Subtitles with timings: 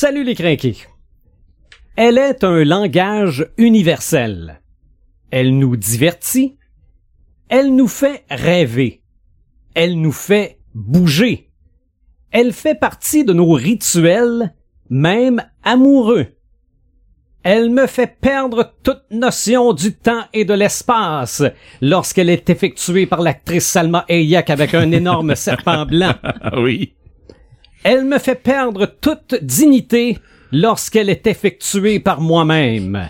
[0.00, 0.76] Salut les crinqués.
[1.96, 4.60] Elle est un langage universel.
[5.32, 6.56] Elle nous divertit.
[7.48, 9.02] Elle nous fait rêver.
[9.74, 11.50] Elle nous fait bouger.
[12.30, 14.54] Elle fait partie de nos rituels,
[14.88, 16.26] même amoureux.
[17.42, 21.42] Elle me fait perdre toute notion du temps et de l'espace
[21.80, 26.14] lorsqu'elle est effectuée par l'actrice Salma Hayek avec un énorme serpent blanc.
[26.56, 26.94] oui.
[27.84, 30.18] Elle me fait perdre toute dignité
[30.52, 33.08] lorsqu'elle est effectuée par moi-même.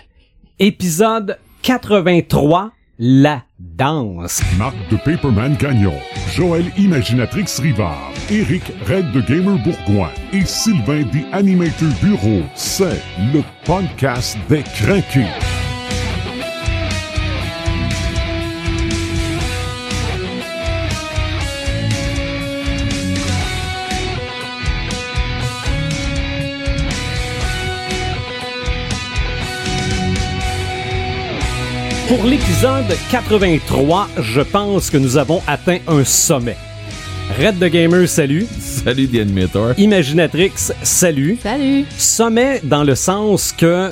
[0.59, 4.41] Épisode 83, la danse.
[4.57, 5.95] Marc de Paperman Gagnon,
[6.33, 12.43] Joël Imaginatrix Rivard, Eric Red de Gamer Bourgoin et Sylvain des Animator Bureau.
[12.55, 13.01] C'est
[13.33, 15.58] le podcast des craqués.
[32.09, 36.57] Pour l'épisode 83, je pense que nous avons atteint un sommet.
[37.39, 38.47] Red de Gamer, salut.
[38.59, 39.73] Salut, The Animator.
[39.77, 41.37] Imaginatrix, salut.
[41.39, 41.85] Salut.
[41.99, 43.91] Sommet dans le sens que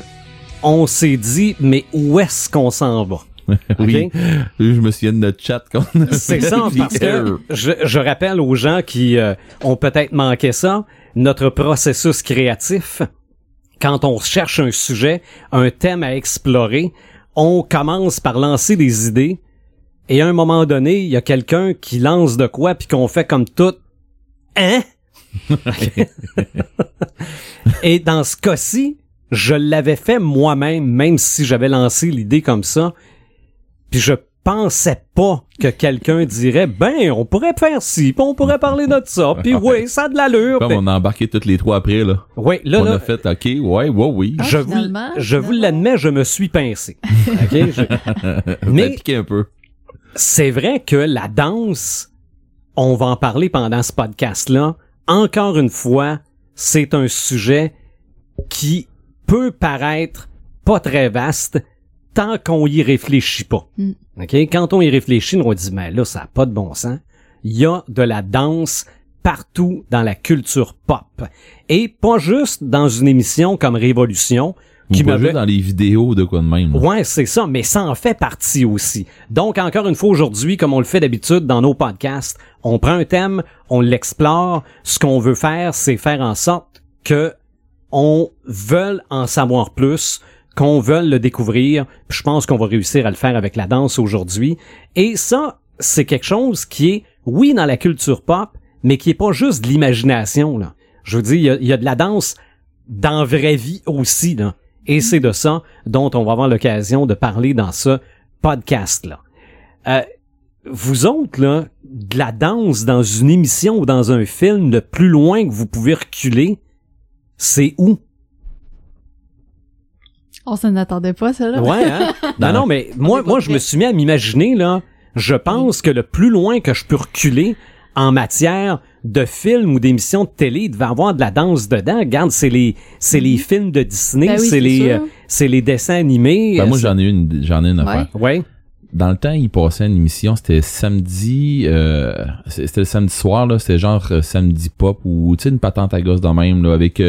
[0.64, 3.18] on s'est dit, mais où est-ce qu'on s'en va?
[3.80, 4.10] oui.
[4.60, 7.40] Je me souviens de notre chat qu'on a C'est ça, parce que error.
[7.52, 13.04] je, je rappelle aux gens qui euh, ont peut-être manqué ça, notre processus créatif,
[13.80, 15.22] quand on cherche un sujet,
[15.52, 16.92] un thème à explorer,
[17.38, 19.40] on commence par lancer des idées,
[20.10, 23.08] et à un moment donné, il y a quelqu'un qui lance de quoi, puis qu'on
[23.08, 23.76] fait comme tout,
[24.56, 24.82] hein?
[27.84, 28.98] et dans ce cas-ci,
[29.30, 32.96] je l'avais fait moi-même, même si j'avais lancé l'idée comme ça,
[33.92, 34.14] puis je
[34.48, 39.02] pensais pas que quelqu'un dirait ben on pourrait faire ci, puis on pourrait parler de
[39.04, 40.60] ça, puis oui, ça a de l'allure.
[40.60, 42.24] Comme on a embarqué toutes les trois après, là.
[42.38, 44.38] Oui, là, on là, a fait, OK, ouais, ouais, oui.
[44.40, 44.74] Ah, je vous,
[45.18, 46.96] je vous l'admets, je me suis pincé.
[47.28, 47.52] OK?
[47.52, 49.48] Je- Mais piqué un peu.
[50.16, 52.08] c'est vrai que la danse,
[52.78, 54.78] on va en parler pendant ce podcast-là.
[55.08, 56.20] Encore une fois,
[56.56, 57.74] c'est un sujet
[58.50, 58.88] qui
[59.26, 60.30] peut paraître
[60.64, 61.62] pas très vaste
[62.18, 63.68] tant qu'on y réfléchit pas.
[63.78, 63.92] Mm.
[64.22, 64.34] OK?
[64.34, 66.98] Quand on y réfléchit, on dit, mais là, ça n'a pas de bon sens.
[67.44, 68.86] Il y a de la danse
[69.22, 71.06] partout dans la culture pop.
[71.70, 74.56] Et pas juste dans une émission comme Révolution,
[74.92, 76.74] qui m'avait juste dans les vidéos de quoi de même.
[76.74, 76.80] là.
[76.80, 79.06] Ouais, c'est ça, mais ça en fait partie aussi.
[79.30, 82.94] Donc, encore une fois, aujourd'hui, comme on le fait d'habitude dans nos podcasts, on prend
[82.94, 84.64] un thème, on l'explore.
[84.84, 87.34] Ce qu'on veut faire, c'est faire en sorte que
[87.92, 90.22] on veuille en savoir plus,
[90.58, 91.86] qu'on veuille le découvrir.
[92.10, 94.58] Je pense qu'on va réussir à le faire avec la danse aujourd'hui.
[94.96, 98.50] Et ça, c'est quelque chose qui est, oui, dans la culture pop,
[98.84, 100.74] mais qui est pas juste de l'imagination, là.
[101.04, 102.36] Je veux dire, il y a- de la danse
[102.90, 104.36] dans la vraie vie aussi.
[104.88, 108.00] Et c'est de ça dont on va avoir l'occasion de parler dans ce
[108.42, 109.20] podcast-là.
[109.88, 110.02] Euh,
[110.70, 115.08] vous autres, là, de la danse dans une émission ou dans un film, le plus
[115.10, 116.58] loin que vous pouvez reculer,
[117.38, 118.00] c'est où?
[120.50, 121.62] On s'en attendait pas, ça, là.
[121.62, 122.14] Ouais, hein?
[122.40, 124.82] non, non, mais moi, moi, je me suis mis à m'imaginer, là,
[125.16, 127.56] je pense que le plus loin que je peux reculer
[127.96, 132.00] en matière de films ou d'émissions de télé, il devait avoir de la danse dedans.
[132.00, 135.62] Regarde, c'est les, c'est les films de Disney, Ben oui, c'est les, euh, c'est les
[135.62, 136.58] dessins animés.
[136.58, 137.88] Ben, euh, moi, j'en ai une, j'en ai une Ouais.
[137.88, 138.08] affaire.
[138.16, 138.44] Ouais.
[138.94, 142.14] Dans le temps, il passait une émission, c'était samedi, euh,
[142.46, 145.94] c'était le samedi soir, là, c'était genre euh, samedi pop ou, tu sais, une patente
[145.94, 147.02] à gosse de même, là, avec,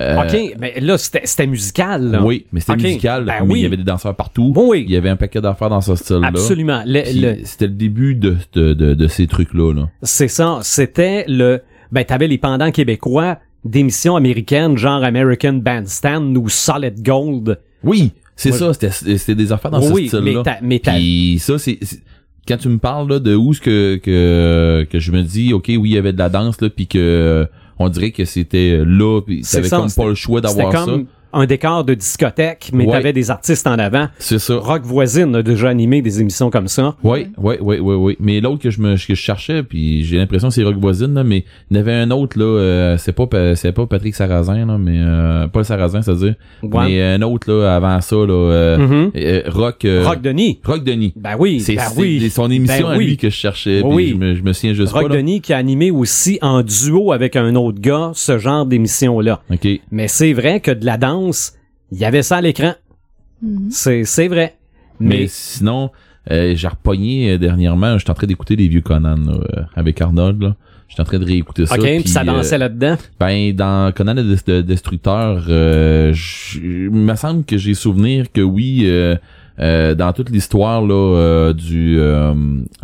[0.00, 2.22] euh, OK, mais là, c'était musical, là.
[2.24, 3.60] Oui, mais c'était musical, Ben mais oui.
[3.60, 4.52] il y avait des danseurs partout.
[4.52, 4.84] Bon, oui.
[4.86, 6.28] Il y avait un paquet d'affaires dans ce style-là.
[6.28, 6.82] Absolument.
[7.44, 9.88] C'était le début de, de, de, de ces trucs-là, là.
[10.02, 10.58] c'est ça.
[10.62, 11.62] C'était le...
[11.92, 17.60] Ben, t'avais les pendants québécois d'émissions américaines, genre American Bandstand ou Solid Gold.
[17.82, 20.58] Oui, c'est ça, c'était c'était des affaires dans oui, ce mais style-là.
[20.62, 20.78] Mais.
[20.80, 21.78] Puis ça, c'est
[22.46, 25.66] quand tu me parles là, de où ce que, que que je me dis, ok,
[25.68, 29.20] oui, il y avait de la danse là, puis que on dirait que c'était là,
[29.20, 30.84] puis t'avais comme pas le choix d'avoir ça.
[30.84, 32.92] comme un décor de discothèque, mais Ouais.
[32.92, 34.08] t'avais des artistes en avant.
[34.18, 34.56] C'est ça.
[34.56, 36.94] Rock Voisine a déjà animé des émissions comme ça.
[37.02, 38.16] Oui, oui, oui, oui, oui.
[38.20, 41.14] Mais l'autre que je me que je cherchais, puis j'ai l'impression que c'est Rock Voisine,
[41.14, 43.86] là, mais il y en avait un autre, là, euh, c'est pas Pa- c'est pas
[43.86, 46.34] Patrick Sarrazin, là, mais euh, pas Sarrazin, c'est-à-dire.
[46.62, 46.84] Ouais.
[46.86, 49.10] Mais un autre là, avant ça, là, euh, Mhm.
[49.16, 50.60] euh, Rock euh, Rock Denis.
[50.64, 51.12] Rock Denis.
[51.16, 52.30] Ben oui, C'est ben oui.
[52.30, 53.06] son émission Ben à oui.
[53.06, 54.08] lui que je cherchais, puis Oui.
[54.10, 55.14] je, me, je me souviens juste Rock pas.
[55.16, 59.40] Denis qui a animé aussi en duo avec un autre gars ce genre d'émission-là.
[59.52, 59.66] OK.
[59.90, 61.23] Mais c'est vrai que de la danse,
[61.92, 62.74] il y avait ça à l'écran.
[63.42, 63.68] Mhm.
[63.70, 64.56] C'est, c'est vrai.
[65.00, 65.90] Mais, Mais, sinon,
[66.30, 70.00] euh, j'ai repogné euh, dernièrement, j'étais en train d'écouter des vieux Conan là, euh, avec
[70.00, 70.42] Arnold.
[70.42, 70.56] Là.
[70.88, 71.74] J'étais en train de réécouter ça.
[71.74, 72.96] OK, puis ça euh, dansait là-dedans.
[73.18, 76.14] Ben, dans Conan le Des- de Destructeur, euh,
[76.62, 79.16] il me semble que j'ai souvenir que oui, euh,
[79.60, 82.34] euh, dans toute l'histoire là euh, du euh,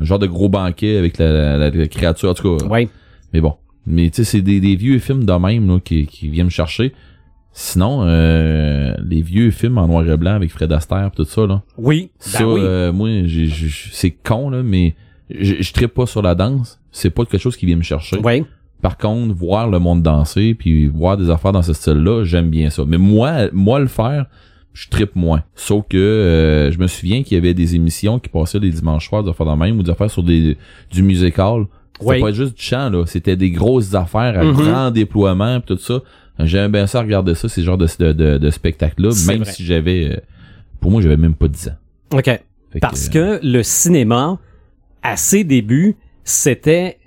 [0.01, 2.65] genre de gros banquet avec la, la- la créature, en tout cas.
[2.69, 2.89] Oui.
[3.33, 3.55] Mais bon,
[3.87, 6.51] mais tu sais, c'est des, des vieux films de même là, qui, qui viennent me
[6.51, 6.93] chercher.
[7.53, 11.47] Sinon, euh, les vieux films en noir et blanc avec Fred Astaire pis tout ça
[11.47, 11.63] là.
[11.77, 12.11] Oui.
[12.33, 12.61] Ben Ça, oui.
[12.63, 13.09] euh, moi,
[13.93, 14.95] c'est con là, mais
[15.31, 16.81] je trippe pas sur la danse.
[16.93, 18.19] C'est pas quelque chose qui vient me chercher.
[18.25, 18.45] oui.
[18.83, 22.71] Par contre, voir le monde danser puis voir des affaires dans ce style-là, j'aime bien
[22.71, 22.83] ça.
[22.87, 24.25] Mais moi, moi le faire,
[24.73, 25.43] je trippe moins.
[25.55, 29.07] Sauf que euh, je me souviens qu'il y avait des émissions qui passaient les dimanches
[29.11, 30.57] soirs, des affaires de même ou des affaires sur des
[30.91, 31.67] du musical.
[31.99, 32.21] C'était Oui.
[32.23, 34.53] pas juste du chant là, c'était des grosses affaires à Mhm.
[34.55, 36.01] grand déploiement pis tout ça.
[36.47, 39.43] J'aime bien ça regarder ça, ces genres de de, de, de spectacles là, C'est même
[39.43, 39.53] vrai.
[39.53, 40.17] si j'avais euh,
[40.81, 42.17] pour moi j'avais même pas 10 ans.
[42.17, 42.25] OK.
[42.25, 44.39] Fait Parce euh, que le cinéma,
[45.03, 46.99] à ses débuts, c'était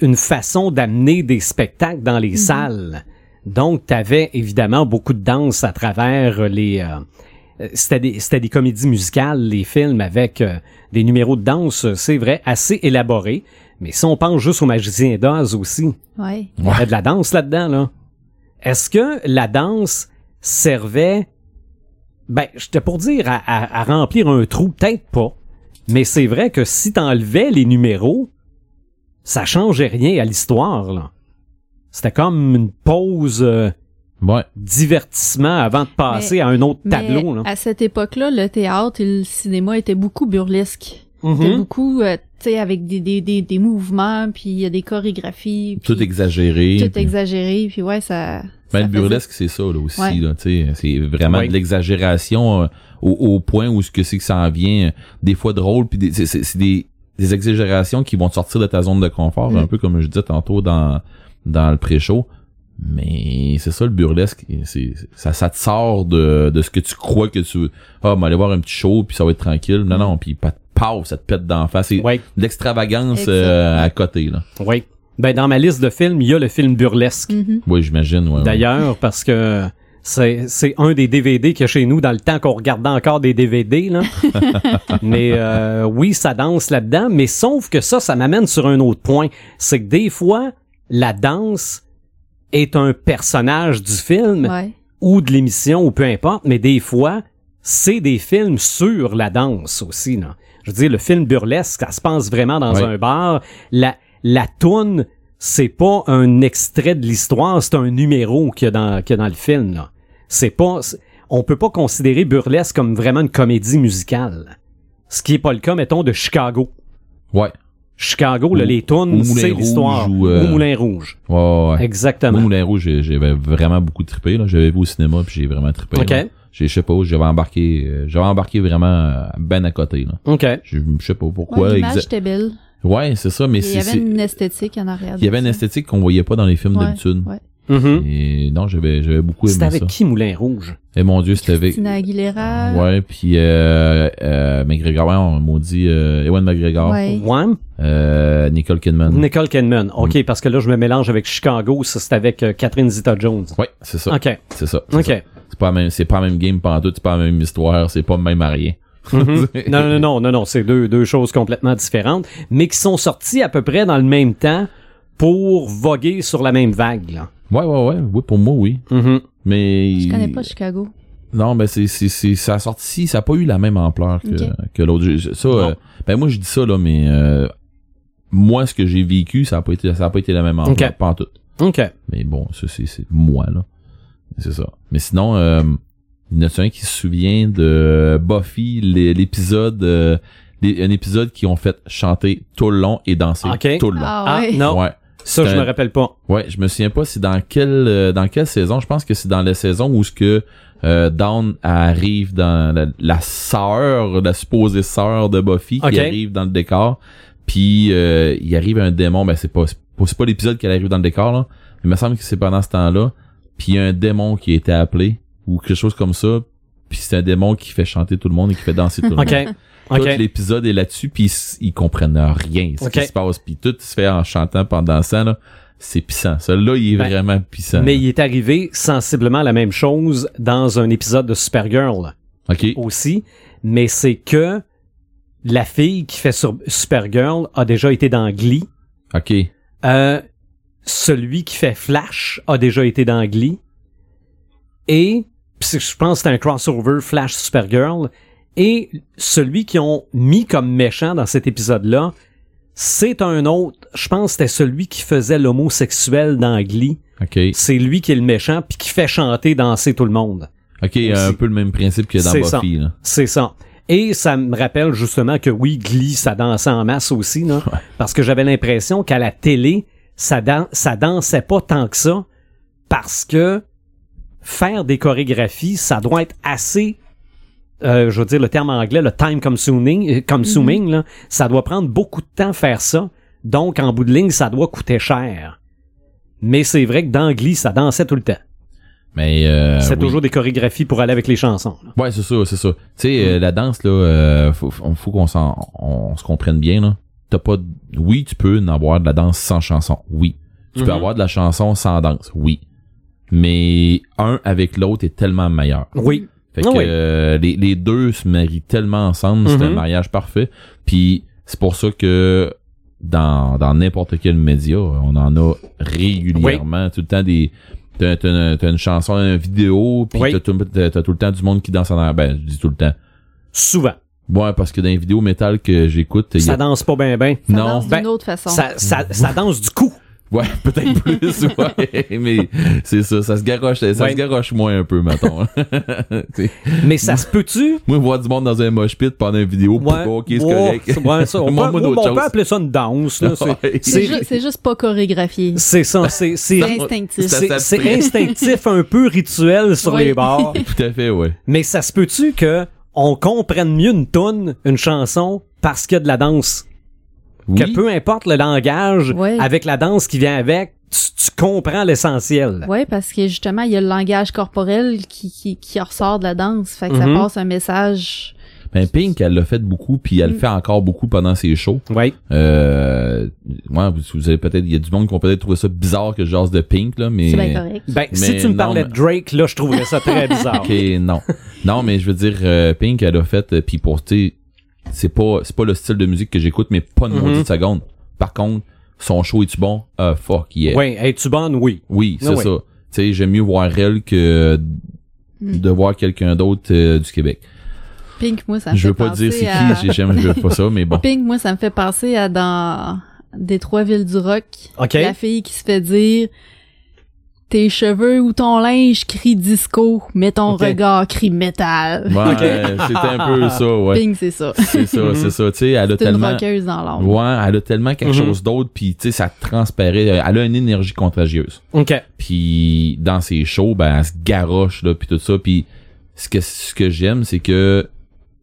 [0.00, 3.04] une façon d'amener des spectacles dans les salles.
[3.46, 6.80] Donc, tu avais évidemment beaucoup de danse à travers les...
[6.80, 10.54] euh, c'était des, c'était des comédies musicales, les films avec euh,
[10.92, 13.44] des numéros de danse, c'est vrai, assez élaborés.
[13.80, 16.48] Mais si on pense juste au Magicien d'Oz aussi, Ouais.
[16.58, 17.90] il y avait de la danse là-dedans, là.
[18.62, 20.08] Est-ce que la danse
[20.40, 21.28] servait,
[22.28, 25.34] ben, j'étais pour dire à, à- à remplir un trou, peut-être pas.
[25.88, 28.30] Mais c'est vrai que si t'enlevais les numéros,
[29.24, 31.10] ça changeait rien à l'histoire, là.
[31.90, 33.70] C'était comme une pause euh,
[34.22, 34.44] Ouais.
[34.54, 37.42] divertissement avant de passer Mais- à un autre Mais tableau, là.
[37.46, 41.06] à cette époque-là, le théâtre et le cinéma étaient beaucoup burlesques.
[41.22, 44.70] C'était beaucoup, euh, tu sais, avec des, des, des, des mouvements, puis il y a
[44.70, 45.78] des chorégraphies.
[45.82, 46.78] puis Tout exagéré.
[46.82, 48.42] Tout puis- exagéré, puis ouais, ça...
[48.72, 50.14] Ben, ça le burlesque, c'est ça, là, aussi, Ouais.
[50.16, 50.72] là, tu sais.
[50.74, 52.66] C'est vraiment de l'exagération euh,
[53.02, 54.90] au, au point où ce que c'est que ça en vient, euh,
[55.22, 56.86] des fois drôle, puis des- c'est- c'est c'est des,
[57.18, 59.56] des exagérations qui vont te sortir de ta zone de confort, Mm.
[59.56, 61.00] un peu comme je disais tantôt dans,
[61.46, 62.26] dans le pré-show.
[62.82, 66.94] Mais c'est ça, le burlesque, c'est ça, ça te sort de, de ce que tu
[66.94, 67.70] crois que tu veux.
[68.02, 69.80] Ah, mais aller voir un petit show, puis ça va être tranquille.
[69.82, 71.88] Non, non, puis pas paf, ça te pète d'en face.
[71.88, 72.02] C'est
[72.36, 74.42] l'extravagance euh, à côté, là.
[74.60, 74.82] oui.
[75.18, 77.30] Ben, dans ma liste de films, il y a le film burlesque.
[77.30, 77.60] Mhm.
[77.66, 78.42] Oui, j'imagine, ouais, ouais.
[78.42, 79.64] D'ailleurs, parce que
[80.02, 82.88] c'est, c'est un des DVD qu'il y a chez nous dans le temps qu'on regardait
[82.88, 84.00] encore des DVD, là.
[85.02, 89.00] mais euh, oui, ça danse là-dedans, mais sauf que ça, ça m'amène sur un autre
[89.02, 89.28] point.
[89.58, 90.52] C'est que des fois,
[90.88, 91.82] la danse
[92.52, 94.70] est un personnage du film Ouais.
[95.02, 97.20] ou de l'émission ou peu importe, mais des fois,
[97.60, 100.16] c'est des films sur la danse aussi.
[100.16, 100.36] Là.
[100.64, 102.82] Je veux dire, le film burlesque, ça se passe vraiment dans Ouais.
[102.82, 103.42] un bar.
[103.72, 105.06] La, la toune,
[105.38, 109.18] c'est pas un extrait de l'histoire, c'est un numéro qu'il y a dans, qu'il y
[109.18, 109.74] a dans le film.
[109.74, 109.90] Là.
[110.28, 110.80] C'est pas,
[111.30, 114.58] on peut pas considérer burlesque comme vraiment une comédie musicale.
[115.08, 116.70] Ce qui est pas le cas, mettons, de Chicago.
[117.32, 117.50] Ouais.
[117.96, 120.08] Chicago, là, les tunes, c'est l'histoire.
[120.10, 121.18] ou, euh, Ou Moulin Rouge.
[121.28, 121.84] Ouais, ouais, ouais.
[121.84, 122.38] Exactement.
[122.40, 124.38] Moulin Rouge, j'avais vraiment beaucoup trippé.
[124.38, 124.46] Là.
[124.46, 126.00] J'avais vu au cinéma puis j'ai vraiment trippé.
[126.00, 126.10] OK.
[126.10, 126.24] là.
[126.52, 130.04] Je sais pas, j'avais embarqué, euh, j'avais embarqué vraiment euh, ben à côté.
[130.04, 130.12] Là.
[130.24, 130.44] OK.
[130.64, 131.70] Je je sais pas pourquoi.
[131.70, 132.50] Ouais, était belle.
[132.82, 135.16] Ouais, c'est ça, mais Il y c'est, avait c'est- une esthétique en arrière.
[135.18, 137.22] il y avait une esthétique qu'on voyait pas dans les films Ouais, d'habitude.
[137.26, 137.38] ouais.
[137.70, 138.02] Mhm.
[138.06, 139.86] Et non, j'avais, j'avais beaucoup aimé C'était avec ça.
[139.86, 140.76] qui Moulin Rouge?
[140.96, 141.70] Et mon dieu, c'était avec.
[141.70, 142.72] Christina Aguilera.
[142.74, 147.18] Ouais, puis euh, euh, McGregor, ouais, on maudit euh, Ewan McGregor, Ouais.
[147.22, 147.44] Ouais.
[147.80, 149.12] euh, Nicole Kidman.
[149.14, 149.90] Nicole Kidman.
[149.94, 150.24] OK, Mm.
[150.24, 151.82] parce que là, je me mélange avec Chicago.
[151.84, 153.46] Ça, c'est avec euh, Catherine Zeta-Jones.
[153.56, 154.14] Ouais, c'est ça.
[154.14, 154.28] OK.
[154.50, 154.82] C'est ça.
[154.88, 155.04] c'est OK.
[155.06, 155.14] ça.
[155.48, 157.88] C'est pas la même, c'est pas la même game pantoute, c'est pas la même histoire,
[157.90, 158.72] c'est pas le même à rien.
[159.12, 159.46] Mhm.
[159.68, 160.44] non, non, non, non, non.
[160.44, 164.02] C'est deux, deux choses complètement différentes, mais qui sont sorties à peu près dans le
[164.04, 164.66] même temps
[165.18, 167.28] pour voguer sur la même vague, là.
[167.50, 168.80] Ouais, ouais, ouais, oui, pour moi, oui.
[168.90, 169.20] Mhm.
[169.44, 170.00] Mais.
[170.00, 170.88] Je connais pas Chicago.
[171.32, 174.20] Non, ben c'est c'est c'est ça a sorti, ça a pas eu la même ampleur
[174.20, 174.34] que
[174.74, 175.06] que l'autre.
[175.34, 175.58] Ça, Non.
[175.58, 175.74] euh,
[176.06, 177.46] ben moi je dis ça là, mais euh,
[178.32, 180.58] moi ce que j'ai vécu, ça a pas été ça a pas été la même
[180.58, 180.96] ampleur, Ok.
[180.98, 181.26] pas en tout.
[181.60, 181.80] OK.
[182.10, 183.64] Mais bon, ça c'est c'est moi là,
[184.38, 184.70] c'est ça.
[184.90, 185.62] Mais sinon, euh,
[186.32, 190.18] il y en a un qui se souvient de Buffy, l'é- l'épisode, euh,
[190.64, 194.04] un épisode qui ont fait chanter tout le long et danser tout le long.
[194.04, 194.80] Ah, Ah, non.
[194.80, 194.90] Ouais.
[195.24, 196.16] Ça, je me rappelle pas.
[196.28, 198.80] Ouais, je me souviens pas c'est dans quelle euh, dans quelle saison.
[198.80, 200.42] Je pense que c'est dans la saison où ce que
[200.84, 205.90] euh, Dawn arrive dans la, la sœur, la supposée sœur de Buffy Ok.
[205.90, 206.98] qui arrive dans le décor.
[207.46, 209.24] Puis euh, il arrive un démon.
[209.24, 211.46] Ben c'est pas c'est pas, l'épisode qu'elle arrive dans le décor là.
[211.82, 213.12] Mais il me semble que c'est pendant ce temps-là.
[213.58, 216.40] Puis il y a un démon qui a été appelé ou quelque chose comme ça.
[216.88, 219.10] Puis c'est un démon qui fait chanter tout le monde et qui fait danser tout
[219.10, 219.26] le monde.
[219.90, 219.98] OK.
[220.00, 223.74] Tout l'épisode est là-dessus, puis ils, ils comprennent rien ce qui se passe, puis tout
[223.78, 225.38] se fait en chantant pendant ça là.
[225.82, 226.38] C'est puissant.
[226.38, 227.82] Celui-là, il est Ben, vraiment puissant.
[227.82, 232.14] Mais il est arrivé sensiblement la même chose dans un épisode de Supergirl
[232.50, 232.66] Ok.
[232.76, 233.24] aussi,
[233.62, 234.60] mais c'est que
[235.42, 238.64] la fille qui fait sur Supergirl a déjà été dans Glee.
[239.14, 239.32] Ok.
[239.86, 240.20] Euh,
[240.82, 243.58] celui qui fait Flash a déjà été dans Glee.
[244.86, 245.24] Et
[245.62, 248.10] je pense que c'est un crossover Flash Supergirl.
[248.56, 252.12] Et celui qui ont mis comme méchant dans cet épisode-là,
[252.74, 253.78] c'est un autre.
[253.94, 256.98] Je pense que c'était celui qui faisait l'homosexuel dans Glee.
[257.22, 257.38] OK.
[257.52, 260.48] C'est lui qui est le méchant puis qui fait chanter, danser tout le monde.
[260.82, 262.32] OK, un peu le même principe que dans.
[262.58, 262.80] Buffy.
[263.02, 263.54] C'est ça.
[263.88, 267.60] Et ça me rappelle justement que oui, Glee, ça dansait en masse aussi, là,
[267.98, 269.84] parce que j'avais l'impression qu'à la télé,
[270.16, 272.24] ça, dan- ça dansait pas tant que ça,
[272.88, 273.62] parce que
[274.40, 276.98] faire des chorégraphies, ça doit être assez,
[277.82, 281.64] euh, je veux dire le terme anglais, le time consuming, euh, consuming là, ça doit
[281.64, 283.10] prendre beaucoup de temps faire ça,
[283.44, 285.60] donc en bout de ligne, ça doit coûter cher.
[286.42, 288.38] Mais c'est vrai que dans Glee, ça dansait tout le temps.
[289.16, 289.98] Mais euh, c'est oui.
[290.00, 291.76] toujours des chorégraphies pour aller avec les chansons.
[291.84, 291.92] là.
[292.02, 292.70] Ouais, c'est ça, c'est ça.
[292.72, 295.26] Tu sais, euh, la danse là, euh, faut, faut qu'on
[295.74, 296.96] on se comprenne bien là.
[297.28, 297.64] T'as pas, de-
[297.98, 300.36] oui, tu peux en avoir de la danse sans chanson, oui.
[300.74, 300.96] Tu peux Mhm.
[300.96, 302.60] avoir de la chanson sans danse, oui.
[303.32, 305.86] Mais un avec l'autre est tellement meilleur.
[305.94, 306.28] Oui.
[306.52, 306.84] Fait que Ah oui.
[306.86, 309.74] euh, les, les deux se marient tellement ensemble, c'est un Mhm.
[309.74, 310.50] mariage parfait.
[310.84, 312.52] Puis c'est pour ça que
[313.00, 317.50] dans dans n'importe quel média, on en a régulièrement, tout le temps des
[317.98, 320.32] t'as, t'as, t'as une chanson, une vidéo, puis Oui.
[320.32, 322.14] t'as, tout, tout le temps du monde qui danse en arrière.
[322.14, 322.92] Ben, je dis tout le temps.
[323.52, 323.92] Souvent.
[324.32, 326.56] Ouais, parce que dans les vidéos métal que j'écoute, il y Ça a...
[326.56, 327.36] danse pas bien ben.
[327.48, 328.48] Ça non, danse Ben, d'une autre façon.
[328.50, 329.92] Ça, ça, ça danse du coup.
[330.32, 332.48] Ouais, peut-être plus, ouais, mais
[332.84, 334.10] c'est ça, ça se garoche, ça Ouais.
[334.12, 335.46] se garoche moins un peu, mettons.
[336.84, 337.78] Mais ça se peut-tu?
[337.86, 340.04] Moi, voir du monde dans un mosh pit pendant une vidéo, Ouais.
[340.06, 340.98] ok, c'est correct.
[341.04, 343.20] ouais, ça, on, peut, on appeler ça une danse.
[343.22, 343.34] là.
[343.82, 345.54] C'est- ju- juste pas chorégraphié.
[345.56, 346.08] c'est ça.
[346.08, 347.26] C'est c'est- instinctif.
[347.26, 350.54] C'est- instinctif, un peu rituel sur les bords.
[350.54, 351.32] Tout à fait, ouais.
[351.46, 356.00] Mais ça se peut-tu que on comprenne mieux une tune, une chanson, parce qu'il y
[356.00, 356.66] a de la danse?
[357.50, 357.58] Oui.
[357.58, 359.36] Que peu importe le langage, Ouais.
[359.40, 362.64] avec la danse qui vient avec, tu, tu comprends l'essentiel.
[362.68, 366.24] Ouais, parce que justement, il y a le langage corporel qui, qui, qui ressort de
[366.24, 366.70] la danse.
[366.70, 367.14] Fait que ça Mhm.
[367.14, 368.34] passe un message.
[368.72, 370.40] Ben, Pink, elle l'a fait beaucoup, puis elle le Mm.
[370.40, 371.80] fait encore beaucoup pendant ses shows.
[371.90, 372.14] Oui.
[372.30, 373.26] Euh,
[373.68, 375.66] ouais, vous, vous avez peut-être, il y a du monde qui vont peut-être trouver ça
[375.66, 377.30] bizarre que je jase de Pink, là, mais.
[377.30, 377.82] C'est bien correct.
[377.88, 380.62] Ben, si tu me parlais de Drake, là, je trouverais ça très bizarre.
[380.62, 381.20] Ok, non.
[381.64, 384.34] non, mais je veux dire, euh, Pink, elle a fait, euh, puis pour, tu sais,
[384.92, 387.20] c'est pas, c'est pas le style de musique que j'écoute, mais pas de Mhm.
[387.22, 387.80] maudite seconde.
[388.18, 388.64] Par contre,
[388.98, 389.82] son show est-tu bon?
[389.98, 390.76] Ah, fuck, yeah.
[390.76, 391.54] Oui, es-tu bonne?
[391.56, 391.82] Oui.
[391.88, 392.42] Oui, c'est Ah ouais.
[392.44, 392.50] ça.
[392.50, 394.58] Tu sais, j'aime mieux voir elle que
[395.40, 395.56] Mm.
[395.58, 397.40] de voir quelqu'un d'autre euh, du Québec.
[398.18, 399.74] Pink, moi, ça me Je fait veux pas penser dire c'est à...
[399.74, 400.98] qui, j'ai- j'aime je veux pas ça, mais bon.
[401.02, 403.00] Pink, moi, ça me fait penser à dans
[403.34, 404.44] des trois villes du rock.
[404.78, 404.92] OK.
[404.92, 406.28] La fille qui se fait dire
[407.50, 412.06] tes cheveux ou ton linge crie disco, mais ton regard crie métal.
[412.06, 413.98] Ouais, c'était un peu ça, ouais.
[414.00, 414.52] Pink, c'est ça.
[414.56, 415.50] C'est ça, c'est ça.
[415.52, 416.30] Tu sais, elle a une tellement.
[416.30, 417.08] rockeuse dans l'ombre.
[417.08, 418.24] Ouais, elle a tellement quelque Mhm.
[418.26, 420.06] chose d'autre, puis tu sais, ça transparaît.
[420.06, 421.60] Elle a une énergie contagieuse.
[421.72, 421.92] OK.
[422.16, 425.36] Puis dans ses shows, ben, elle se garoche là, puis tout ça.
[425.36, 425.66] Puis
[426.14, 427.88] ce que ce que j'aime, c'est que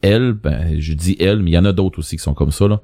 [0.02, 2.52] elle, ben, je dis elle, mais il y en a d'autres aussi qui sont comme
[2.52, 2.80] ça là.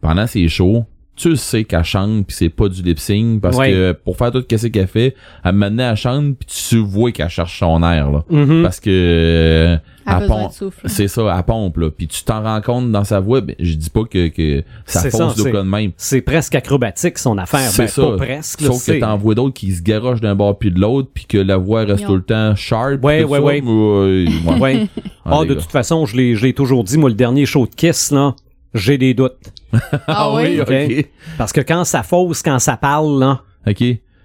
[0.00, 0.84] Pendant ses shows,
[1.20, 3.70] tu le sais qu'elle chante puis c'est pas du lip sync parce Ouais.
[3.70, 7.28] que pour faire tout ce qu'elle fait, elle maintenant elle chante puis tu vois qu'elle
[7.28, 8.24] cherche son air là.
[8.30, 8.62] Mhm.
[8.62, 11.90] Parce que euh, Elle elle pompe- c'est ça, elle pompe là.
[11.90, 15.00] Puis tu t'en rends compte dans sa voix, ben, je dis pas que, que ça
[15.00, 15.92] C'est ça, fonce de de même.
[15.96, 17.60] C'est presque acrobatique, son affaire.
[17.60, 18.02] C'est Ben, ça.
[18.02, 18.60] pas presque.
[18.62, 21.26] là, Sauf que t'en vois d'autres qui se garochent d'un bord puis de l'autre, puis
[21.26, 22.08] que la voix reste Mignon.
[22.08, 23.04] tout le temps sharp.
[23.04, 23.60] Ouais, ouais, ça, ouais.
[23.60, 24.58] mais, ouais, ouais.
[24.60, 24.86] Ouais.
[25.24, 25.60] Ah, Ah, de gars.
[25.60, 28.34] toute façon, je l'ai, je l'ai toujours dit, moi, le dernier show de Kiss, là,
[28.74, 29.36] j'ai des doutes.
[30.06, 30.60] Ah oui?
[30.60, 30.68] ok.
[30.70, 31.06] ok.
[31.38, 33.82] Parce que quand ça fausse, quand ça parle, là, Ok.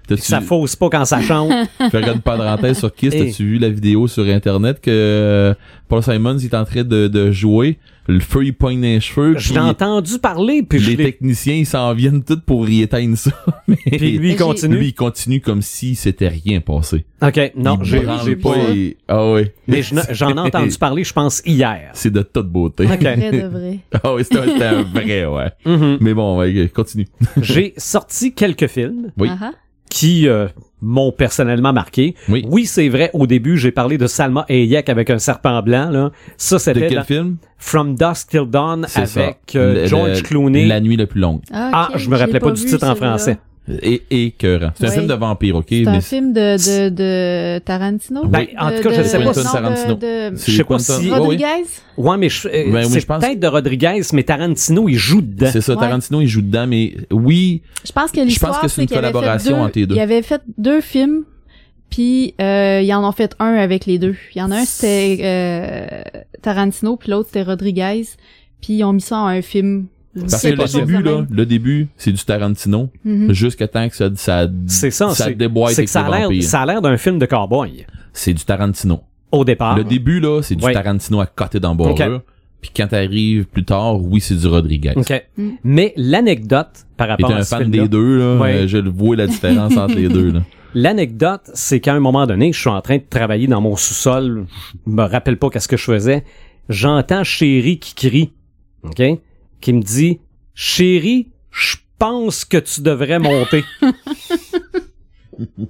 [0.07, 1.51] T'as-tu ça fausse pas quand ça chante.
[1.91, 3.25] faire une parenthèse sur Kiss, Hey.
[3.31, 5.53] t'as-tu vu la vidéo sur internet que euh,
[5.87, 8.99] Paul Simons il est en train de, de jouer, le feu il pogne dans les
[8.99, 13.31] cheveux, l'ai entendu parler, puis les techniciens ils s'en viennent tous pour y éteindre ça.
[13.67, 14.77] Mais Puis lui, il j'ai- continue?
[14.77, 17.05] lui, il continue comme si c'était rien passé.
[17.21, 18.53] OK, non, j'ai, j'ai pas.
[18.53, 18.59] pas...
[19.07, 19.53] Ah ouais.
[19.67, 19.81] Mais
[20.11, 21.89] j'en ai entendu parler, je pense, hier.
[21.93, 22.85] C'est de toute beauté.
[22.85, 22.99] OK.
[23.01, 23.79] Vrai de vrai.
[24.03, 25.49] Ah oui, c'était un vrai, ouais.
[25.65, 25.97] Mhm.
[26.01, 27.07] Mais bon, ouais, continue.
[27.41, 29.29] J'ai sorti quelques films Oui.
[29.31, 29.51] Ah ah.
[29.89, 30.47] qui euh,
[30.85, 32.15] m'ont personnellement marqué.
[32.29, 32.45] Oui.
[32.47, 35.89] Oui, c'est vrai, au début, j'ai parlé de Salma Hayek avec un serpent blanc.
[35.89, 36.11] Là.
[36.37, 37.37] Ça, De c'était quel dans- film?
[37.57, 39.23] From Dusk Till Dawn C'est ça.
[39.23, 40.67] avec euh, Le- George le- Clooney.
[40.67, 41.41] La nuit la plus longue.
[41.51, 43.37] Ah, ok, je me rappelais pas, du titre en français.
[43.81, 44.71] Et écœurant.
[44.75, 44.93] C'est un Oui.
[44.95, 45.65] film de vampire, ok?
[45.69, 48.25] C'est mais un film de, de, de Tarantino?
[48.27, 49.95] Ben, en tout cas, je de- sais pas si- Tarantino.
[49.95, 51.11] De, de c'est je sais pas si- oui.
[51.11, 51.45] Rodriguez?
[51.97, 54.95] Ouais, mais je- euh, Ben oui, c'est je pense- peut-être de Rodriguez, mais Tarantino, il
[54.97, 55.49] joue dedans.
[55.51, 55.79] C'est ça, Ouais.
[55.79, 58.87] Tarantino, il joue dedans, mais oui, Je pense que Je l'histoire, pense que c'est une
[58.87, 59.95] qu'il avait fait collaboration deux- entre les deux.
[59.95, 61.23] Il avait fait deux films,
[61.89, 64.15] puis euh, ils en ont fait un avec les deux.
[64.35, 65.87] Il y en a un, c'était euh,
[66.41, 68.03] Tarantino, puis l'autre, c'était Rodriguez.
[68.61, 69.85] Puis ils ont mis ça en un film
[70.19, 72.89] Parce que le début, là, le début, c'est du Tarantino.
[73.03, 73.33] Mhm.
[73.33, 76.43] Jusqu'à temps que ça, ça, ça, ça c'est déboîte que ça a l'air vampires.
[76.43, 79.01] ça a l'air d'un film de cowboy C'est du Tarantino.
[79.31, 79.75] au départ.
[79.77, 80.73] Le début, là, c'est du Ouais.
[80.73, 81.93] Tarantino à côté d'embarrure.
[81.93, 82.21] Ok.
[82.61, 84.93] Puis quand t'arrives plus tard, oui, c'est du Rodriguez.
[84.95, 85.11] OK.
[85.37, 85.49] Mm.
[85.65, 88.37] Mais l'anecdote par rapport J'étais à un ce fan des deux, là.
[88.41, 88.53] Ouais.
[88.63, 90.39] Euh, Je le vois la différence entre les deux, là.
[90.73, 94.45] L'anecdote, c'est qu'à un moment donné, je suis en train de travailler dans mon sous-sol,
[94.85, 96.23] je me rappelle pas qu'est-ce que je faisais,
[96.67, 98.31] j'entends Chéri qui crie,
[98.83, 99.01] OK?
[99.65, 100.19] Qui me dit
[100.53, 103.63] "Chéri, je pense que tu devrais monter."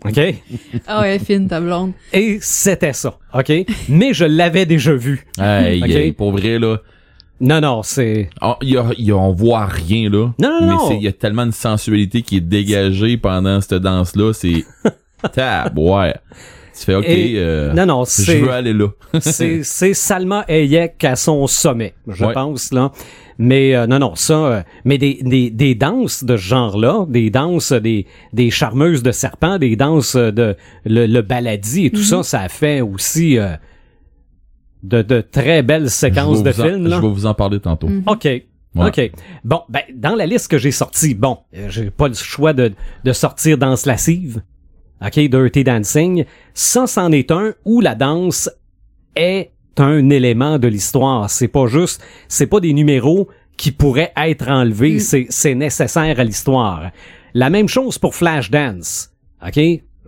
[0.06, 0.20] OK?
[0.86, 1.94] Ah ouais, fine, ta blonde.
[2.12, 3.54] Et c'était ça, OK?
[3.88, 5.26] Mais je l'avais déjà vu.
[5.40, 5.90] Hey, Ok?
[5.90, 6.82] hey, pour vrai, là.
[7.40, 10.34] Non non, c'est On, y a, y a- on voit rien, là.
[10.40, 14.34] Non, non, mais il y a tellement de sensualité qui est dégagée pendant cette danse-là,
[14.34, 14.66] c'est...
[15.34, 16.16] Tab, ouais.
[16.78, 18.88] Tu fais, OK, Et- euh, Non non, je c'est veux aller là.
[19.22, 22.34] c'est c'est Salma Hayek à son sommet, je Ouais.
[22.34, 22.92] pense là.
[23.38, 27.30] Mais euh, non non, ça euh, mais des, des des danses de ce genre-là, des
[27.30, 30.56] danses des des charmeuses de serpents, des danses de
[30.86, 33.56] le, le baladi et tout ça, ça a fait aussi euh,
[34.84, 36.96] de de très belles séquences Je de en- films là.
[36.98, 37.88] Je vais vous en parler tantôt.
[37.88, 38.04] Mm.
[38.08, 38.24] OK.
[38.26, 38.44] Ouais.
[38.76, 39.12] OK.
[39.46, 42.74] Bon, ben, dans la liste que j'ai sortie, bon, euh, j'ai pas le choix de,
[43.06, 44.42] de sortir Danse lascive.
[45.02, 46.26] OK, Dirty Dancing.
[46.54, 48.50] Ça, c'en est un où la danse
[49.16, 51.30] est un élément de l'histoire.
[51.30, 54.96] C'est pas juste, c'est pas des numéros qui pourraient être enlevés.
[54.96, 55.00] Mm.
[55.00, 56.92] C'est, c'est nécessaire à l'histoire.
[57.34, 59.12] La même chose pour Flashdance.
[59.46, 59.60] OK?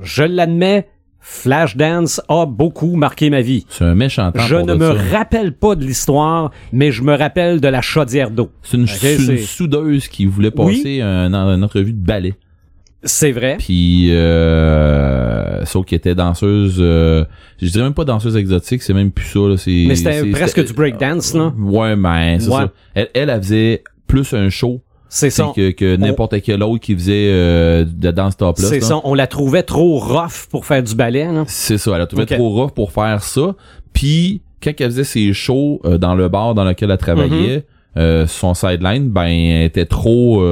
[0.02, 0.88] Je l'admets,
[1.20, 3.66] Flashdance a beaucoup marqué ma vie.
[3.70, 5.18] C'est un méchant temps Je pour ne me ça.
[5.18, 8.50] rappelle pas de l'histoire, mais je me rappelle de la chaudière d'eau.
[8.64, 12.36] C'est une, Ok, c'est une soudeuse qui voulait passer un, une entrevue de ballet.
[13.08, 13.56] C'est vrai.
[13.58, 17.26] Puis, euh, sauf qu'elle était danseuse, euh,
[17.62, 19.58] je dirais même pas danseuse exotique, c'est même plus ça, là.
[19.58, 21.54] c'est- Mais c'était c'est- presque du breakdance, là.
[21.58, 22.56] Ouais, mais c'est Ouais.
[22.58, 22.72] ça.
[22.94, 25.52] Elle, elle, elle faisait plus un show C'est ça.
[25.56, 28.68] que, que n'importe quel autre qui faisait euh, de danse top là.
[28.68, 29.00] C'est ça.
[29.04, 31.44] On la trouvait trop rough pour faire du ballet, là.
[31.48, 32.30] C'est ça, elle a trouvé Ok.
[32.36, 33.56] trop rough pour faire ça.
[33.94, 37.58] Puis, quand elle faisait ses shows euh, dans le bar dans lequel elle travaillait,
[37.96, 38.00] Mm-hmm.
[38.00, 40.44] euh, son sideline, ben, elle était trop...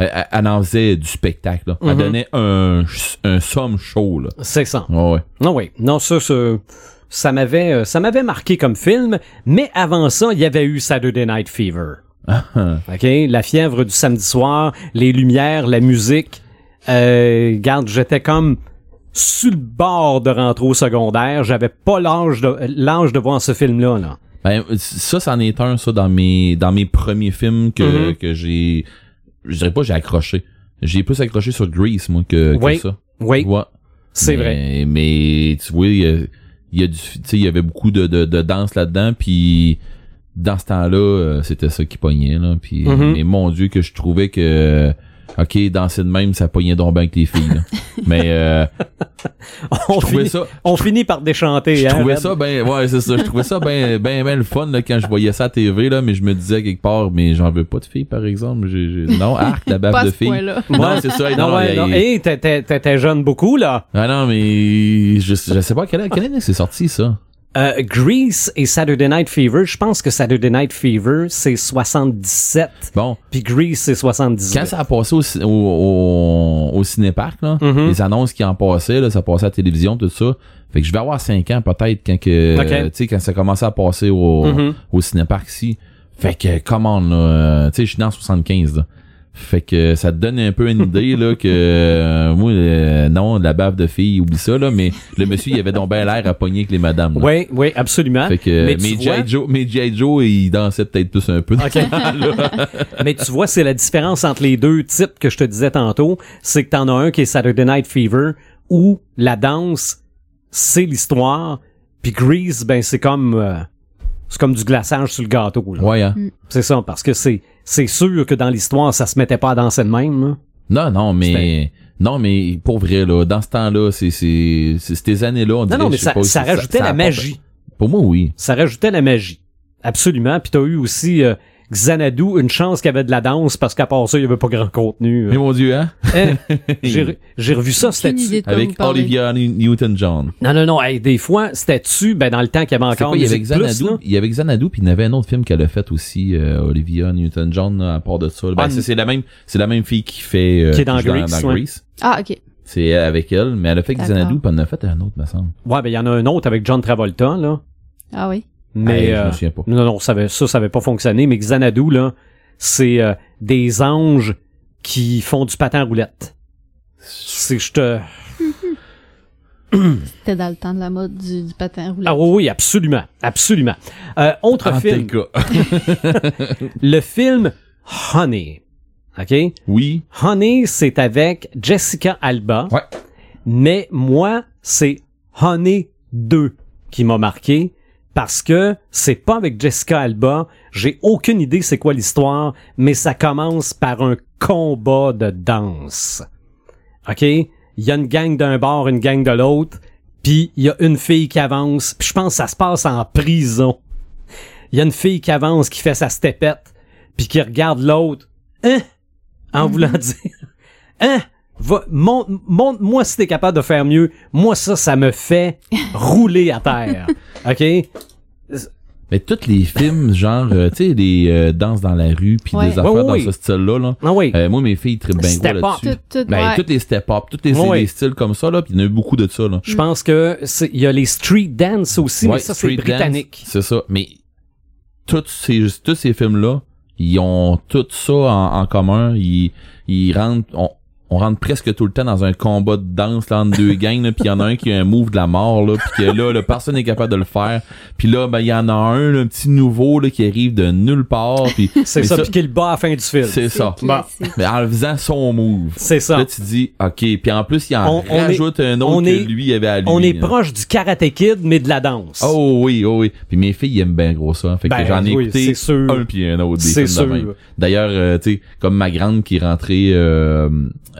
[0.00, 1.64] elle, elle- elle en faisait du spectacle.
[1.66, 1.78] Là.
[1.82, 1.98] Elle Mhm.
[1.98, 2.84] donnait un,
[3.24, 4.20] un somme show.
[4.20, 4.28] Là.
[4.42, 4.86] C'est ça.
[4.88, 5.20] Ouais, ouais.
[5.40, 5.70] Non, oui.
[5.78, 6.34] Non, ça, ça,
[7.08, 9.18] ça m'avait, euh, ça m'avait marqué comme film.
[9.46, 11.94] Mais avant ça, il y avait eu Saturday Night Fever.
[12.28, 13.06] OK?
[13.28, 16.42] La fièvre du samedi soir, les lumières, la musique.
[16.88, 18.56] Euh, garde, j'étais comme
[19.12, 21.42] sur le bord de rentrer au secondaire.
[21.44, 24.18] J'avais pas l'âge de, l'âge de voir ce film-là, là.
[24.44, 28.14] Ben, ça, c'en est un, ça, dans mes, dans mes premiers films que, Mhm.
[28.16, 28.84] que j'ai...
[29.44, 30.44] Je dirais pas j'ai accroché.
[30.82, 32.96] J'ai plus accroché sur Grease, moi, que, que ça.
[33.20, 33.62] Oui, Ouais.
[34.12, 34.84] c'est vrai.
[34.86, 36.12] Mais tu vois, il y a,
[36.72, 39.12] il y a du, tu sais, il y avait beaucoup de, de, de danse là-dedans,
[39.12, 39.78] puis
[40.36, 42.56] dans ce temps-là, euh, c'était ça qui pognait là.
[42.60, 43.12] Puis, Mhm.
[43.12, 44.92] mais mon Dieu que je trouvais que,
[45.38, 47.48] ok, danser de même, ça pognait donc bien avec les filles.
[47.54, 47.60] là.
[48.06, 48.66] mais euh,
[49.88, 52.22] On je trouvais finit, ça, on finit par déchanter, je hein, trouvais Red?
[52.22, 53.16] ça ben, ouais, c'est ça.
[53.16, 55.88] Je trouvais ça ben, ben, ben le fun là quand je voyais ça à TV
[55.90, 58.68] là, mais je me disais quelque part, mais j'en veux pas de filles par exemple.
[58.68, 60.52] J'ai, j'ai- non, arc la à de filles.
[60.70, 61.30] Non, c'est ça.
[61.36, 61.88] Non, Non, ouais, non.
[61.88, 63.86] Hey, t'étais, t'étais jeune beaucoup, là.
[63.94, 67.18] Ah non, mais je, je sais pas quelle, quelle année c'est sorti ça.
[67.56, 73.16] Euh, Grease et Saturday Night Fever, je pense que Saturday Night Fever, c'est 77, Bon,
[73.30, 74.56] puis Grease, c'est 78.
[74.56, 77.88] Quand ça a passé au, au, au, au cinéparc, là, Mhm.
[77.88, 80.36] les annonces qui en passaient, là, ça passait à la télévision, tout ça.
[80.72, 83.32] Fait que je vais avoir 5 ans peut-être quand que euh, tu sais quand ça
[83.32, 84.74] commençait à passer au, Mhm.
[84.92, 85.76] au cinéparc ici.
[86.16, 88.86] Fait que comment là, euh, tu sais je suis dans 75 là.
[89.32, 93.38] Fait que ça te donne un peu une idée là que euh, moi euh, non
[93.38, 96.26] la bave de fille oublie ça là mais le monsieur il avait donc bien l'air
[96.26, 97.14] à pogner avec les madames.
[97.14, 97.20] là.
[97.24, 98.26] Oui, oui, absolument.
[98.28, 99.28] Fait que Mais mais, tu vois- G.I.
[99.28, 99.96] Joe mais G.I.
[99.96, 101.54] Joe il dansait peut-être plus un peu.
[101.54, 101.78] OK.
[103.04, 106.18] Mais tu vois, c'est la différence entre les deux types que je te disais tantôt.
[106.42, 108.32] C'est que t'en as un qui est Saturday Night Fever,
[108.68, 110.02] où la danse,
[110.50, 111.60] c'est l'histoire,
[112.02, 113.34] puis Grease, ben c'est comme...
[113.34, 113.54] euh,
[114.28, 115.74] c'est comme du glaçage sur le gâteau.
[115.74, 115.82] là.
[115.82, 116.14] Ouais hein.
[116.48, 119.54] C'est ça, parce que c'est c'est sûr que dans l'histoire, ça se mettait pas à
[119.54, 120.20] danser de même.
[120.28, 120.36] là.
[120.70, 125.24] Non, non, mais non, mais pour vrai là, dans ce temps-là, c'est c'est c'est ces
[125.24, 127.40] années-là, on Non, dirait, non, mais ça, pas, ça rajoutait la magie.
[127.78, 128.32] Pour moi, oui.
[128.36, 129.40] Ça rajoutait la magie.
[129.82, 130.38] Absolument.
[130.40, 131.34] Puis t'as eu aussi euh,
[131.72, 134.24] Xanadu, une chance qu'il y avait de la danse, parce qu'à part ça, il y
[134.24, 135.26] avait pas grand contenu.
[135.30, 135.90] Mais mon Dieu, hein?
[136.14, 136.36] Hein?
[136.82, 138.70] J'ai re- j'ai revu ça, c'était Avec.
[138.80, 140.32] Olivia New- Newton-John.
[140.42, 140.82] Non, non, non.
[140.82, 143.26] hey, des fois, c'était-tu, ben, dans le temps qu'il y avait encore quoi, il y
[143.26, 145.44] avait Plus, Xanadu, il y avait Xanadu, puis il y en avait un autre film
[145.44, 148.48] qu'elle a fait aussi, euh, Olivia Newton-John, à part de ça.
[148.48, 151.00] Ben, Ah, c'est la même, c'est la même fille qui fait, euh, Qui est dans
[151.00, 151.64] Grease, ouais.
[152.00, 152.36] Ah, ok.
[152.64, 153.94] C'est avec elle, mais elle a fait.
[153.94, 155.50] Xanadu, puis elle en a fait un autre, me semble.
[155.66, 157.60] Ouais, ben, il y en a un autre avec John Travolta, là.
[158.12, 158.44] Ah oui.
[158.74, 159.62] Mais, Hey, je euh, me souviens pas.
[159.66, 162.14] non, non, ça, avait, ça, ça avait pas fonctionné, mais Xanadu, là,
[162.58, 164.36] c'est euh, des anges
[164.82, 166.36] qui font du patin à roulette.
[166.98, 167.98] C'est je te
[169.72, 172.10] C'était dans le temps de la mode du, du patin roulant.
[172.10, 173.74] ah oui, oui absolument absolument.
[174.18, 175.06] Euh, autre En film,
[176.82, 177.52] le film
[178.14, 178.62] Honey.
[179.18, 179.34] OK?
[179.68, 180.02] Oui.
[180.22, 182.68] Honey, c'est avec Jessica Alba.
[182.72, 182.80] Ouais.
[183.46, 185.00] Mais moi, c'est
[185.40, 186.56] Honey 2
[186.90, 187.72] qui m'a marqué
[188.14, 190.48] parce que c'est pas avec Jessica Alba.
[190.72, 196.22] J'ai aucune idée c'est quoi l'histoire, mais ça commence par un combat de danse.
[197.08, 197.22] OK?
[197.22, 199.78] Il y a une gang d'un bord, une gang de l'autre,
[200.22, 202.84] puis il y a une fille qui avance, puis je pense que ça se passe
[202.84, 203.78] en prison.
[204.72, 206.74] Il y a une fille qui avance, qui fait sa stepette,
[207.16, 208.28] puis qui regarde l'autre.
[208.62, 208.80] Hein?
[209.52, 210.48] En voulant dire.
[211.00, 211.20] Hein?
[211.60, 214.10] Va, montre, montre-moi si t'es capable de faire mieux.
[214.32, 215.58] Moi, ça, ça me fait
[215.94, 217.06] rouler à terre.
[217.48, 217.62] OK?
[219.12, 222.56] Mais tous les films, genre, euh, tu sais, des euh, danses dans la rue, puis
[222.56, 222.66] Ouais.
[222.70, 223.96] des affaires Ouais, dans ce style-là, là.
[224.04, 224.30] Ah oui.
[224.36, 225.96] Euh, moi, mes filles trippent bien gros là-dessus.
[226.08, 226.56] Tout, tout, Ben, ouais.
[226.62, 227.80] tous les step-up, tous les, Ouais.
[227.80, 229.60] les styles comme ça, là, puis il y en a eu beaucoup de ça, là.
[229.64, 233.42] Je pense que c'est, il y a les street dance aussi, mais ça, c'est britannique.
[233.44, 233.82] C'est ça.
[233.88, 234.06] Mais
[235.06, 236.62] tous ces, tous ces films-là,
[236.96, 239.16] ils ont tout ça en, en commun.
[239.16, 239.50] Ils,
[239.88, 240.70] ils rentrent, on,
[241.12, 244.02] on rentre presque tout le temps dans un combat de danse là, entre deux gangs,
[244.02, 245.74] là, puis il y en a un qui a un move de la mort, là,
[245.76, 247.62] puis que là, là, personne n'est capable de le faire.
[247.96, 250.54] Puis là, ben il y en a un, là, un petit nouveau là, qui arrive
[250.54, 251.44] de nulle part.
[251.54, 253.26] Puis C'est ça, puis qu'il bat à la fin du film.
[253.28, 253.74] C'est ça.
[253.76, 254.30] classique.
[254.36, 255.72] Mais en faisant son move.
[255.76, 256.18] C'est ça.
[256.18, 256.94] Là, tu dis, OK.
[257.22, 259.52] Puis en plus, il en On- on est- rajoute un autre on que est- lui
[259.52, 259.86] avait à lui.
[259.90, 260.26] On est là.
[260.26, 262.22] proche du Karate Kid, mais de la danse.
[262.24, 263.10] Oh oui, oh oui.
[263.28, 264.56] Puis mes filles ils aiment bien gros ça.
[264.58, 267.18] Fait que Ben, j'en ai oui, écouté un puis un autre des C'est films de
[267.20, 267.34] sûr.
[267.58, 270.48] D'ailleurs, euh, tu sais, comme ma grande qui est rentrée euh,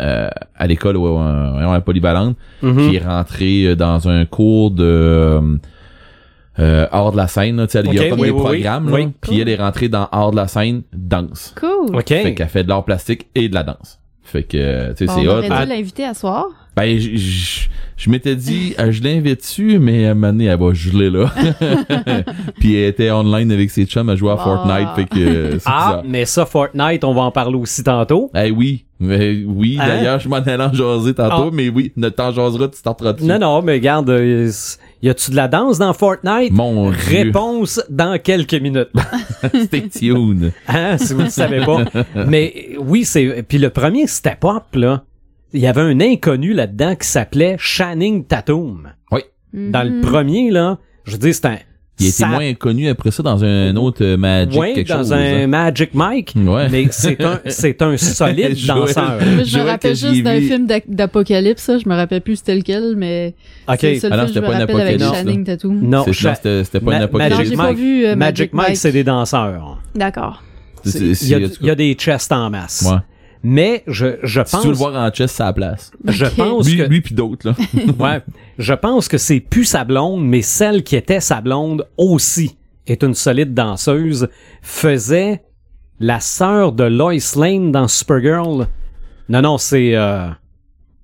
[0.01, 2.89] euh, à l'école ouais, ouais, ouais, à Polyvalente, Mhm.
[2.89, 5.41] qui est rentrée euh, dans un cours de euh,
[6.59, 8.41] euh, hors de la scène, là, tu sais, il y a comme oui, des oui,
[8.41, 9.01] programmes, oui.
[9.01, 9.13] là, Oui.
[9.21, 11.55] puis elle est rentrée dans hors de la scène, danse.
[11.59, 11.97] Cool.
[11.97, 12.09] OK.
[12.09, 14.00] Fait qu'elle fait de l'art plastique et de la danse.
[14.23, 15.37] Fait que, tu sais, Bon, c'est on hot.
[15.39, 15.65] aurait Ah.
[15.67, 16.47] dû l'inviter à soir.
[16.77, 20.45] Ben, je, je, je m'étais dit, euh, je l'invite dessus, mais à un moment donné,
[20.45, 21.33] elle va geler là.
[22.61, 24.45] Puis elle était online avec ses chums à jouer à Ah.
[24.45, 26.03] Fortnite, fait que euh, c'est Ah, bizarre.
[26.07, 28.31] mais ça, Fortnite, on va en parler aussi tantôt.
[28.37, 29.87] Eh oui, mais oui, Hein?
[29.89, 31.51] d'ailleurs, je m'en allais en jaser tantôt, Ah.
[31.53, 32.81] mais oui, notre temps jasera, tu
[33.15, 33.25] dessus.
[33.27, 34.51] Non, non, mais regarde, euh,
[35.03, 36.53] y a-tu de la danse dans Fortnite?
[36.53, 38.91] Mon Dieu, Réponse dans quelques minutes.
[39.65, 40.53] stay tuned.
[40.69, 41.85] Hein, si vous ne le savez pas.
[42.27, 43.43] Mais oui, c'est.
[43.43, 45.05] Puis le premier Step Up, là,
[45.53, 48.93] il y avait un inconnu là-dedans qui s'appelait Channing Tatum.
[49.53, 50.01] Dans le Mhm.
[50.03, 51.59] premier, là, je veux dire, c'est un.
[52.01, 54.89] Il a été ça- moins connu après ça dans un autre euh, Magic Ouais, quelque
[54.89, 55.13] dans chose.
[55.13, 55.47] un hein.
[55.47, 56.35] Magic Mike.
[56.37, 56.69] Ouais.
[56.71, 59.19] Mais c'est un, c'est un solide danseur.
[59.45, 61.79] Je me rappelle juste d'un vu- film d'apocalypse, ça.
[61.79, 63.35] Je me rappelle plus c'était lequel, mais
[63.69, 63.77] OK.
[63.81, 65.19] c'est le seul Ah non, film que je c'était me pas un rappelle avec apocalypse,
[65.19, 65.81] Channing Tatum.
[65.83, 67.37] Non, C'est- Cha- non, c'était c'était pas Ma- une Non, apocalypse.
[67.37, 67.79] j'ai Magic pas Mike.
[67.79, 69.79] vu euh, Magic Mike, c'est des danseurs.
[69.95, 70.43] D'accord.
[70.85, 71.13] Il
[71.63, 72.87] y, y a des chests en masse.
[72.91, 72.97] Ouais.
[73.43, 75.91] Mais je, je Si tu veux le pense, voir en chess, la place.
[76.05, 77.55] je pense Lui, que, lui puis d'autres, là.
[77.99, 78.21] ouais,
[78.59, 83.03] je pense que c'est plus sa blonde, mais celle qui était sa blonde aussi est
[83.03, 84.29] une solide danseuse,
[84.61, 85.43] faisait
[86.01, 88.67] la sœur de Lois Lane dans Supergirl.
[89.29, 90.29] Non, non, c'est, euh,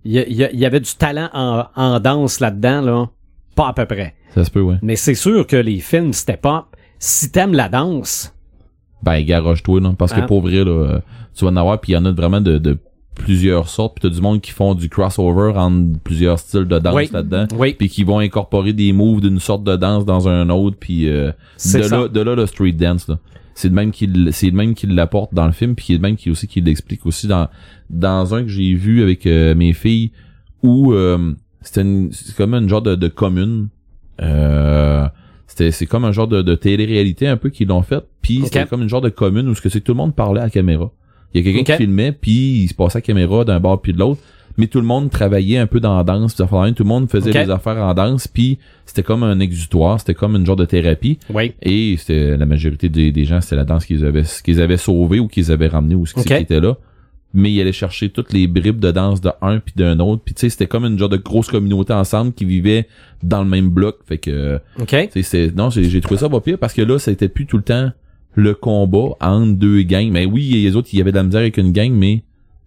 [0.05, 3.07] il y, y a- il y avait du talent en, en danse là-dedans, là.
[3.55, 4.15] Pas à peu près.
[4.35, 4.77] Ça se peut, ouais.
[4.83, 6.65] Mais c'est sûr que les films Step Up,
[6.99, 8.35] si t'aimes la danse,
[9.07, 9.95] Ben, garoche-toi, là.
[9.97, 10.27] Parce que Hein?
[10.27, 11.01] pour vrai, là,
[11.35, 12.77] tu vas en avoir, puis il y en a vraiment de, de
[13.15, 16.95] plusieurs sortes, puis t'as du monde qui font du crossover entre plusieurs styles de danse
[16.95, 17.09] Oui.
[17.13, 17.47] là-dedans.
[17.57, 21.09] oui, Puis qui vont incorporer des moves d'une sorte de danse dans un autre, puis
[21.09, 21.97] euh, C'est de ça.
[22.03, 23.19] là, de là le street dance, là.
[23.55, 26.17] C'est le même qu'il, c'est le même qui l'apporte dans le film, puis le même
[26.17, 27.49] qui aussi qui l'explique aussi dans
[27.89, 30.11] dans un que j'ai vu avec euh, mes filles
[30.63, 33.69] où euh, c'était une- c'est comme une genre de, de commune.
[34.21, 35.07] Euh,
[35.47, 38.67] c'était c'est comme un genre de, de télé-réalité un peu qu'ils l'ont fait, puis c'était
[38.67, 40.45] comme une genre de commune où ce que c'est que tout le monde parlait à
[40.45, 40.91] la caméra.
[41.35, 43.81] Il y a quelqu'un qui filmait, puis il se passait à la caméra d'un bord
[43.83, 44.21] puis de l'autre,
[44.59, 47.45] mais tout le monde travaillait un peu dans la danse, tout le monde faisait Ok.
[47.47, 51.19] des affaires en danse, puis c'était comme un exutoire, c'était comme une genre de thérapie,
[51.31, 51.53] oui.
[51.63, 55.21] et c'était la majorité des, des gens, c'était la danse qu'ils avaient qu'ils avaient sauvé
[55.21, 56.77] ou qu'ils avaient ramené ou ce qui était là.
[57.35, 60.35] Mais ils allaient chercher toutes les bribes de danse de un puis d'un autre, puis
[60.35, 62.89] tu sais c'était comme une genre de grosse communauté ensemble qui vivait
[63.23, 64.89] dans le même bloc, fait que OK.
[64.89, 67.59] tu sais, c'est non, j'ai trouvé ça pas pire parce que là, c'était plus tout
[67.59, 67.91] le temps
[68.37, 70.11] le combat entre deux gangs.
[70.13, 72.23] Mais oui, les autres, il y avait de la misère avec une gang, mais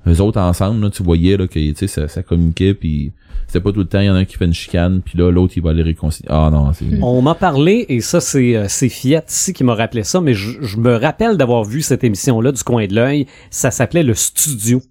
[0.07, 3.11] eux autres ensemble, là, tu voyais là que tu sais, ça, ça communiquait, puis
[3.47, 5.17] c'était pas tout le temps, il y en a un qui fait une chicane, puis
[5.17, 6.27] là, l'autre, il va les réconcilier.
[6.31, 6.85] Ah non, c'est...
[7.01, 10.33] On m'a parlé, et ça, c'est euh, c'est Fiat ici qui m'a rappelé ça, mais
[10.33, 13.27] je, je me rappelle d'avoir vu cette émission-là du coin de l'œil.
[13.49, 14.81] Ça s'appelait Le Studio.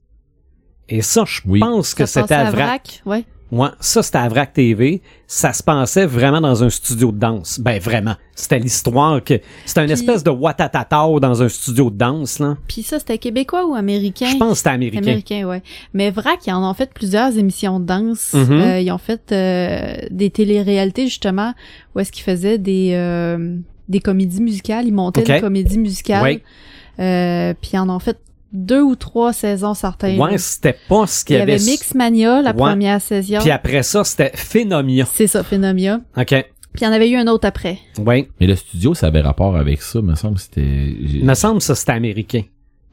[0.89, 1.61] Et ça, je Oui.
[1.61, 3.03] pense que c'était à Vrac.
[3.07, 3.25] Ouais.
[3.51, 5.01] Moi, ça, c'était à Vrac TV.
[5.27, 7.59] Ça se passait vraiment dans un studio de danse.
[7.61, 8.15] Ben, vraiment.
[8.35, 9.41] C'était l'histoire que...
[9.65, 12.57] C'était une espèce de Watatatao dans un studio de danse, là.
[12.69, 14.27] Puis ça, c'était québécois ou américain?
[14.31, 15.03] Je pense que c'était américain.
[15.03, 15.63] Américain, ouais.
[15.95, 18.35] Mais Vrac, ils en ont fait plusieurs émissions de danse.
[18.35, 18.53] Mhm.
[18.53, 21.55] Euh, ils ont fait euh, des téléréalités, justement,
[21.95, 23.57] où est-ce qu'ils faisaient des, euh,
[23.89, 24.87] des comédies musicales.
[24.87, 25.27] Ils montaient Ok.
[25.27, 26.23] des comédies musicales.
[26.23, 26.43] Oui.
[27.01, 28.19] Euh, puis ils en ont fait
[28.53, 30.17] deux ou trois saisons certains.
[30.19, 31.55] Ouais, c'était pas ce Il qu'il y y avait...
[31.55, 32.57] avait Mixmania, la Ouais.
[32.57, 33.39] première saison.
[33.41, 35.07] Puis après ça, c'était Phénomia.
[35.13, 36.01] C'est ça, Phénomia.
[36.17, 36.27] OK.
[36.27, 37.79] Puis il y en avait eu un autre après.
[37.99, 38.29] Oui.
[38.41, 40.63] Mais le studio, ça avait rapport avec ça, me semble que c'était...
[40.63, 42.43] Il me semble que ça, c'était américain.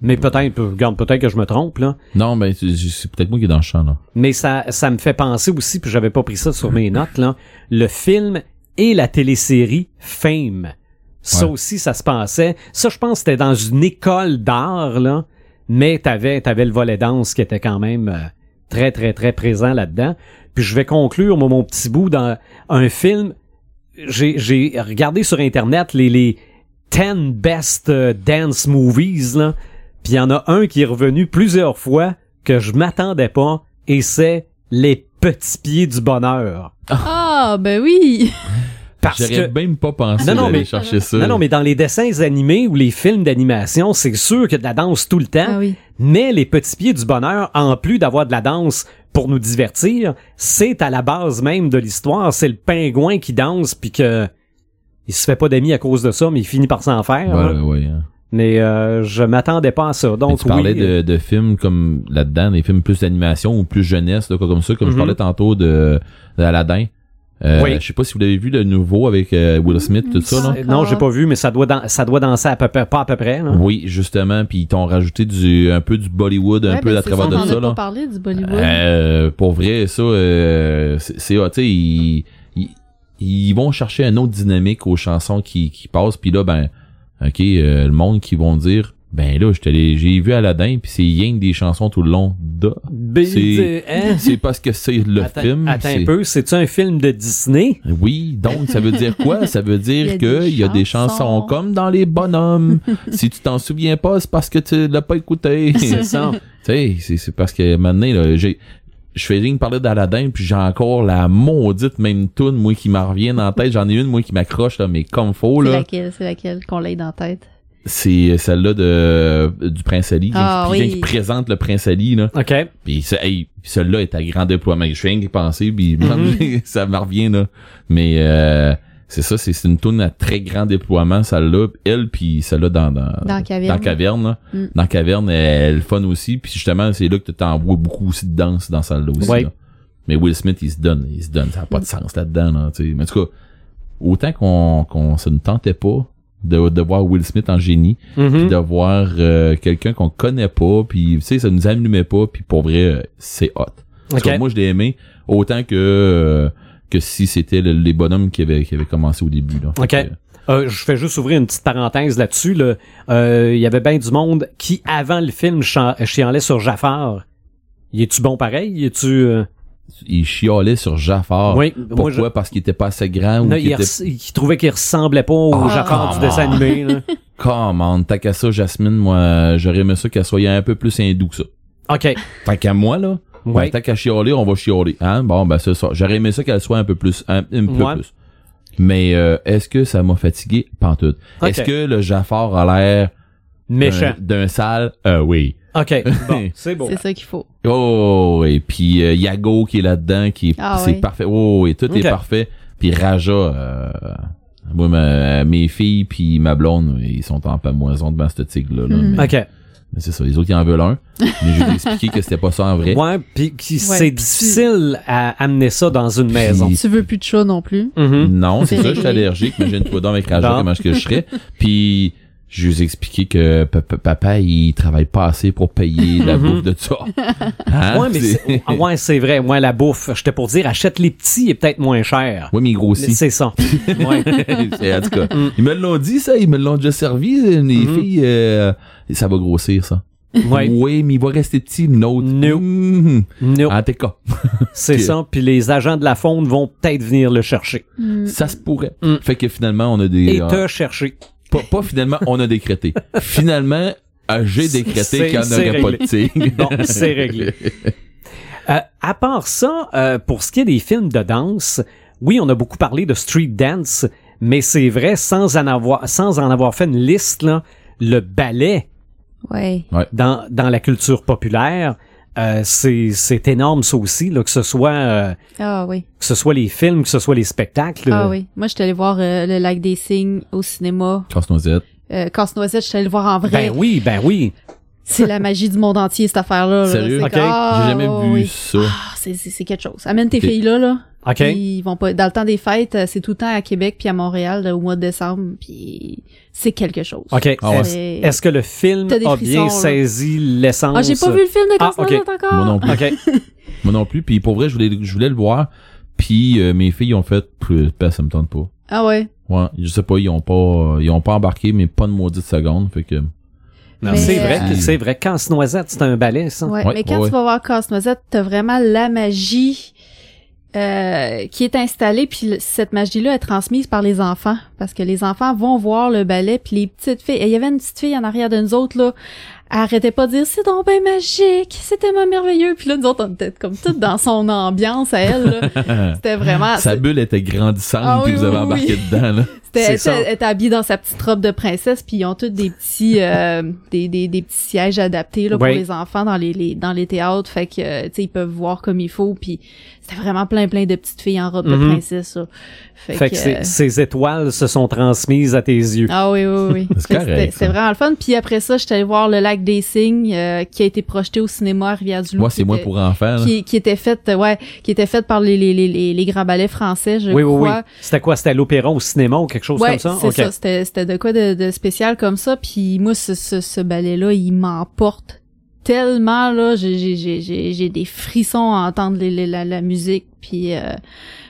[0.01, 1.95] Mais peut-être, regarde, peut-être que je me trompe, là.
[2.15, 3.97] Non, ben, c'est peut-être moi qui est dans le champ, là.
[4.13, 7.17] Mais ça, ça me fait penser aussi, puis j'avais pas pris ça sur mes notes,
[7.17, 7.35] là,
[7.69, 8.41] le film
[8.77, 10.73] et la télésérie Fame.
[11.21, 11.51] Ça Ouais.
[11.53, 12.55] aussi, ça se passait.
[12.73, 15.25] Ça, je pense que c'était dans une école d'art, là,
[15.67, 18.27] mais t'avais, t'avais le volet danse qui était quand même euh,
[18.69, 20.15] très, très, très présent là-dedans.
[20.53, 22.37] Puis je vais conclure, moi, mon petit bout, dans
[22.69, 23.33] un film.
[24.07, 26.37] J'ai, j'ai regardé sur Internet les, les
[26.91, 29.55] 10 best euh, dance movies, là.
[30.03, 33.63] Puis il y en a un qui est revenu plusieurs fois que je m'attendais pas,
[33.87, 36.75] et c'est Les Petits Pieds du Bonheur.
[36.89, 38.31] Ah, ben oui!
[39.09, 39.53] Parce J'aurais que...
[39.53, 41.17] même pas pensé Non, non, d'aller mais- chercher ça.
[41.17, 44.55] Non, non, mais dans les dessins animés ou les films d'animation, c'est sûr qu'il y
[44.55, 45.45] a de la danse tout le temps.
[45.47, 45.75] Ah oui.
[45.99, 50.13] Mais les petits pieds du bonheur, en plus d'avoir de la danse pour nous divertir,
[50.35, 52.33] c'est à la base même de l'histoire.
[52.33, 54.27] C'est le pingouin qui danse puis que
[55.07, 57.27] il se fait pas d'amis à cause de ça, mais il finit par s'en faire.
[57.27, 57.63] Ouais, là.
[57.63, 58.01] ouais, hein.
[58.31, 60.09] Mais euh, je m'attendais pas à ça.
[60.11, 63.63] Mais Donc tu parlais oui, de, de films comme là-dedans, des films plus d'animation ou
[63.63, 64.97] plus jeunesse, là, comme ça, comme je Mhm.
[64.99, 65.99] parlais tantôt de,
[66.37, 66.85] de Aladdin.
[67.45, 67.77] Euh, Oui.
[67.79, 70.53] Je sais pas si vous l'avez vu le nouveau avec euh, Will Smith, tout ça.
[70.53, 70.63] Là.
[70.63, 73.05] non, j'ai pas vu, mais ça doit ça doit danser à peu près, pas à
[73.05, 73.41] peu près.
[73.43, 73.51] Là.
[73.57, 76.97] Oui, justement, puis ils t'ont rajouté du un peu du Bollywood, un Ouais, peu ben,
[76.97, 78.49] à travers ça, de on en ça a pas parlé du Bollywood.
[78.53, 82.69] Euh, pour vrai, ça, euh, c'est, ah, tu sais, ils, ils,
[83.19, 86.69] ils vont chercher un autre dynamique aux chansons qui, qui passent, puis là, ben,
[87.21, 91.39] ok, euh, le monde qui vont dire, ben là, j'ai vu Aladdin, puis c'est que
[91.39, 92.35] des chansons tout le long.
[92.39, 92.73] Da.
[93.23, 94.15] C'est hein?
[94.17, 95.67] C'est parce que c'est le attends, film.
[95.67, 97.79] Attends c'est- un peu, c'est-tu un film de Disney?
[98.01, 99.47] Oui, donc ça veut dire quoi?
[99.47, 102.79] Ça veut dire a que des il y a des chansons comme dans les bonhommes.
[103.11, 105.73] si tu t'en souviens pas, c'est parce que tu l'as pas écouté.
[105.77, 106.31] C'est ça.
[106.33, 108.57] Tu sais, c'est, c'est parce que maintenant, là, j'ai,
[109.13, 112.89] je fais rien que parler d'Aladin, puis j'ai encore la maudite même tune, moi, qui
[112.89, 113.71] m'en revient dans la tête.
[113.71, 115.77] J'en ai une, moi, qui m'accroche, là, mais comme faux, c'est là.
[115.77, 117.47] laquelle, c'est laquelle qu'on l'ait dans la tête?
[117.87, 120.31] C'est celle-là de, du Prince Ali.
[120.33, 120.91] Ah, qui, vient oui.
[120.93, 122.31] qui présente le Prince Ali, là.
[122.33, 122.53] OK.
[122.83, 124.85] Puis ça, hey, celle-là est à grand déploiement.
[124.91, 126.61] Je rien que penser, puis Mhm.
[126.63, 127.45] ça me revient, là.
[127.89, 128.73] Mais, euh,
[129.07, 131.67] c'est ça, c'est, c'est une tune à très grand déploiement, celle-là.
[131.83, 133.75] Elle, puis celle-là dans, dans, Dans Caverne.
[133.75, 134.39] Dans Caverne, là.
[134.51, 134.65] Mm.
[134.73, 136.37] Dans Caverne, elle, elle est le fun aussi.
[136.37, 139.29] Puis justement, c'est là que tu t'envoies beaucoup aussi de danse dans celle-là aussi.
[139.29, 139.43] Ouais.
[139.43, 139.51] là.
[140.07, 141.49] Mais Will Smith, il se donne, il se donne.
[141.51, 142.93] Ça n'a pas de sens là-dedans, là, tu sais.
[142.95, 143.31] Mais en tout cas,
[143.99, 146.07] autant qu'on, qu'on se ne tentait pas
[146.47, 148.31] de, de voir Will Smith en génie, Mhm.
[148.31, 152.27] puis de voir euh, quelqu'un qu'on connaît pas, puis tu sais, ça nous allumait pas,
[152.27, 153.65] puis pour vrai, euh, c'est hot.
[154.21, 154.39] Cas, Ok.
[154.39, 156.49] moi, je l'ai aimé autant que euh,
[156.89, 159.59] que si c'était le- les bonhommes qui avaient, qui avaient commencé au début.
[159.63, 159.73] Là.
[159.79, 159.87] Ok.
[159.89, 160.09] que,
[160.47, 162.53] Euh, je fais juste ouvrir une petite parenthèse là-dessus.
[162.53, 162.75] là.
[163.09, 167.25] Euh, Il y avait bien du monde qui, avant le film, chialait sur Jafar.
[167.91, 168.69] Y est-tu bon pareil?
[168.71, 169.27] Y est-tu...
[170.07, 171.55] il chialait sur Jafar.
[171.55, 172.11] Oui, Pourquoi?
[172.11, 173.83] je- Parce qu'il était pas assez grand ou Non, qu'il il, était...
[173.83, 176.83] res- il trouvait qu'il ressemblait pas au Ah, Jafar du dessin animé.
[176.83, 177.01] là.
[177.37, 178.01] Comment?
[178.03, 181.35] T'as qu'à ça, Jasmine, moi, j'aurais aimé ça qu'elle soit un peu plus hindou que
[181.35, 181.43] ça.
[181.89, 182.15] OK.
[182.45, 183.65] Tant qu'à moi, là, Ouais.
[183.65, 184.97] ben, tant qu'à chialer, on va chialer.
[185.01, 185.23] Hein?
[185.23, 185.89] Bon, ben, c'est ça.
[185.91, 187.95] J'aurais aimé ça qu'elle soit un peu plus, un, un peu Ouais.
[187.95, 188.13] plus.
[188.79, 190.67] Mais, euh, est-ce que ça m'a fatigué?
[190.79, 191.17] Pantoute.
[191.41, 191.49] Ok.
[191.49, 193.09] Est-ce que le Jafar a l'air
[193.69, 194.13] Méchant.
[194.19, 194.93] d'un d'un sale?
[195.05, 195.55] Euh, oui.
[195.75, 196.03] OK.
[196.29, 196.87] Bon, c'est bon.
[196.89, 197.45] C'est ça qu'il faut.
[197.67, 200.99] Oh, et puis euh, Yago qui est là-dedans, qui est, Ah c'est oui.
[200.99, 201.25] parfait.
[201.27, 202.47] Oh, et tout est parfait.
[202.79, 203.91] Puis Raja, euh,
[204.73, 208.87] moi, ma- mes filles puis ma blonde, ils sont en pamoison devant ce tigre-là.
[208.87, 208.95] là.
[209.01, 209.47] Mais, OK.
[209.97, 210.97] c'est ça, les autres, ils en veulent un.
[211.21, 212.95] Mais je vais expliquer que c'était pas ça en vrai.
[212.95, 216.69] Ouais, puis Ouais, c'est difficile à amener ça dans une maison.
[216.69, 217.91] Tu veux plus de chat non plus.
[217.95, 218.27] Mhm.
[218.31, 219.53] Non, c'est ça, je suis allergique.
[219.59, 221.25] Imagine-toi donc avec Raja, comment est-ce que je serais.
[221.59, 222.13] Puis,
[222.57, 226.37] je lui ai expliqué que pa- pa- papa, il travaille pas assez pour payer la
[226.37, 226.43] Mhm.
[226.49, 226.97] bouffe de ça.
[227.67, 227.99] Hein?
[227.99, 229.41] Ouais, mais C'est- c'est, ah ouais, c'est vrai.
[229.41, 232.49] Moi, la bouffe, j'étais pour dire, achète les petits et peut-être moins cher.
[232.53, 233.11] Oui, mais il grossit.
[233.13, 233.53] C'est ça.
[233.87, 234.23] Ouais.
[234.79, 235.51] C'est- en tout cas, Mm.
[235.57, 236.37] ils me l'ont dit, ça.
[236.37, 237.41] Ils me l'ont déjà servi.
[237.41, 237.99] Les Mhm.
[237.99, 238.71] filles, euh,
[239.11, 240.03] ça va grossir, ça.
[240.49, 240.69] Ouais.
[240.69, 241.87] Oui, mais il va rester petit.
[241.87, 242.21] No.
[242.21, 244.15] No, En tout cas,
[244.73, 245.25] c'est ça.
[245.29, 247.85] Puis les agents de la fonte vont peut-être venir le chercher.
[247.97, 248.25] Mm.
[248.27, 248.91] ça se pourrait.
[249.01, 249.15] Mm.
[249.21, 250.23] Fait que finalement, on a des...
[250.25, 251.15] Et euh, te chercher.
[251.59, 252.93] Pas, pas finalement, on a décrété.
[253.19, 253.93] finalement,
[254.31, 256.47] euh, j'ai décrété qu'il n'y en aurait pas de tigre.
[256.57, 257.53] Bon, c'est réglé.
[258.67, 261.83] Euh, à part ça, euh, pour ce qui est des films de danse,
[262.19, 264.07] oui, on a beaucoup parlé de street dance,
[264.41, 267.61] mais c'est vrai, sans en avoir, sans en avoir fait une liste, là,
[268.01, 268.89] le ballet
[269.51, 269.85] Ouais.
[270.13, 271.95] dans, dans la culture populaire,
[272.37, 276.05] euh, c'est, c'est énorme ça aussi, là, que ce soit euh, Ah oui.
[276.19, 278.11] que ce soit les films, que ce soit les spectacles.
[278.11, 278.47] Ah oui.
[278.55, 281.23] Moi, j'étais allée voir euh, le Lac des Cygnes au cinéma.
[281.29, 281.83] Casse-noisette.
[282.11, 283.49] Euh, Casse-Noisette, j'étais allée le voir en vrai.
[283.49, 284.53] Ben oui, ben oui.
[285.07, 286.81] C'est la magie du monde entier, cette affaire-là.
[286.85, 286.91] là.
[286.91, 287.19] Sérieux?
[287.19, 287.31] C'est Ok.
[287.33, 288.47] comme- Ah, J'ai jamais ouais, vu oui.
[288.51, 288.79] ça.
[288.81, 290.05] Ah, c'est, quelque chose.
[290.05, 290.99] Amène tes filles là, là.
[291.25, 291.37] OK.
[291.37, 292.13] Puis Ils vont pas.
[292.13, 294.63] Dans le temps des fêtes, euh, c'est tout le temps à Québec puis à Montréal
[294.63, 295.55] là, au mois de décembre.
[295.59, 297.25] Puis c'est quelque chose.
[297.31, 297.57] OK.
[297.61, 298.19] Ah ouais.
[298.21, 299.69] Est-ce, que le film a frissons, bien là.
[299.69, 300.95] saisi l'essence?
[300.97, 302.53] Ah, j'ai pas vu le film de Ah, Casse-Noisette encore?
[302.53, 302.91] Moi non plus.
[302.91, 303.13] OK.
[303.83, 304.21] Moi non plus.
[304.21, 305.69] Puis pour vrai, je voulais, je voulais le voir.
[306.17, 308.69] Puis euh, mes filles ont fait, plus, ben, ça me tente pas.
[308.89, 309.27] Ah ouais?
[309.49, 312.43] Ouais, je sais pas, ils ont pas, ils ont pas embarqué, mais pas de maudite
[312.43, 312.89] seconde.
[312.91, 313.21] Fait que,
[314.15, 315.15] c'est vrai, euh, que c'est vrai.
[315.15, 316.67] Casse-noisette, c'est un ballet, ça.
[316.67, 319.93] Ouais, Ouais, mais quand ouais, tu vas voir Casse-Noisette, t'as vraiment la magie
[320.75, 325.23] euh, qui est installée, puis cette magie-là est transmise par les enfants, parce que les
[325.23, 327.97] enfants vont voir le ballet, puis les petites filles, et il y avait une petite
[327.97, 329.13] fille en arrière de nous autres, là,
[329.71, 333.05] elle arrêtait pas de dire «c'est donc ben magique, c'est tellement merveilleux», puis là, nous
[333.05, 336.13] autres, on était comme toutes dans son ambiance à elle, là.
[336.15, 336.77] C'était vraiment...
[336.77, 338.99] sa bulle était grandissante, Ah puis oui, vous avez embarqué oui.
[339.09, 339.43] dedans, là.
[339.79, 342.69] C'était, elle, était- habillée dans sa petite robe de princesse, puis ils ont tous des
[342.69, 343.61] petits, euh,
[343.91, 347.07] des, des, des petits sièges adaptés là, pour les enfants dans les, les dans les
[347.07, 349.59] théâtres, fait que tu sais ils peuvent voir comme il faut, puis
[350.07, 351.91] c'était vraiment plein plein de petites filles en robe de Mhm.
[351.91, 352.35] princesse.
[352.35, 352.45] Là.
[352.95, 356.07] Fait, Fait que euh, ces étoiles se sont transmises à tes yeux.
[356.09, 356.87] ah oui, oui, oui.
[356.97, 358.13] C'était vraiment le fun.
[358.19, 361.39] Puis après ça, j'étais allée voir Le Lac des Cygnes, euh, qui a été projeté
[361.41, 362.39] au cinéma à Rivière-du-Loup.
[362.39, 363.43] Moi, c'est était- pour enfants, là.
[363.45, 366.25] Qui, qui était fait, euh, ouais, qui était fait par les, les, les, les, les
[366.25, 367.67] grands ballets français, je oui, oui, oui.
[367.69, 367.83] crois.
[368.01, 368.35] C'était quoi?
[368.35, 370.17] C'était à l'opéra au cinéma ou quelque chose Ouais, comme ça?
[370.21, 370.33] c'est OK.
[370.35, 370.51] ça.
[370.51, 372.55] C'était, c'était de quoi de, de spécial comme ça.
[372.57, 375.41] Puis moi, ce, ce, ce ballet-là, il m'emporte
[375.85, 376.75] tellement là.
[376.75, 380.25] J'ai, des frissons à entendre la musique.
[380.41, 380.93] Puis euh,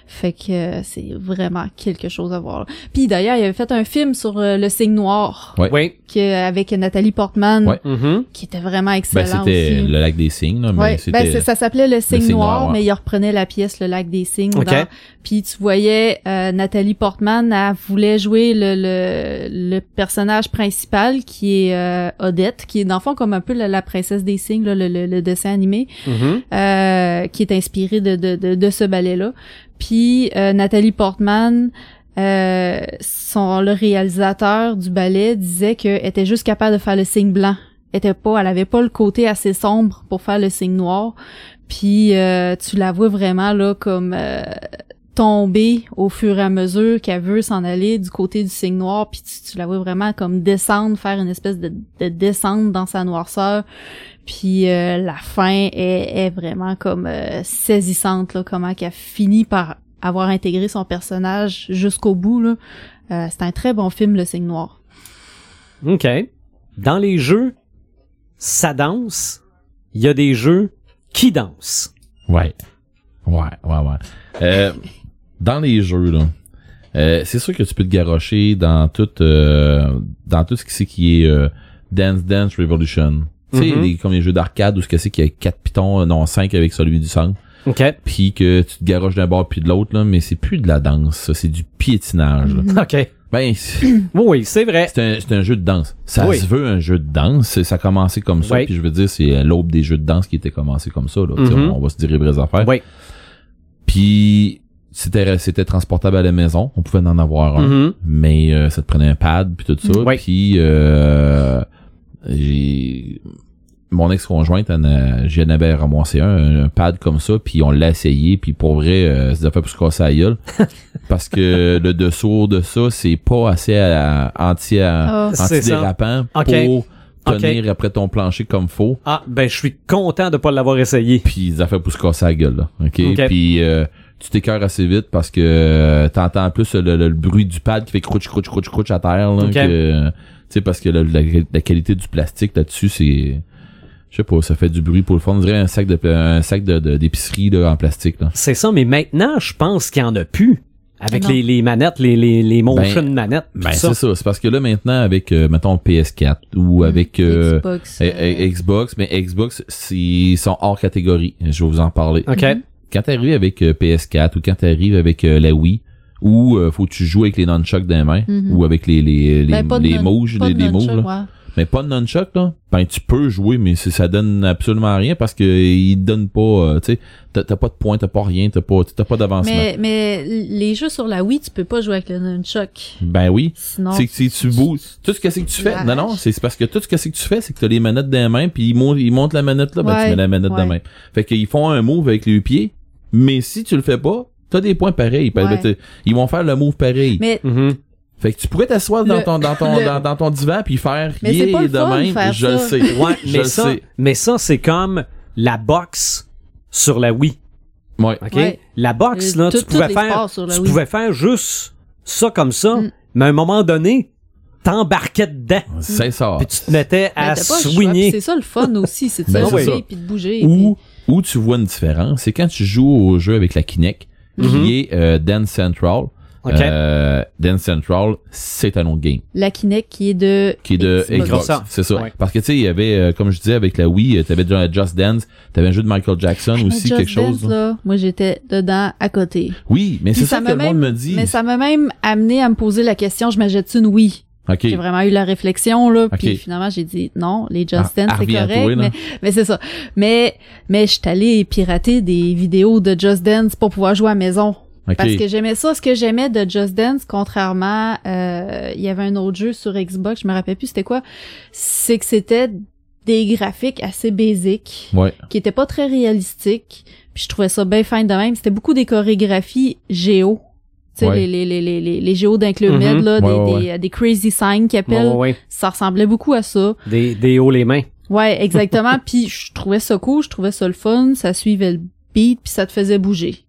[0.07, 2.59] fait que euh, c'est vraiment quelque chose à voir.
[2.59, 2.65] là.
[2.93, 5.55] Puis d'ailleurs, il avait fait un film sur euh, le signe noir.
[5.57, 5.93] Oui.
[6.07, 7.79] qui, avec Nathalie Portman, Ouais.
[7.83, 8.25] Mhm.
[8.31, 9.87] qui était vraiment Ben, excellent c'était aussi.
[9.87, 11.23] le lac des signes, là, mais Ouais, c'était...
[11.31, 12.73] ben ça s'appelait le signe signe noir, noir, ouais.
[12.79, 14.51] mais il reprenait la pièce le lac des signes.
[14.55, 14.65] Ok.
[14.65, 14.83] dedans.
[15.23, 21.67] Puis tu voyais euh, Nathalie Portman, elle voulait jouer le, le, le personnage principal qui
[21.69, 24.37] est euh, Odette, qui est dans le fond comme un peu la, la princesse des
[24.37, 26.41] signes, là, le, le, le dessin animé, Mhm.
[26.53, 29.33] euh, qui est inspiré de, de, de, de ce ballet-là.
[29.79, 31.71] Puis euh, Nathalie Portman,
[32.17, 37.31] euh, son le réalisateur du ballet disait qu'elle était juste capable de faire le signe
[37.31, 37.55] blanc.
[37.91, 41.15] Elle était pas, elle avait pas le côté assez sombre pour faire le signe noir.
[41.67, 44.15] Puis euh, tu la vois vraiment là comme
[45.15, 49.09] tomber au fur et à mesure qu'elle veut s'en aller du côté du signe noir,
[49.09, 52.85] puis tu, tu la vois vraiment comme descendre, faire une espèce de, de descente dans
[52.85, 53.63] sa noirceur.
[54.25, 59.77] Puis euh, la fin est, est vraiment comme euh, saisissante, là, comment qu'elle finit par
[60.01, 62.41] avoir intégré son personnage jusqu'au bout.
[62.41, 62.55] Là.
[63.11, 64.81] Euh, c'est un très bon film, Le Signe Noir.
[65.85, 66.07] OK.
[66.77, 67.55] Dans les jeux,
[68.37, 69.41] ça danse.
[69.93, 70.73] Il y a des jeux
[71.13, 71.93] qui dansent.
[72.27, 72.53] Ouais.
[73.25, 73.97] Ouais, ouais, ouais.
[74.41, 74.73] Euh,
[75.39, 76.27] dans les jeux, là,
[76.95, 80.73] euh, c'est sûr que tu peux te garrocher dans tout, euh, dans tout ce qui
[80.73, 81.49] c'est qui est euh,
[81.91, 83.23] Dance Dance Revolution.
[83.55, 83.81] Tu sais, Mhm.
[83.81, 86.05] les- comme les jeux d'arcade où ce que c'est qu'il y a quatre pitons, euh,
[86.05, 87.35] non, cinq avec celui du centre.
[87.65, 87.81] OK.
[88.03, 90.67] Puis que tu te garoches d'un bord puis de l'autre, là, mais c'est plus de
[90.67, 92.53] la danse, ça, c'est du piétinage.
[92.53, 92.83] là.
[92.83, 93.09] OK.
[93.31, 94.87] Ben, c'est Oui, oui, c'est vrai.
[94.93, 95.01] c'est
[95.33, 95.95] un, un jeu de danse.
[96.05, 96.37] Ça Oui.
[96.37, 97.61] se veut un jeu de danse.
[97.63, 98.55] Ça a commencé comme ça.
[98.55, 98.65] Oui.
[98.65, 101.21] Puis je veux dire, c'est l'aube des jeux de danse qui était commencé comme ça.
[101.21, 101.33] Là.
[101.35, 101.71] Mhm.
[101.71, 102.63] On, on va se dire les vraies affaires.
[102.67, 102.81] Oui.
[103.85, 106.71] Puis c'était c'était transportable à la maison.
[106.75, 107.67] On pouvait en avoir un.
[107.67, 107.93] Mhm.
[108.05, 109.99] Mais euh, ça te prenait un pad puis tout ça.
[109.99, 110.17] Oui.
[110.17, 111.61] Puis euh,
[112.27, 113.21] j'ai
[113.91, 118.35] mon ex-conjointe, a- j'en avais ramassé un, un pad comme ça, puis on l'a essayé,
[118.35, 120.37] puis pour vrai, euh, ça fait pour se casser la gueule.
[121.07, 125.29] parce que le dessous de ça, c'est pas assez à- anti, Ah.
[125.33, 125.77] C'est ça.
[125.79, 126.53] antidérapant Ok.
[126.65, 126.85] pour
[127.37, 128.99] tenir après ton plancher comme faut.
[129.05, 131.19] Ah, ben, je suis content de pas l'avoir essayé.
[131.23, 132.69] Puis ça fait pour se casser la gueule, là.
[132.81, 133.01] OK?
[133.11, 133.27] Ok.
[133.27, 133.85] Puis euh,
[134.19, 137.85] tu t'écœures assez vite parce que euh, t'entends plus le, le- le bruit du pad
[137.85, 139.43] qui fait crouch, crouch, crouch, crouch à terre, là.
[139.43, 139.51] Ok.
[139.53, 140.13] que- Tu
[140.49, 141.21] sais, parce que la, la-
[141.53, 143.41] la qualité du plastique là-dessus, c'est...
[144.11, 145.33] Je sais pas, ça fait du bruit pour le fond.
[145.33, 148.29] On dirait un sac de un sac de, de- d'épicerie là, en plastique, là.
[148.33, 150.61] C'est ça, mais maintenant, je pense qu'il y en a plus.
[150.97, 154.15] Avec les, les manettes, les, les, les motion Ben, manettes, tout Ben, c'est ça.
[154.15, 157.19] C'est parce que là, maintenant, avec, euh, mettons, PS4 ou avec...
[157.19, 157.99] euh, Xbox.
[158.01, 161.35] eh, euh, eh, Xbox, mais Xbox, c'est- ils sont hors catégorie.
[161.41, 162.23] Je vais vous en parler.
[162.27, 162.41] OK.
[162.41, 162.61] Mhm.
[162.91, 165.81] Quand t'arrives avec euh, PS4 ou quand t'arrives avec euh, la Wii
[166.21, 168.51] ou euh, faut que tu joues avec les nunchucks dans les mains Mhm.
[168.53, 169.89] ou avec les les les, ben, les
[170.53, 170.63] les,
[170.95, 171.01] là.
[171.01, 171.25] ouais.
[171.57, 175.15] Mais pas de nunchuck, là, ben tu peux jouer, mais c'est- ça donne absolument rien
[175.15, 176.99] parce que il te donne pas, euh, tu sais,
[177.33, 179.53] t'as t'as pas de points, t'as pas rien, t'as pas, t'as pas d'avancement.
[179.55, 182.69] Mais, mais les jeux sur la Wii, tu peux pas jouer avec le nunchuck.
[183.01, 183.53] Ben oui.
[183.55, 183.91] Sinon.
[183.91, 186.31] c'est que si tu bouges, tout ce que c'est que tu fais, non, non, c'est
[186.31, 188.09] c'est parce que tout ce que c'est que tu fais, c'est que t'as les manettes
[188.09, 190.27] dans les mains, puis ils montent, ils montent la manette là, ben tu mets la
[190.27, 190.57] manette ouais.
[190.57, 190.79] dans la main.
[191.13, 192.73] Fait qu'ils font un move avec les pieds,
[193.11, 195.31] mais si tu le fais pas, t'as des points pareils.
[195.35, 195.77] Ouais.
[196.05, 197.17] ils vont faire le move pareil.
[197.19, 197.73] Mais Mhm.
[198.17, 200.77] Fait que tu pourrais t'asseoir dans ton, dans ton, le- dans, dans ton divan puis
[200.77, 202.13] faire Mais c'est yeah pas le de fun même.
[202.13, 202.69] faire je le ça.
[202.69, 202.81] sais.
[202.97, 203.83] Ouais, je mais le ça, sais.
[203.97, 205.03] mais ça, c'est comme
[205.35, 206.29] la boxe
[206.71, 207.37] sur la Wii.
[207.99, 208.17] Ouais.
[208.21, 208.33] OK?
[208.35, 208.59] Ouais.
[208.77, 210.59] La boxe, Euh, là, tout- tu pouvais faire, tu Wii.
[210.63, 212.91] pouvais faire juste ça comme ça, Mm.
[213.15, 214.11] mais à un moment donné,
[214.63, 215.61] t'embarquais dedans.
[215.81, 216.35] C'est ça.
[216.39, 219.45] Puis tu te mettais mais à puis C'est ça le fun aussi, c'est de Ben,
[219.47, 220.43] se puis de bouger.
[220.45, 224.07] Où, où tu vois une différence, c'est quand tu joues au jeu avec la Kinect,
[224.37, 224.49] Mhm.
[224.49, 226.05] qui est euh, Dance Central.
[226.45, 226.61] OK.
[226.61, 229.19] Euh, Dance Central, c'est un autre game.
[229.33, 231.45] La Kinect qui est de qui est de Xbox.
[231.45, 231.63] Ça.
[231.67, 231.95] C'est ça.
[232.01, 232.13] Ouais.
[232.17, 234.23] Parce que tu sais, il y avait, euh, comme je disais avec la Wii, euh,
[234.23, 237.41] t'avais déjà Just Dance, t'avais un jeu de Michael Jackson Mais aussi, Just quelque chose.
[237.41, 239.51] Dance, là, moi j'étais dedans à côté.
[239.69, 241.13] Oui, mais c'est Puis ça, que m'a le monde même- me dit.
[241.15, 244.21] Mais ça m'a même amené à me poser la question, je m'achète une oui.
[244.47, 244.59] Ok.
[244.61, 246.19] J'ai vraiment eu la réflexion là, Ok.
[246.19, 248.91] puis finalement j'ai dit non, les Just Ah, Dance ah, c'est correct, toi, mais
[249.23, 249.59] mais c'est ça.
[249.95, 250.35] Mais
[250.69, 254.15] mais je suis allée pirater des vidéos de Just Dance pour pouvoir jouer à la
[254.19, 254.55] maison.
[254.97, 255.73] Parce que j'aimais ça.
[255.73, 259.73] Ce que j'aimais de Just Dance, contrairement, euh, il y avait un autre jeu sur
[259.73, 261.01] Xbox, je me rappelle plus c'était quoi,
[261.51, 262.49] c'est que c'était
[263.05, 265.13] des graphiques assez basiques, Ouais.
[265.29, 266.85] qui étaient pas très réalistiques.
[267.13, 268.35] Puis je trouvais ça bien fine de même.
[268.35, 270.39] C'était beaucoup des chorégraphies géo.
[270.97, 271.27] Tu sais, Ouais.
[271.27, 272.79] les, les, les, les, les, géos d'un club Mhm.
[272.79, 275.07] med, là, Ouais, des, ouais, des, des crazy signs qu'ils appellent.
[275.07, 275.35] Ouais, ouais, ouais.
[275.49, 276.75] Ça ressemblait beaucoup à ça.
[276.87, 277.81] Des, des hauts les mains.
[278.09, 278.97] Ouais, exactement.
[279.05, 281.81] puis je trouvais ça cool, je trouvais ça le fun, ça suivait le
[282.13, 283.44] beat, puis ça te faisait bouger.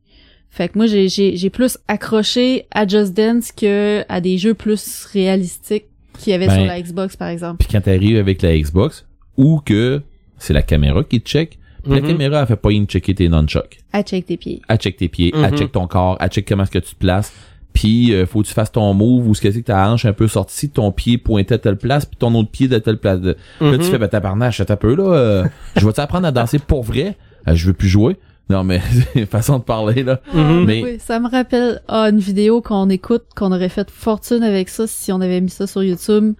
[0.57, 4.55] Fait que moi, j'ai, j'ai, j'ai plus accroché à Just Dance que à des jeux
[4.55, 5.85] plus réalistiques
[6.19, 7.59] qu'il y avait Ben, sur la Xbox, par exemple.
[7.59, 9.05] Puis quand t'arrives avec la Xbox,
[9.37, 10.01] ou que
[10.39, 12.07] c'est la caméra qui te check, puis la Mhm.
[12.09, 13.79] caméra, elle fait pas une checker tes nunchucks.
[13.93, 14.63] À check tes pieds.
[14.67, 15.59] Elle check tes pieds, elle Mhm.
[15.59, 17.33] check ton corps, elle check comment est-ce que tu te places.
[17.75, 20.07] Puis euh, faut que tu fasses ton move ou ce que c'est que ta hanche
[20.07, 22.97] un peu sortie, ton pied pointait à telle place, puis ton autre pied de telle
[22.97, 23.21] place.
[23.21, 23.37] De...
[23.61, 23.79] Là, Mhm.
[23.79, 25.05] tu fais, ben tabarnache, un peu là.
[25.13, 25.45] euh,
[25.77, 27.15] je vais t'apprendre à danser pour vrai?
[27.47, 28.17] Euh, je veux plus jouer.
[28.49, 28.81] Non, mais
[29.13, 30.21] c'est une façon de parler, là.
[30.33, 30.65] Mhm.
[30.65, 34.69] Mais Oui, ça me rappelle ah, une vidéo qu'on écoute, qu'on aurait fait fortune avec
[34.69, 36.35] ça si on avait mis ça sur YouTube.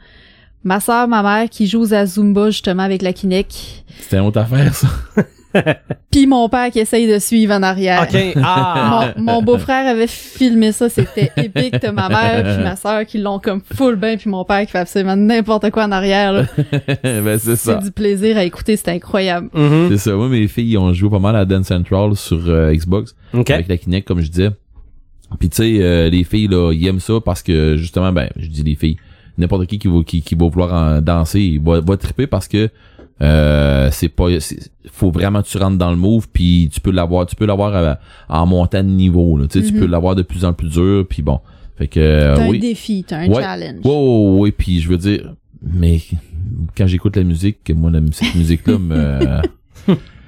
[0.65, 3.85] Ma soeur, ma mère qui joue à Zumba justement avec la Kinect.
[4.01, 4.89] c'était une autre affaire, ça.
[6.11, 8.03] Puis mon père qui essaye de suivre en arrière.
[8.03, 8.19] OK.
[8.43, 9.13] Ah!
[9.19, 11.79] Mon, mon beau-frère avait filmé ça, c'était épique.
[11.81, 14.73] T'as ma mère puis ma soeur qui l'ont comme full bain puis mon père qui
[14.73, 16.33] fait absolument n'importe quoi en arrière.
[16.33, 16.43] là.
[17.03, 17.75] ben, c'est C'est ça.
[17.77, 19.49] du plaisir à écouter, c'est incroyable.
[19.53, 19.89] Mhm.
[19.91, 20.15] C'est ça.
[20.15, 23.15] Moi, mes filles ont joué pas mal à Dance Central sur euh, Xbox.
[23.35, 23.51] OK.
[23.51, 24.51] avec la Kinect comme je disais.
[25.41, 28.47] Puis tu sais euh, les filles là, ils aiment ça parce que justement ben je
[28.47, 28.97] dis les filles,
[29.39, 32.47] n'importe qui qui va qui, qui va vouloir en danser, il va va triper parce
[32.47, 32.69] que
[33.23, 34.27] euh, c'est pas
[34.91, 37.75] faut vraiment que tu rentres dans le move puis tu peux l'avoir tu peux l'avoir
[37.75, 37.95] euh,
[38.29, 39.73] en montant de niveau là, tu Mhm.
[39.81, 41.41] peux l'avoir de plus en plus dur puis bon.
[41.79, 42.59] Fait que euh, T'as un oui.
[42.59, 43.43] défi, t'as un Ouais.
[43.43, 43.85] challenge.
[43.85, 46.01] Ouais, ouais, puis je veux dire mais
[46.77, 49.19] quand j'écoute la musique, que moi la, cette musique là me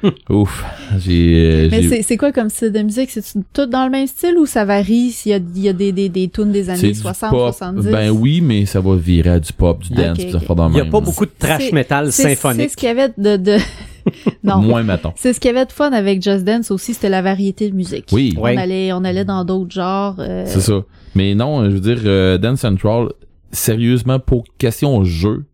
[0.30, 0.64] Ouf,
[0.98, 3.10] j'ai Mais j'ai- c'est, c'est quoi comme style de musique?
[3.10, 3.22] C'est
[3.52, 5.10] tout dans le même style ou ça varie?
[5.10, 7.52] S'il y a, il y a des, des, des tunes des années du 60, pop.
[7.54, 7.90] 70?
[7.90, 10.24] Ben oui, mais ça va virer à du pop, du dance, ok.
[10.26, 12.22] pis ça fera dans Il y a même, pas beaucoup de trash C'est- metal C'est,
[12.22, 12.70] c'est symphonique.
[12.70, 13.36] ce qu'il y avait de...
[13.36, 13.56] de...
[14.44, 14.58] non.
[14.58, 15.12] Moins, mettons.
[15.16, 17.74] C'est ce qu'il y avait de fun avec Just Dance aussi, c'était la variété de
[17.74, 18.06] musique.
[18.12, 18.54] Oui, Ouais.
[18.56, 20.16] On allait, on allait dans d'autres genres.
[20.20, 20.84] euh, c'est ça.
[21.14, 23.08] Mais non, je veux dire, euh, Dance Central,
[23.50, 25.44] sérieusement, pour question jeu,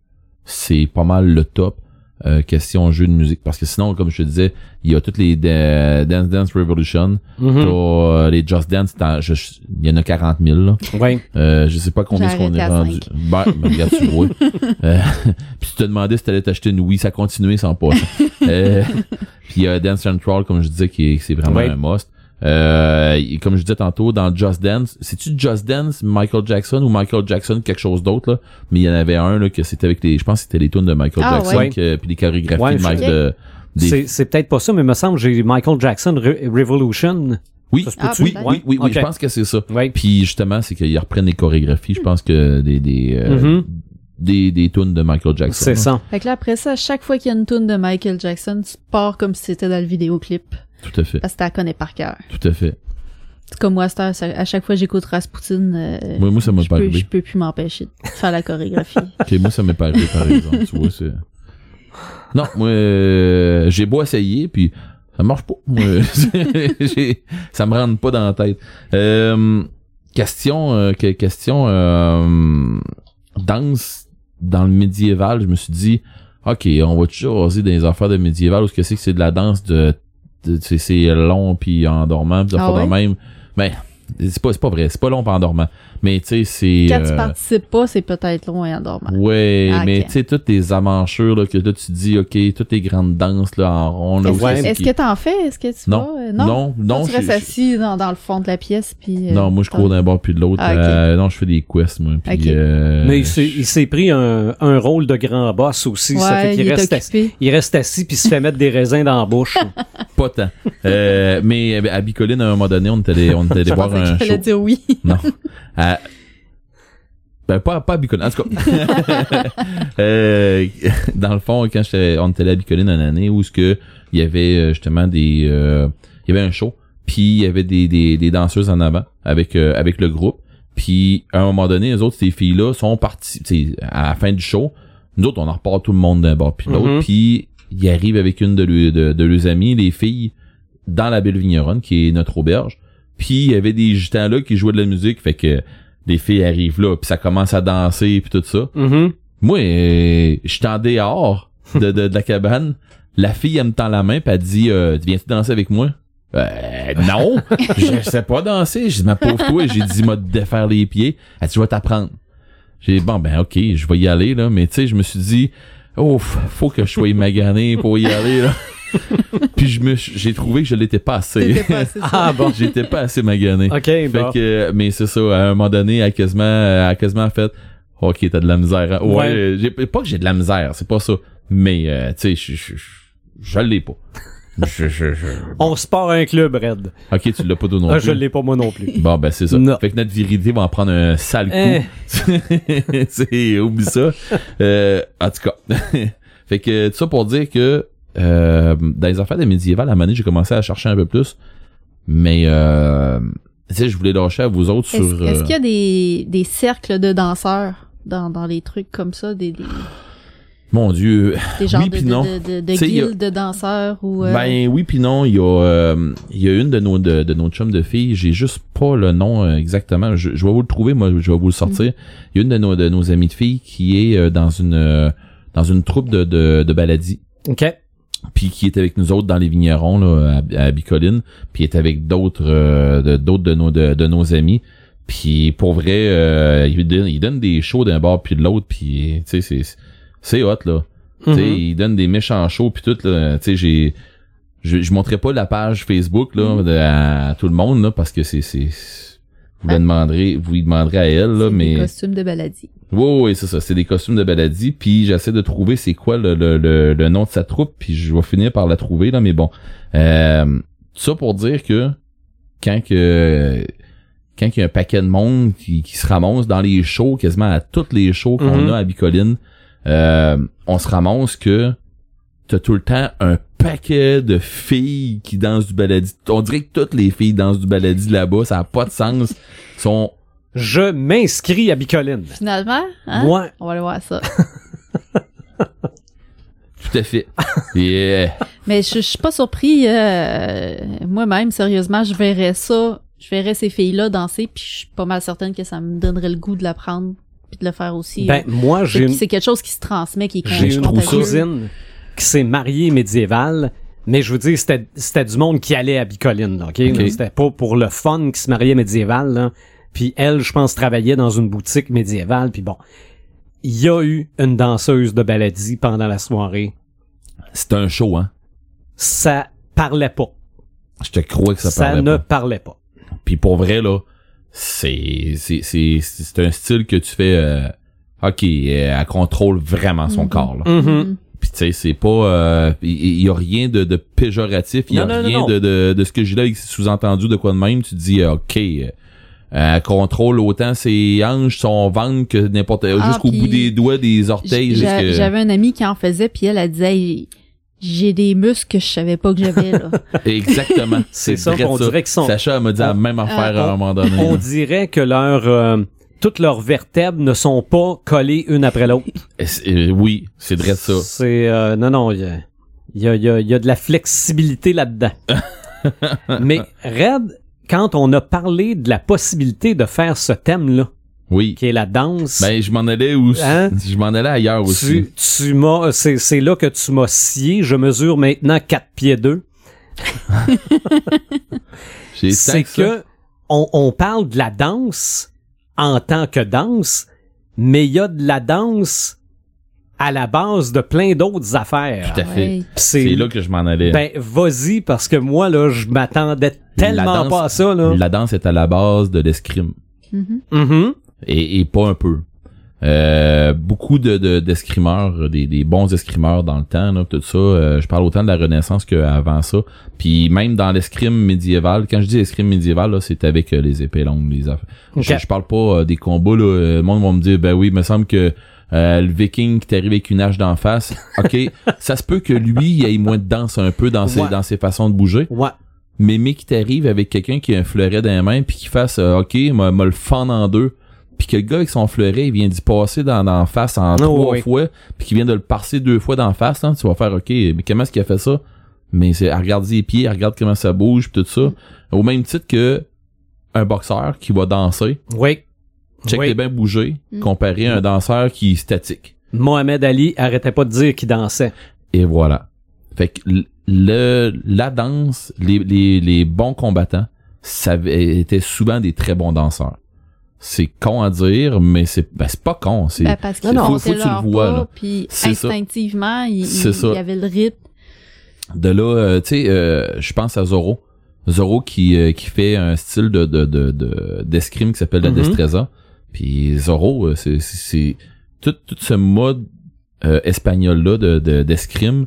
[0.44, 1.78] c'est pas mal le top.
[2.26, 5.00] Euh, question jeu de musique parce que sinon comme je te disais il y a
[5.00, 9.52] toutes les da- Dance Dance Revolution t'as, euh, les Just Dance t'en- je- je-
[9.82, 10.76] il y en a 40 000 là.
[10.98, 11.18] Ouais.
[11.36, 12.98] Euh, je sais pas combien est-ce qu'on est rendu.
[13.30, 14.26] Ben, ben, regarde, tu vois.
[14.84, 14.98] Euh,
[15.60, 17.88] puis tu te demandais si t'allais t'acheter une Wii, ça continuait sans pas.
[18.48, 18.82] euh,
[19.48, 21.68] puis il y a Dance Central, comme je disais, qui est, c'est vraiment Ouais.
[21.68, 22.10] un must.
[22.42, 26.88] Euh, et comme je disais tantôt, dans Just Dance, c'est-tu Just Dance, Michael Jackson ou
[26.88, 28.40] Michael Jackson quelque chose d'autre, là?
[28.70, 30.58] Mais il y en avait un, là, que c'était avec les, je pense que c'était
[30.58, 31.70] les tunes de Michael Ah, Jackson, ouais.
[31.70, 33.06] que- puis les chorégraphies Ouais, de Mike ok.
[33.08, 33.34] de,
[33.76, 36.48] des- C'est, c'est peut-être pas ça, mais il me semble que j'ai Michael Jackson Re-
[36.50, 37.38] Revolution.
[37.72, 38.34] oui, Ça Ah, oui,
[38.66, 39.60] oui, oui, je pense que c'est ça.
[39.70, 39.90] Ouais.
[39.90, 43.64] Puis justement, c'est qu'ils reprennent les chorégraphies, je pense que des, des, euh, Mhm.
[44.18, 45.64] des, des tunes de Michael Jackson.
[45.64, 46.00] C'est ça.
[46.10, 48.20] Fait que là, après ça, à chaque fois qu'il y a une tune de Michael
[48.20, 50.54] Jackson, tu pars comme si c'était dans le vidéoclip.
[50.92, 51.20] Tout à fait.
[51.20, 52.16] Parce que tu la connais par cœur.
[52.28, 52.78] Tout à fait.
[53.46, 56.62] C'est comme moi, à à chaque fois que j'écoute Rasputin, euh, Moi, moi, ça pas
[56.66, 56.98] peux, arrivé.
[57.00, 58.98] je peux plus m'empêcher de faire la chorégraphie.
[59.20, 60.64] Ok, moi, ça m'est pas arrivé, par exemple.
[60.66, 61.12] tu vois, c'est...
[62.34, 64.72] Non, moi, euh, j'ai beau essayer, puis
[65.16, 65.54] ça marche pas.
[65.66, 65.84] Moi,
[67.52, 68.58] ça me rentre pas dans la tête.
[68.94, 69.62] Euh,
[70.14, 72.78] question, euh, que- question, euh,
[73.36, 74.06] danse,
[74.40, 76.02] dans le médiéval, je me suis dit,
[76.46, 79.00] ok, on va toujours oser dans les affaires de médiéval, ou ce que c'est que
[79.00, 79.94] c'est de la danse de
[80.60, 80.78] c'est-
[81.14, 82.86] long puis en dormant, puis Ah de ouais?
[82.86, 83.14] même.
[83.56, 83.72] Mais
[84.18, 85.68] c'est pas, c'est pas vrai, c'est pas long en dormant.
[86.04, 86.86] Mais tu sais, c'est.
[86.88, 89.10] Quand tu euh, participes pas, c'est peut-être long et endormant.
[89.14, 92.70] Ouais, Ah, mais tu sais, toutes les amanchures, là, que là, tu dis, OK, toutes
[92.72, 95.34] les grandes danses, là, en rond, là, Est-ce qui- que t'en fais?
[95.46, 95.98] Est-ce que tu Non.
[96.14, 96.20] vas?
[96.28, 98.56] Euh, Non, Non, non, tu je- restes je- assis dans, dans le fond de la
[98.58, 99.30] pièce, puis...
[99.30, 100.62] euh, Non, moi, je cours d'un bord puis de l'autre.
[100.64, 100.72] Ah.
[100.74, 102.12] Euh, non, je fais des quests, moi.
[102.22, 106.18] Puis, euh, Mais il s'est, pris un, un rôle de grand boss aussi.
[106.18, 108.68] ça fait qu'il il est reste assis, il reste assis puis se fait mettre des
[108.70, 109.56] raisins dans la bouche.
[110.16, 110.50] Pas tant.
[110.84, 113.74] Euh, mais à Bicoline, à un moment donné, on était allé, on était allé Je
[113.74, 114.80] voir un dire oui.
[115.02, 115.16] Non.
[115.94, 116.00] À-
[117.46, 118.24] Ben, pas, pas à Bicoline.
[118.24, 119.44] En tout cas.
[119.98, 120.66] Euh,
[121.14, 123.78] dans le fond, quand j'étais, on était allé à Bicoline une année où ce que
[124.12, 125.88] il y avait euh, justement des, euh,
[126.26, 126.74] il y avait un show,
[127.06, 130.38] puis il y avait des, des, des danseuses en avant avec, euh, avec le groupe.
[130.74, 134.42] Puis à un moment donné, les autres, ces filles-là sont parties, à la fin du
[134.42, 134.72] show.
[135.16, 136.88] Nous autres, on en repart tout le monde d'un bord puis l'autre.
[136.88, 137.00] Mhm.
[137.02, 140.32] Puis il arrive avec une de, leurs- de, de leurs amies, les filles,
[140.88, 142.78] dans la Belle Vigneronne, qui est notre auberge.
[143.16, 145.62] Puis il y avait des gitans là qui jouaient de la musique, fait que
[146.06, 148.68] les filles arrivent là, puis ça commence à danser puis tout ça.
[148.74, 149.12] Mhm.
[149.40, 152.74] Moi, euh, je suis en dehors de, de, de la cabane.
[153.16, 155.70] La fille, elle me tend la main, puis elle dit euh, Tu viens-tu danser avec
[155.70, 155.90] moi?
[156.34, 157.36] Euh, non,
[157.78, 158.90] je sais pas danser.
[158.90, 161.16] J'ai dit, ma pauvre toi, j'ai dit, m'a défaire les pieds.
[161.40, 162.10] Elle dit, je vais t'apprendre.
[162.80, 164.50] J'ai dit, bon, ben, ok, je vais y aller, là.
[164.50, 165.50] Mais tu sais, je me suis dit,
[165.96, 168.52] oh, faut que je sois magané pour y aller, là.
[169.56, 171.62] Puis je me, suis- j'ai trouvé que je l'étais pas assez.
[171.68, 171.84] Pas.
[172.12, 172.52] Ah bon.
[172.56, 173.68] J'étais pas assez magané.
[173.70, 174.30] OK, Fait bon.
[174.32, 177.50] que, mais c'est ça, à un moment donné, a quasiment, a quasiment fait,
[178.00, 178.92] ok, t'as de la misère.
[178.92, 179.04] hein.
[179.04, 179.56] Ouais, Ouais.
[179.58, 181.14] j'ai, pas que j'ai de la misère, c'est pas ça.
[181.50, 182.82] Mais, euh, tu sais, je, je, je,
[183.40, 183.94] je l'ai pas.
[184.62, 185.26] Je, je, je-
[185.58, 186.92] On se part un club, Red.
[187.10, 188.06] Ok, tu l'as pas donné non Ah, plus.
[188.06, 188.86] je l'ai pas moi non plus.
[188.98, 189.58] Bon, ben, c'est ça.
[189.58, 189.76] Non.
[189.80, 191.80] Fait que notre virilité va en prendre un sale Eh.
[191.80, 192.32] coup.
[193.08, 194.10] c'est, oublie ça.
[194.60, 195.54] Euh, en tout cas.
[196.46, 197.86] fait que, tout ça pour dire que,
[198.18, 200.96] euh, dans les affaires de médiéval, à un moment donné, j'ai commencé à chercher un
[200.96, 201.36] peu plus.
[202.06, 203.18] Mais, euh,
[203.70, 205.00] tu sais, je voulais lâcher à vous autres sur...
[205.26, 209.14] Est-ce euh, qu'il y a des, des cercles de danseurs dans, dans les trucs comme
[209.14, 209.34] ça?
[209.34, 209.64] Des, des,
[210.72, 211.36] Mon Dieu.
[211.58, 212.24] des genres Oui, de, puis non.
[212.24, 214.24] de, de, a- guildes de danseurs ou...
[214.24, 216.98] euh, Ben oui puis non, il y a euh, il y a une de nos
[216.98, 220.14] de, de nos chums de filles, j'ai juste pas le nom euh, exactement.
[220.16, 221.92] Je, je vais vous le trouver, moi je vais vous le sortir.
[222.34, 224.50] Il y a une de nos de nos amies de filles qui est euh, dans
[224.50, 225.10] une euh,
[225.54, 227.64] dans une troupe de de, de baladie, OK.
[228.34, 231.74] Puis qui est avec nous autres dans les vignerons là à, à Bicoline, puis est
[231.74, 234.62] avec d'autres euh, de d'autres de nos de, de nos amis.
[235.06, 238.66] Puis pour vrai, euh, il donne il donne des shows d'un bord puis de l'autre,
[238.68, 239.76] puis tu sais c'est
[240.22, 240.84] c'est hot là.
[241.24, 241.54] Tu sais, Mhm.
[241.56, 243.38] il donne des méchants shows puis tout là.
[243.38, 243.94] Tu sais, j'ai
[244.62, 248.12] je, je montrerai pas la page Facebook là de- à, tout le monde là parce
[248.12, 248.68] que c'est c'est
[249.64, 252.70] vous la demanderez vous y demanderez à elle là c'est des mais costumes de baladie.
[252.92, 256.16] oui oui c'est ça c'est des costumes de baladie puis j'essaie de trouver c'est quoi
[256.16, 259.10] le, le, le, le nom de sa troupe puis je vais finir par la trouver
[259.10, 259.50] là mais bon
[259.94, 260.44] euh,
[260.94, 261.90] tout ça pour dire que
[262.62, 263.66] quand que
[264.38, 267.16] quand il y a un paquet de monde qui, qui se ramasse dans les shows
[267.16, 268.68] quasiment à toutes les shows qu'on Mhm.
[268.70, 269.36] a à Bicoline
[269.86, 271.72] euh, on se ramasse que
[272.48, 273.38] t'as tout le temps un
[273.68, 276.12] paquet de filles qui dansent du baladi.
[276.28, 279.32] On dirait que toutes les filles dansent du baladi là-bas, ça a pas de sens.
[279.76, 280.12] Ils sont
[280.54, 282.24] Je m'inscris à Bicoline.
[282.26, 283.24] Finalement, hein?
[283.24, 284.20] Moi, On va aller voir ça.
[285.58, 287.26] tout à fait.
[287.76, 288.26] Euh,
[288.66, 289.86] Mais je, je suis pas surpris.
[289.88, 293.00] euh, Moi-même, sérieusement, je verrais ça.
[293.18, 296.28] Je verrais ces filles-là danser, puis je suis pas mal certaine que ça me donnerait
[296.28, 297.14] le goût de l'apprendre
[297.50, 298.26] puis de le faire aussi.
[298.26, 298.50] ben, euh.
[298.50, 301.68] moi, j'ai C'est une, c'est quelque chose qui se transmet, qui est j'ai une cousine
[302.16, 303.72] qui s'est mariée médiévale.
[304.06, 306.80] Mais je veux dire, c'était, c'était du monde qui allait à Bicoline, là, OK?
[306.92, 307.08] Ok.
[307.10, 309.50] C'était pas pour le fun qui se mariait médiéval, là.
[309.94, 312.76] Puis elle, je pense, travaillait dans une boutique médiévale, puis bon.
[313.62, 316.74] Il y a eu une danseuse de baladie pendant la soirée.
[317.54, 318.30] c'est un show, hein?
[318.96, 320.30] Ça parlait pas.
[321.02, 322.22] Je te crois que ça, Ça, parlait ne pas.
[322.24, 322.78] parlait pas.
[323.24, 324.00] Puis pour vrai, là,
[324.52, 327.68] c'est c'est c'est c'est un style que tu fais euh,
[328.22, 330.28] OK, euh, elle contrôle vraiment son Mhm.
[330.28, 330.70] corps là.
[330.70, 330.90] Mhm.
[330.90, 331.16] Mhm.
[331.44, 334.96] Puis tu sais, c'est pas euh, il il y, a rien de, de péjoratif, il
[334.96, 335.46] y a Non, non, non, rien non.
[335.46, 338.22] De, de de ce que j'ai là avec sous-entendu de quoi de même, tu dis
[338.22, 338.86] euh, OK, euh,
[339.50, 344.30] elle contrôle autant ses hanches, son ventre que n'importe Ah, jusqu'au bout des doigts, des
[344.30, 347.26] orteils J'avais un ami qui en faisait, puis elle, elle disait
[347.80, 349.90] j'ai des muscles que je savais pas que j'avais là.
[350.24, 351.02] exactement.
[351.12, 353.52] C'est ça vrai qu'on dirait qu'ils sont- Sacha elle m'a dit la on- même affaire
[353.54, 354.10] on- à un moment donné.
[354.18, 354.36] On là.
[354.38, 355.76] dirait que leur, euh,
[356.24, 359.04] toutes leurs vertèbres ne sont pas collées une après l'autre.
[359.92, 360.94] Oui, c'est vrai ça.
[361.02, 362.42] C'est euh, non non, il
[362.94, 365.10] y y, y a- il y a de la flexibilité là-dedans.
[366.40, 370.88] Mais Red, quand on a parlé de la possibilité de faire ce thème-là,
[371.30, 371.54] Oui.
[371.56, 372.40] qui est la danse.
[372.40, 373.34] Ben, je m'en allais où?
[373.42, 373.68] Hein?
[373.86, 374.86] Je m'en allais ailleurs aussi.
[374.86, 375.12] tu,
[375.46, 377.62] tu m'as, c'est, c'est là que tu m'as scié.
[377.62, 379.42] Je mesure maintenant 4 pieds 2.
[382.14, 383.04] J'ai C'est que
[383.50, 385.28] on, on parle de la danse
[385.76, 387.06] en tant que danse,
[387.56, 389.18] mais il y a de la danse
[389.98, 392.12] à la base de plein d'autres affaires.
[392.14, 392.46] Tout à fait.
[392.58, 392.62] Ouais.
[392.74, 393.92] C'est là que je m'en allais.
[393.92, 397.94] Ben, vas-y, parce que moi, là, je m'attendais tellement danse- pas à ça, là.
[397.96, 399.72] La danse est à la base de l'escrime.
[400.12, 400.40] Mhm.
[400.50, 400.94] Mhm.
[401.26, 402.18] Et, et pas un peu.
[402.84, 407.38] Euh, beaucoup de de- d'escrimeurs, des, des bons escrimeurs dans le temps, là, tout ça.
[407.38, 409.58] euh, je parle autant de la Renaissance qu'avant ça.
[409.96, 413.82] Puis même dans l'escrime médiéval, quand je dis escrime médiéval, là, c'est avec euh, les
[413.82, 414.68] épées longues, les affaires.
[414.96, 415.02] Ok.
[415.02, 416.36] Je, je parle pas des combats.
[416.36, 418.32] Là, le monde va me dire, ben oui, il me semble que
[418.72, 421.36] euh, le viking qui t'arrive avec une hache d'en face, ok,
[421.78, 424.28] ça se peut que lui, il ait moins de danse un peu dans ses Ouais.
[424.30, 425.26] dans ses façons de bouger.
[425.30, 425.48] Ouais.
[425.98, 428.66] Mais mais qui t'arrive avec quelqu'un qui a un fleuret dans les mains puis qui
[428.66, 430.74] fasse euh, OK, m'a le fendre en deux.
[431.18, 433.94] Puis que le gars avec son fleuret, il vient d'y passer dans, dans face en
[433.94, 434.40] Oh, trois oui.
[434.40, 437.12] fois, puis qu'il vient de le passer deux fois dans face, hein, tu vas faire
[437.12, 438.40] OK, mais comment est-ce qu'il a fait ça?
[438.92, 441.52] Mais c'est elle regarde les pieds, elle regarde comment ça bouge, puis tout ça.
[441.92, 442.84] Au même titre que
[443.54, 445.38] un boxeur qui va danser, Oui.
[446.06, 446.26] check Oui.
[446.28, 447.20] les bien bouger, Mm.
[447.20, 449.16] comparé à un danseur qui est statique.
[449.32, 451.52] Mohamed Ali arrêtait pas de dire qu'il dansait.
[451.92, 452.48] Et voilà.
[452.96, 453.20] Fait que
[453.66, 457.06] le, la danse, les, les, les bons combattants,
[457.42, 459.76] ça étaient souvent des très bons danseurs.
[460.46, 462.90] C'est con à dire, mais c'est ben, c'est pas con.
[462.90, 464.68] C'est Ben, parce qu'ils Non, non, faut- faut que comptaient tu le vois, pas, là.
[464.74, 465.28] puis ça.
[465.30, 467.56] instinctivement, il, il, y avait le rythme.
[468.54, 470.82] de là, euh, tu sais, euh, je pense à Zoro.
[471.30, 473.70] Zoro qui, euh, qui fait un style de de de
[474.72, 475.16] qui s'appelle la Mhm.
[475.16, 475.70] destreza.
[476.12, 477.96] Puis Zoro, euh, c'est c'est- c'est
[478.42, 479.46] tout tout ce mode
[480.04, 482.04] euh, espagnol là de de- d'escrime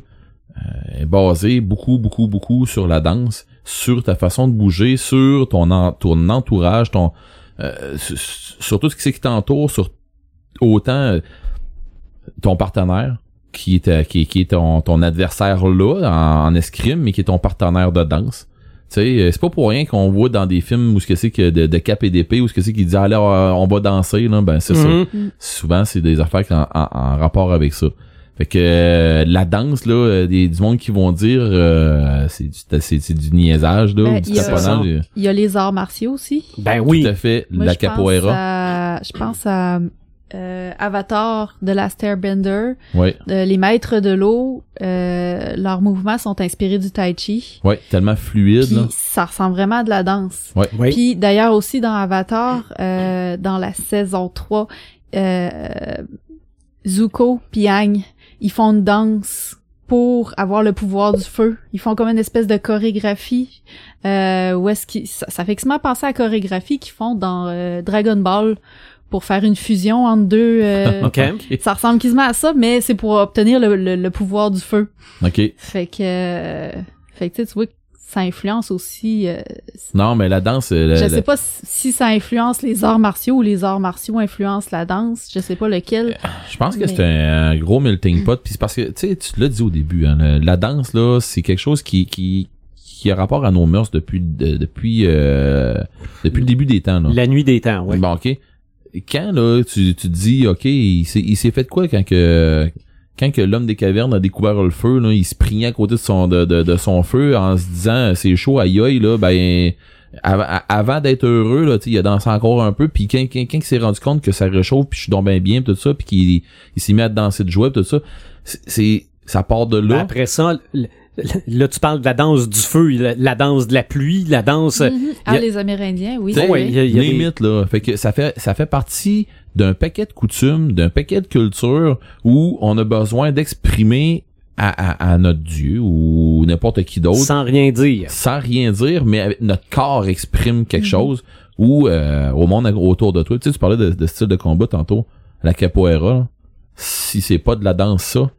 [0.56, 5.48] euh, est basé beaucoup beaucoup beaucoup sur la danse, sur ta façon de bouger, sur
[5.48, 7.10] ton en- ton entourage, ton
[7.60, 9.90] euh, sur, tout ce qui c'est qui t'entoure, sur
[10.60, 11.20] autant euh,
[12.42, 13.16] ton partenaire
[13.52, 17.20] qui est euh, qui, qui est ton, ton adversaire là en, en escrime mais qui
[17.22, 18.46] est ton partenaire de danse.
[18.90, 21.14] Tu sais, euh, c'est pas pour rien qu'on voit dans des films où ce que
[21.14, 23.66] c'est que de, de cap et d'épée où ce que c'est qui dit allez on
[23.66, 24.88] va danser là ben c'est ça.
[25.38, 27.86] Souvent c'est des affaires qui en, en- en rapport avec ça.
[28.38, 32.44] Fait que euh, la danse là, euh, des du monde qui vont dire euh, c'est
[32.44, 35.32] du c'est, c'est du niaisage là, Ben, ou du il y a- Il y a
[35.32, 36.44] les arts martiaux aussi.
[36.56, 37.02] Ben oui.
[37.02, 38.34] Tout à fait, Moi, la je pense capoeira.
[38.96, 39.80] à- Je pense à
[40.34, 42.74] euh, Avatar de la Stairbender.
[42.94, 47.60] Ouais, Euh, les maîtres de l'eau, euh, leurs mouvements sont inspirés du tai chi.
[47.64, 48.86] ouais, tellement fluide Puis là.
[48.90, 50.52] ça ressemble vraiment à de la danse.
[50.54, 50.68] Ouais.
[50.78, 50.90] Oui.
[50.92, 54.68] Puis d'ailleurs aussi dans Avatar, euh, dans la saison 3,
[55.16, 55.58] euh,
[56.86, 58.00] Zuko puis Aang,
[58.40, 61.56] ils font une danse pour avoir le pouvoir du feu.
[61.72, 63.62] Ils font comme une espèce de chorégraphie.
[64.04, 67.46] Euh, où est-ce qu'ils ça, ça fait extrêmement penser à la chorégraphie qu'ils font dans
[67.48, 68.56] euh, Dragon Ball
[69.10, 70.60] pour faire une fusion entre deux.
[70.62, 71.20] euh, OK.
[71.60, 74.90] Ça ressemble quasiment à ça, mais c'est pour obtenir le, le- le pouvoir du feu.
[75.24, 75.40] OK.
[75.56, 76.70] Fait que, euh,
[77.14, 77.64] fait que tu sais, tu vois
[78.10, 79.28] ça influence aussi.
[79.28, 79.42] euh,
[79.92, 83.34] Non, mais la danse euh, la- je sais pas si- ça influence les arts martiaux
[83.36, 85.28] ou les arts martiaux influencent la danse.
[85.30, 86.16] Je sais pas lequel.
[86.50, 88.40] Je pense que Mais- c'est un, un gros melting pot.
[88.42, 90.94] Puis c'est parce que, tu sais, tu l'as dit au début, hein, le- la danse,
[90.94, 95.02] là, c'est quelque chose qui, qui, qui a rapport à nos mœurs depuis, de- depuis,
[95.04, 95.74] euh,
[96.24, 97.10] depuis le début des temps, là.
[97.12, 97.98] La nuit des temps, oui.
[97.98, 98.38] Bon, ok.
[99.12, 102.02] Quand, là, tu, tu te dis, ok, il s'est, il s'est fait de quoi quand
[102.04, 102.70] que,
[103.18, 105.94] quand que l'homme des cavernes a découvert le feu, là, il se prignait à côté
[105.94, 106.28] de son,
[107.02, 109.72] feu en se disant, c'est chaud, aïe aïe, là, ben,
[110.22, 113.62] avant d'être heureux, là, il a dansé encore un peu, puis quand, quand, quand il
[113.62, 115.94] s'est rendu compte que ça réchauffe, puis je suis donc bien bien, pis tout ça,
[115.94, 116.42] puis qu'il
[116.76, 118.00] il s'est mis à danser de joie, tout ça,
[118.44, 120.04] c'est- ça part de Ben là.
[120.72, 120.88] l-
[121.46, 124.42] là, tu parles de la danse du feu, la, la danse de la pluie, la
[124.42, 124.80] danse...
[124.80, 124.92] Mhm.
[125.26, 126.32] Ah, a- les Amérindiens, oui.
[126.34, 128.54] C'est ouais, y a- il y a des- limite là fait que ça fait ça
[128.54, 134.24] fait partie d'un paquet de coutumes d'un paquet de cultures où on a besoin d'exprimer
[134.56, 134.68] à,
[135.08, 138.10] à, à notre dieu ou n'importe qui d'autre Sans rien dire.
[138.10, 140.88] sans rien dire mais avec- notre corps exprime quelque Mhm.
[140.90, 141.24] chose
[141.58, 144.36] ou euh, au monde autour de toi tu sais tu parlais de, de style de
[144.36, 145.06] combat tantôt
[145.42, 146.28] la capoeira
[146.76, 148.30] si c'est pas de la danse ça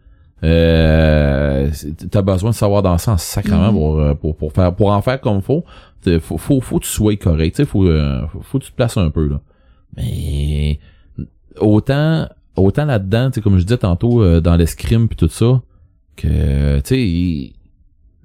[0.44, 1.70] euh,
[2.12, 3.74] t'as besoin de savoir danser en sacrement Mhm.
[3.78, 5.64] pour, euh, pour pour faire pour en faire comme faut
[6.02, 8.64] T'sais, faut faut faut que tu sois correct tu sais faut, euh, faut faut que
[8.66, 9.42] tu te places un peu là
[9.98, 10.80] mais
[11.60, 15.62] autant autant là-dedans comme je disais tantôt euh, dans l'escrime puis tout ça
[16.16, 17.54] que tu sais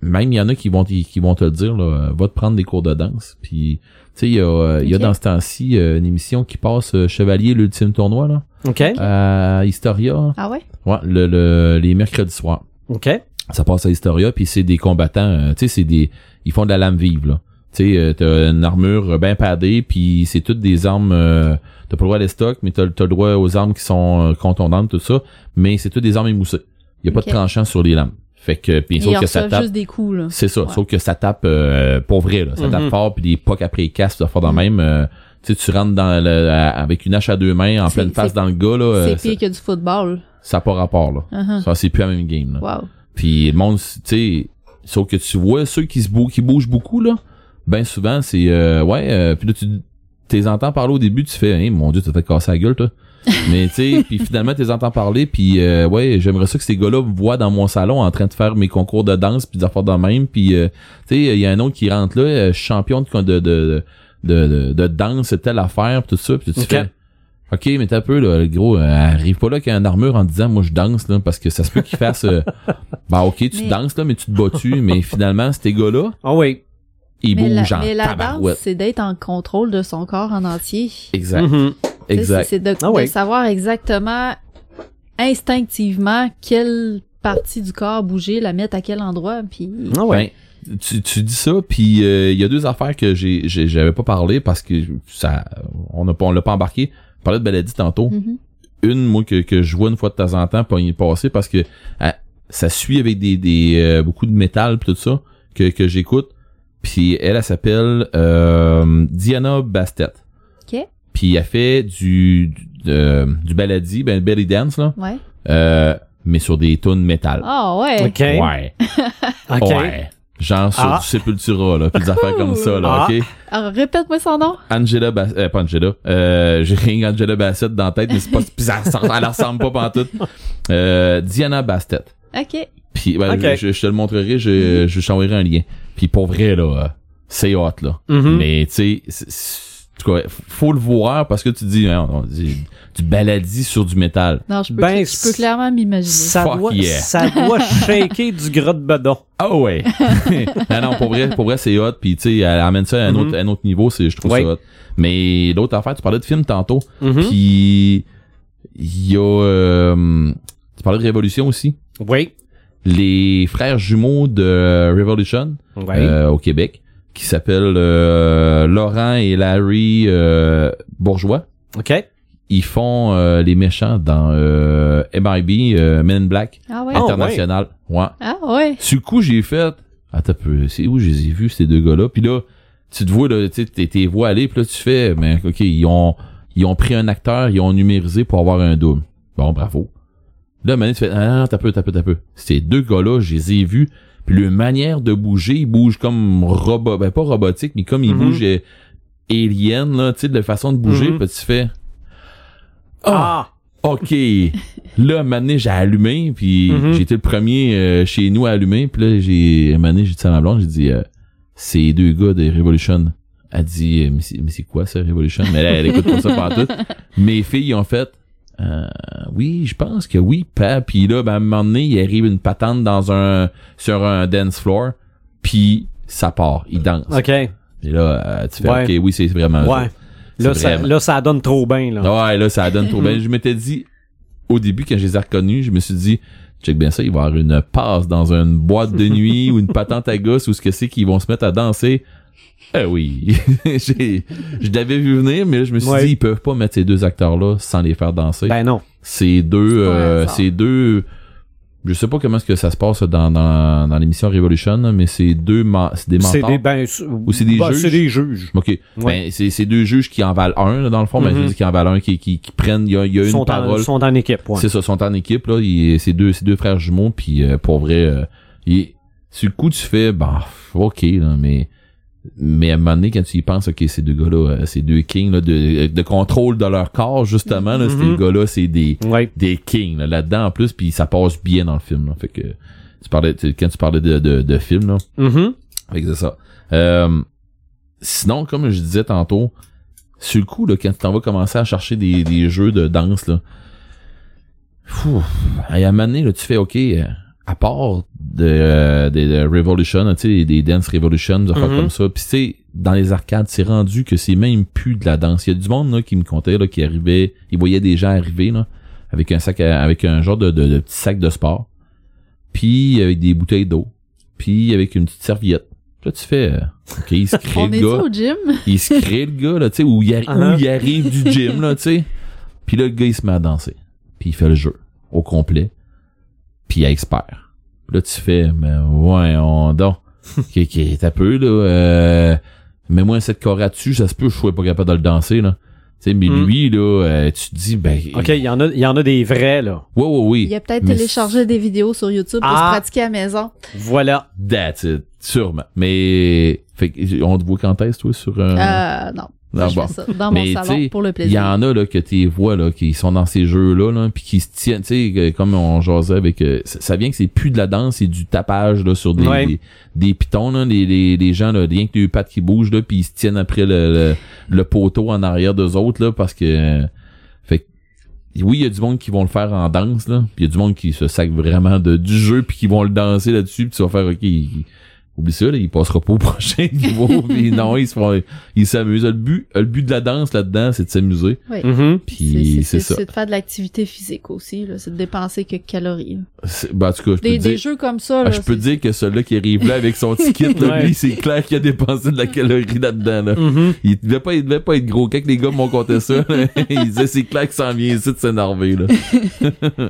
[0.03, 2.29] même il y en a qui vont qui, qui vont te le dire là va
[2.29, 4.95] te prendre des cours de danse puis tu sais il y a euh, il y
[4.95, 8.83] a dans ce temps-ci euh, une émission qui passe euh, Chevalier l'ultime tournoi là OK?
[8.99, 10.61] à Historia Ah ouais?
[10.87, 13.09] ouais le, le les mercredis soirs OK?
[13.51, 16.11] ça passe à Historia puis c'est des combattants euh, tu sais c'est des
[16.45, 17.41] ils font de la lame vive là
[17.73, 21.11] Tu sais, euh, t'as une armure bien padée, puis c'est toutes des armes...
[21.13, 21.57] euh,
[21.89, 23.81] t'as pas le droit à les stocks, mais t'as, t'as le droit aux armes qui
[23.83, 25.23] sont euh, contondantes, tout ça.
[25.57, 26.61] Mais c'est toutes des armes émoussées.
[27.03, 28.13] Il y a pas de tranchant sur les lames.
[28.45, 29.63] Fait que, puis sauf que ça tape...
[29.63, 30.27] juste des coups, là.
[30.29, 30.69] C'est ça, Ouais.
[30.75, 32.53] sauf que ça tape euh, pour vrai, là.
[32.57, 32.91] Ça tape Mhm.
[32.91, 34.81] fort, puis des pocs après les casques, ça fait dans même.
[34.81, 35.07] euh,
[35.43, 38.11] tu sais, tu rentres dans le, à- avec une hache à deux mains en pleine
[38.11, 38.85] face dans le gars, là.
[38.85, 40.21] euh, C'est pire que du football.
[40.43, 41.21] ça n'a pas rapport, là.
[41.33, 41.63] Uh-huh.
[41.63, 42.61] Ça, c'est plus la même game, là.
[42.81, 42.89] Wow.
[43.15, 44.49] Puis le monde, tu sais,
[44.85, 47.15] sauf que tu vois ceux qui se bougent, qui bougent beaucoup, là,
[47.67, 49.67] ben souvent, c'est, euh, ouais, euh, puis là, tu
[50.29, 52.75] t'es entends parler au début, tu fais, hey, mon dieu, t'as fait casser la gueule,
[52.75, 52.91] toi.
[53.51, 56.77] Mais tu sais, puis finalement, t'es entends parler, puis euh, ouais, j'aimerais ça que ces
[56.77, 59.59] gars-là me voient dans mon salon en train de faire mes concours de danse, puis
[59.59, 60.69] des affaires de même, puis euh,
[61.09, 63.83] tu sais, il y a un autre qui rentre là, euh, champion de, de, de,
[64.25, 66.67] de, de, danse, telle affaire, pis tout ça, puis tu Ok.
[66.69, 66.91] fais,
[67.53, 69.87] ok, mais t'as peu, là, le gros, euh, arrive pas là qu'il y a une
[69.87, 72.43] armure en disant, moi, je danse, là, parce que ça se peut qu'il fasse, euh,
[73.11, 76.35] bah ok, tu Mais- danses, là, mais tu te bats-tu, mais finalement, ces gars-là, Ah
[76.35, 76.63] oui.
[77.23, 80.45] ils Mais la, en mais la danse, c'est d'être en contrôle de son corps en
[80.45, 80.91] entier.
[81.13, 81.73] Exact, Mhm.
[81.83, 82.49] Tu sais, exact.
[82.49, 84.33] C'est de, Ah de savoir exactement,
[85.19, 89.71] instinctivement, quelle partie du corps bouger, la mettre à quel endroit, puis...
[89.97, 90.33] Ah ouais.
[90.67, 94.03] Ben, tu, tu dis ça, puis euh, il y a deux affaires que j'avais pas
[94.03, 94.75] parlé parce que
[95.07, 95.45] ça
[95.93, 96.91] on a pas on l'a pas embarqué.
[97.21, 98.09] On parlait de Baladi tantôt.
[98.09, 98.39] Mhm.
[98.83, 101.29] Une moi que, que je vois une fois de temps en temps pas y passer
[101.29, 102.11] parce que euh,
[102.49, 105.21] ça suit avec des, des euh, beaucoup de métal pis tout ça
[105.55, 106.31] que, que j'écoute.
[106.81, 110.13] Puis elle, elle s'appelle euh, Diana Bastet.
[110.63, 110.87] OK.
[111.15, 115.17] Puis elle fait du du, euh, du baladi, ben belly dance là, Ouais.
[115.49, 115.97] euh,
[116.27, 117.41] mais sur des tunes métal.
[117.45, 118.03] Ah ouais.
[118.05, 118.21] OK.
[118.21, 118.75] Ouais.
[119.51, 119.69] OK.
[119.71, 120.11] Ouais.
[120.41, 120.99] Genre sur Ah.
[121.01, 123.07] du Sepultura, là, pis des affaires comme ça, là, Ah.
[123.09, 123.25] ok?
[123.51, 124.57] Alors, répète-moi son nom.
[124.69, 128.31] Angela Bassett, euh, pas Angela, euh, j'ai rien Angela Bassett dans la tête, mais c'est
[128.33, 130.11] pas, pis ça, ça- elle ressemble pas pantoute.
[130.71, 132.05] Euh, Diana Bastet.
[132.37, 132.69] OK.
[132.93, 133.57] Puis, ben, Ok.
[133.57, 135.61] je, je te le montrerai, je, je t'enverrai un lien.
[135.97, 136.89] Puis pour vrai, là, euh,
[137.29, 138.01] c'est hot, là.
[138.09, 138.37] Mhm.
[138.37, 139.43] Mais, tu sais,
[140.03, 142.57] cas, faut le voir parce que tu dis, hein, on dit,
[142.97, 144.41] du baladi sur du métal.
[144.49, 146.11] Non, je peux, Ben, je peux clairement m'imaginer.
[146.11, 146.99] Ça Fuck doit, yeah.
[146.99, 149.19] ça doit shaker du gras de bedon.
[149.39, 149.85] Ah ouais.
[150.71, 151.93] non, non, pour vrai, pour vrai, c'est hot.
[152.01, 153.19] Puis tu sais, elle amène ça à un, Mhm.
[153.21, 154.43] autre, à un autre niveau, c'est, je trouve Ouais.
[154.43, 154.59] ça hot.
[154.97, 156.81] Mais l'autre affaire, tu parlais de film tantôt.
[157.01, 157.25] Mhm.
[157.29, 158.05] Puis
[158.77, 160.33] il y a, euh,
[160.77, 161.77] tu parlais de Révolution aussi.
[162.09, 162.33] Oui.
[162.85, 165.85] Les frères jumeaux de Revolution Oui.
[165.97, 166.83] euh, au Québec,
[167.15, 171.47] qui s'appellent euh, Laurent et Larry euh, Bourgeois.
[171.79, 171.93] OK.
[172.51, 176.93] Ils font euh, les méchants dans euh, MIB, euh, Men in Black Ah ouais.
[176.97, 177.05] Oh.
[177.05, 177.69] international.
[177.89, 178.05] Ouais.
[178.21, 178.75] Ah ouais.
[178.79, 179.75] Sur le coup, j'ai fait,
[180.13, 180.35] attends
[180.69, 182.09] c'est où je les ai vus, ces deux gars-là?
[182.09, 182.41] Puis là,
[182.91, 185.39] tu te vois, là, tu sais, t'es- tes voix aller, puis là, tu fais, mais
[185.43, 186.15] OK, ils ont,
[186.55, 189.03] ils ont pris un acteur, ils ont numérisé pour avoir un double.
[189.37, 189.91] Bon, bravo.
[190.65, 192.19] Là, maintenant, tu fais, ah, t'as peu, t'as peu, t'as peu.
[192.35, 193.89] Ces deux gars-là, je les ai vus,
[194.27, 198.15] puis leur manière de bouger, ils bougent comme robot, ben pas robotique, mais comme ils
[198.15, 198.19] Mhm.
[198.25, 198.59] bougent euh,
[199.31, 201.19] alien, là, tu sais, de la façon de bouger, Mhm.
[201.19, 201.69] puis tu fais,
[203.05, 203.49] ah,
[203.83, 203.89] Ah.
[203.91, 204.15] OK.
[204.97, 206.93] là, maintenant, j'ai allumé, puis Mhm.
[206.95, 210.27] j'ai été le premier euh, chez nous à allumer, puis là, j'ai, maintenant, j'ai dit
[210.27, 211.03] à ma blonde, j'ai dit, euh,
[211.55, 213.13] c'est deux gars de Revolution.
[213.51, 214.11] Elle dit, euh,
[214.43, 215.45] mais c'est, quoi ça, Revolution?
[215.53, 216.67] Mais elle, elle écoute pas ça partout.
[217.19, 218.11] Mes filles ont fait,
[218.61, 218.87] euh,
[219.35, 220.81] oui, je pense que oui, pa.
[220.81, 224.27] Puis là, ben, à un moment donné, il arrive une patente dans un, sur un
[224.27, 224.93] dance floor,
[225.43, 227.07] puis ça part, il danse.
[227.11, 227.29] OK.
[227.29, 227.51] Et
[227.83, 228.85] là, euh, tu fais, Ouais.
[228.85, 229.91] OK, oui, c'est vraiment Ouais.
[230.39, 232.27] Là ça, là, ça donne trop bien, là.
[232.27, 233.19] Ouais, là, ça donne trop bien.
[233.21, 233.85] Je m'étais dit,
[234.49, 236.21] au début, quand je les ai reconnus, je me suis dit,
[236.63, 239.59] check bien ça, il va y avoir une passe dans une boîte de nuit ou
[239.59, 242.05] une patente à gosse ou ce que c'est qu'ils vont se mettre à danser.
[242.75, 243.37] Eh oui.
[243.65, 244.25] J'ai-
[244.61, 246.05] je l'avais vu venir, mais là, je me suis Ouais.
[246.05, 248.49] dit, ils peuvent pas mettre ces deux acteurs-là sans les faire danser.
[248.49, 248.81] Ben non.
[249.03, 251.05] c'est deux, euh, c'est deux,
[251.85, 254.91] je sais pas comment est-ce que ça se passe dans, dans, dans l'émission Revolution, là,
[254.91, 256.51] mais c'est deux, ma- c'est des C'est mentors.
[256.51, 256.87] des, ben,
[257.27, 257.83] Ou c'est des ben, juges?
[257.83, 258.51] C'est des juges.
[258.55, 258.67] OK.
[258.69, 258.81] Ouais.
[258.97, 261.35] Ben, c'est, c'est deux juges qui en valent un, là, dans le fond, mais Mhm.
[261.37, 263.15] je veux dire qui en valent un, qui, qui, qui prennent, il y a, il
[263.15, 263.81] y a Ils une sont, en, parole.
[263.83, 264.59] sont en équipe, ouais.
[264.61, 265.61] C'est ça, sont en équipe, là.
[265.99, 268.25] C'est deux, c'est deux frères jumeaux, puis euh, pour vrai, euh,
[268.67, 268.89] il-
[269.31, 271.69] sur le coup, tu fais, bah, OK, là, mais,
[272.39, 274.81] mais à un moment donné, quand tu y penses, OK, ces deux gars-là, euh, ces
[274.83, 278.17] deux kings, là, de, de contrôle de leur corps, justement, là, ces Mhm.
[278.17, 279.31] gars-là, c'est des, Ouais.
[279.37, 282.15] des kings, là, là-dedans, en plus, puis ça passe bien dans le film, là.
[282.19, 285.53] Fait que, tu parlais, tu- quand tu parlais de, de, de film, là, Mhm.
[285.93, 286.39] fait que c'est ça.
[286.73, 287.21] Euh,
[288.01, 289.53] sinon, comme je disais tantôt,
[290.19, 292.89] sur le coup, là, quand tu t'en vas commencer à chercher des, des jeux de
[292.89, 293.41] danse, là,
[294.85, 295.23] fou,
[295.69, 297.05] à un moment donné, là, tu fais, OK, euh,
[297.47, 301.77] à part de, euh, des de Revolution, tu sais, des Dance Revolution, des affaires Mhm.
[301.77, 305.05] comme ça, puis tu sais, dans les arcades, c'est rendu que c'est même plus de
[305.05, 305.47] la danse.
[305.47, 307.97] Il y a du monde, là, qui me comptait, là, qui arrivait, il voyait des
[307.97, 308.67] gens arriver, là,
[309.11, 311.69] avec un sac, à- avec un genre de, de, de petit sac de sport,
[312.53, 313.89] puis avec des bouteilles d'eau,
[314.39, 315.67] puis avec une petite serviette,
[316.07, 316.59] Là, tu fais, euh,
[316.99, 317.87] ok, il se crée On le est gars.
[318.03, 318.37] au gym?
[318.67, 320.57] il se crée le gars, là, tu sais, où, il arri- Uh-huh.
[320.57, 322.05] où il arrive du gym, là, tu sais.
[322.67, 323.75] Puis là, le gars, il se met à danser.
[324.19, 324.75] Puis il fait le jeu
[325.11, 325.71] au complet.
[326.69, 327.53] Puis il est expert.
[327.93, 329.97] Là, tu fais, mais ouais, on donc.
[330.39, 331.47] Ok, ok, t'as peu, là.
[331.47, 332.37] Euh,
[332.89, 335.57] Mets-moi set carré dessus, ça se peut, je sois pas capable de le danser, là.
[336.03, 336.47] Tu sais, mais Mm.
[336.47, 337.99] lui, là, euh, tu te dis, ben.
[338.15, 339.85] OK, il y en a, il y en a des vrais, là.
[339.97, 340.47] Ouais, ouais, oui.
[340.51, 342.73] Il a peut-être téléchargé des vidéos sur YouTube pour Ah.
[342.73, 343.51] se pratiquer à la maison.
[343.77, 344.29] Voilà.
[344.49, 345.05] That's it.
[345.21, 345.65] Sûrement.
[345.77, 348.57] Mais, fait que, on te voit quand est-ce, toi, sur un...
[348.57, 349.29] Euh, non.
[349.57, 349.87] Je bon.
[349.87, 351.43] fais ça dans Mais, mon tu salon sais, pour le Il y plaisir.
[351.45, 354.25] en a là que tu vois là qui sont dans ces jeux là, là puis
[354.25, 357.29] qui se tiennent, tu sais comme on jasait avec euh, ça, ça vient que c'est
[357.29, 359.47] plus de la danse, c'est du tapage là sur des Ouais.
[359.47, 359.61] des,
[359.95, 362.83] des pitons là, les, les, les gens là, rien que les pattes qui bougent là,
[362.83, 364.17] puis ils se tiennent après le, le,
[364.49, 366.87] le poteau en arrière d'eux autres là parce que euh,
[367.45, 367.65] fait que,
[368.43, 370.49] oui, il y a du monde qui vont le faire en danse là, puis il
[370.49, 372.89] y a du monde qui se sac vraiment de du jeu puis qui vont le
[372.91, 374.65] danser là-dessus, puis tu vas faire OK, il-
[375.17, 377.23] Oublie ça, là, il passera pas au prochain niveau.
[377.29, 378.21] puis non, ils se font,
[378.57, 379.05] ils s'amusent.
[379.05, 381.39] Le but, le but de la danse là-dedans, c'est de s'amuser.
[381.49, 381.59] Oui.
[381.63, 382.01] Mhm.
[382.05, 382.97] Puis c'est ça.
[382.97, 384.79] C'est de faire de l'activité physique aussi, là.
[384.79, 386.19] C'est de dépenser quelques calories.
[386.73, 388.31] Ben, en tout cas, je peux Des, dire, jeux comme ça, ah, là.
[388.33, 390.87] je peux dire que celui-là qui arrive là avec son ticket, là, Ouais.
[390.87, 393.35] lui, c'est clair qu'il a dépensé de la calorie là-dedans, là.
[393.37, 393.75] Mhm.
[393.85, 395.09] Il devait pas, il devait pas être gros.
[395.09, 398.13] Quand les gars m'ont compté ça, là, ils disaient c'est clair qu'il s'en vient ici
[398.13, 398.87] de s'énerver, là.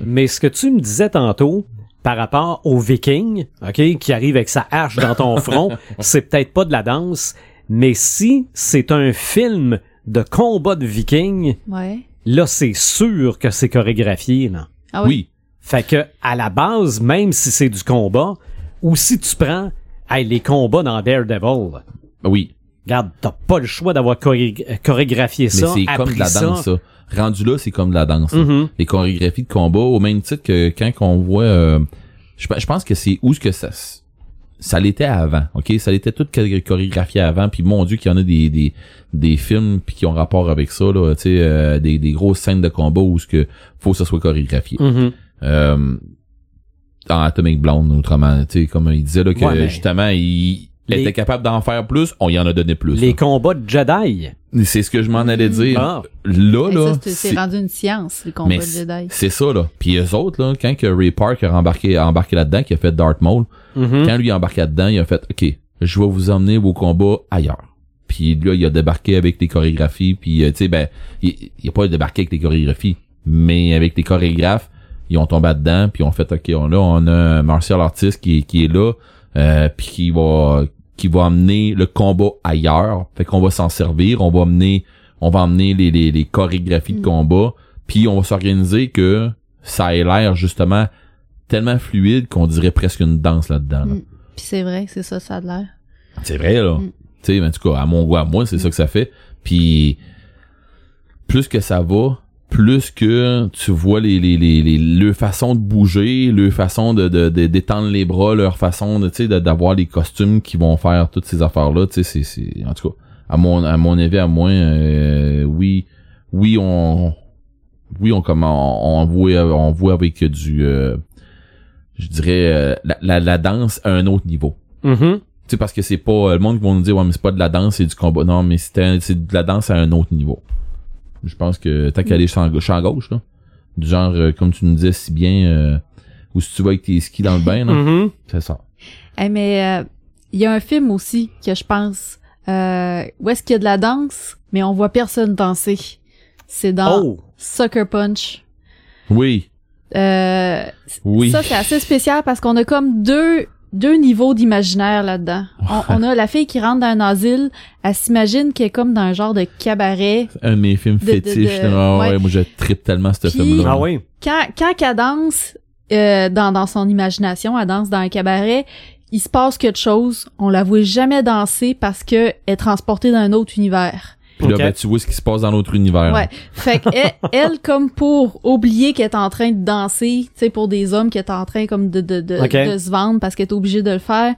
[0.04, 1.64] Mais ce que tu me disais tantôt
[2.04, 6.52] par rapport au viking, OK, qui arrive avec sa hache dans ton front, c'est peut-être
[6.52, 7.34] pas de la danse,
[7.68, 12.00] mais si c'est un film de combat de vikings, Ouais.
[12.26, 14.68] là c'est sûr que c'est chorégraphié là.
[14.92, 15.08] Ah oui.
[15.08, 15.28] Oui.
[15.60, 18.34] Fait que à la base, même si c'est du combat,
[18.82, 19.72] ou si tu prends
[20.10, 21.80] hey, les combats dans Daredevil,
[22.22, 22.54] Ben oui.
[22.84, 25.68] regarde, t'as pas le choix d'avoir choré- chorégraphié Mais ça.
[25.74, 26.40] c'est comme de la ça.
[26.42, 26.76] danse, ça.
[27.14, 28.32] Rendu là, c'est comme de la danse.
[28.32, 28.68] Mhm.
[28.78, 31.78] les chorégraphies de combat au même titre que quand on voit euh,
[32.36, 33.70] je, pe- je pense que c'est où ce que ça
[34.60, 35.74] ça l'était avant ok?
[35.78, 38.72] Ça l'était tout choré- chorégraphié avant puis mon dieu qu'il y en a des des,
[39.12, 42.38] des films puis qui ont rapport avec ça là tu sais euh, des, des grosses
[42.40, 43.46] scènes de combat où ce que
[43.78, 45.12] faut que ça soit chorégraphié Mhm.
[45.42, 45.96] euh,
[47.06, 50.68] dans Atomic Blonde autrement tu sais comme il disait là que Ouais, mais- justement il
[50.88, 53.12] Les- était capable d'en faire plus on y en a donné plus Les là.
[53.14, 54.28] combats de Jedi.
[54.62, 56.02] C'est ce que je m'en allais dire Ah.
[56.24, 59.06] là là c'est- rendu une science, le combat mais de Jedi.
[59.10, 59.68] c'est ça, là.
[59.78, 62.76] Puis eux autres, là, quand que Ray Park a embarqué, a embarqué là-dedans, qui a
[62.76, 63.44] fait Darth Maul,
[63.74, 64.06] Mhm.
[64.06, 67.16] quand lui a embarqué là-dedans, il a fait, OK, je vais vous emmener vos combats
[67.30, 67.64] ailleurs.
[68.06, 70.86] Puis là, il a débarqué avec les chorégraphies, puis euh, tu sais, ben,
[71.22, 72.96] il, il a pas débarqué avec les chorégraphies,
[73.26, 74.70] mais avec les chorégraphes,
[75.10, 77.80] ils ont tombé dedans, puis ils ont fait, OK, on, là, on a un martial
[77.80, 78.92] artist qui, est- qui est là,
[79.36, 80.64] euh, puis qui va
[80.96, 83.06] qui va amener le combat ailleurs.
[83.16, 84.84] Fait qu'on va s'en servir, on va amener
[85.20, 87.02] on va emmener les, les, les chorégraphies de Mm.
[87.02, 87.54] combat,
[87.86, 89.30] puis on va s'organiser que
[89.62, 90.86] ça ait l'air justement
[91.48, 93.86] tellement fluide qu'on dirait presque une danse là-dedans.
[93.86, 93.94] là.
[93.94, 94.02] Mm.
[94.36, 95.66] Puis c'est vrai c'est ça, ça a l'air.
[96.22, 96.74] C'est vrai, là.
[96.78, 96.86] Mm.
[97.22, 98.86] Tu sais, mais en tout cas, à mon goût, à moi, c'est ça que ça
[98.86, 99.10] fait.
[99.42, 99.96] Puis,
[101.26, 102.18] plus que ça va,
[102.50, 107.08] plus que tu vois les, les, les, les, leur façon de bouger, leur façon de,
[107.08, 110.56] de, de- d'étendre les bras, leur façon de, tu sais, de- d'avoir les costumes qui
[110.56, 112.96] vont faire toutes ces affaires-là, tu sais, c'est, c'est, en tout cas,
[113.28, 115.86] à mon, à mon avis, à moi, euh, oui,
[116.32, 117.12] oui, on,
[118.00, 120.96] oui, on, comme, on, on voit, on voit avec du, euh,
[121.98, 124.54] je dirais, euh, la, la, la danse à un autre niveau.
[124.84, 124.96] Mhm.
[125.18, 126.12] Tu sais, parce que c'est pas.
[126.12, 127.84] euh, Le monde qui vont nous dire, ouais, mais c'est pas de la danse, c'est
[127.86, 128.24] du combat.
[128.24, 130.40] Non, mais c'est un- c'est de la danse à un autre niveau.
[131.24, 133.20] Je pense que tant qu'aller champ, champ gauche, là.
[133.76, 135.78] Du genre, euh, comme tu nous disais si bien, euh,
[136.34, 137.72] ou si tu vas avec tes skis dans le bain, là.
[137.72, 138.10] Mhm.
[138.28, 138.58] C'est ça.
[139.18, 139.84] Eh, mais euh,
[140.32, 142.18] il y a un film aussi que je pense
[142.48, 145.78] euh, où est-ce qu'il y a de la danse, mais on voit personne danser.
[146.46, 147.20] C'est dans Oh!
[147.36, 148.44] Sucker Punch.
[149.10, 149.50] Oui.
[149.96, 150.64] Euh,
[151.04, 151.30] Oui.
[151.30, 155.44] Ça, c'est assez spécial parce qu'on a comme deux, deux niveaux d'imaginaire là-dedans.
[155.88, 157.50] On, on a la fille qui rentre dans un asile,
[157.82, 160.28] elle s'imagine qu'elle est comme dans un genre de cabaret.
[160.42, 161.60] Un de mes films de- de- fétiches.
[161.60, 161.98] de- là.
[161.98, 162.18] ouais, ouais.
[162.18, 163.64] moi, je trippe tellement ce film-là.
[163.72, 164.00] Ah oui.
[164.22, 165.58] Quand, quand elle danse
[165.92, 168.64] euh, dans, dans son imagination, elle danse dans un cabaret,
[169.12, 170.28] il se passe quelque chose.
[170.38, 174.16] On la voit jamais danser parce que elle est transportée dans un autre univers.
[174.38, 176.12] Puis là, ben, tu vois ce qui se passe dans l'autre univers.
[176.12, 176.28] Ouais.
[176.52, 180.50] Fait que elle, elle, comme pour oublier qu'elle est en train de danser, tu sais,
[180.50, 183.34] pour des hommes qui est en train comme de, de, de, de se vendre parce
[183.34, 184.34] qu'elle est obligée de le faire.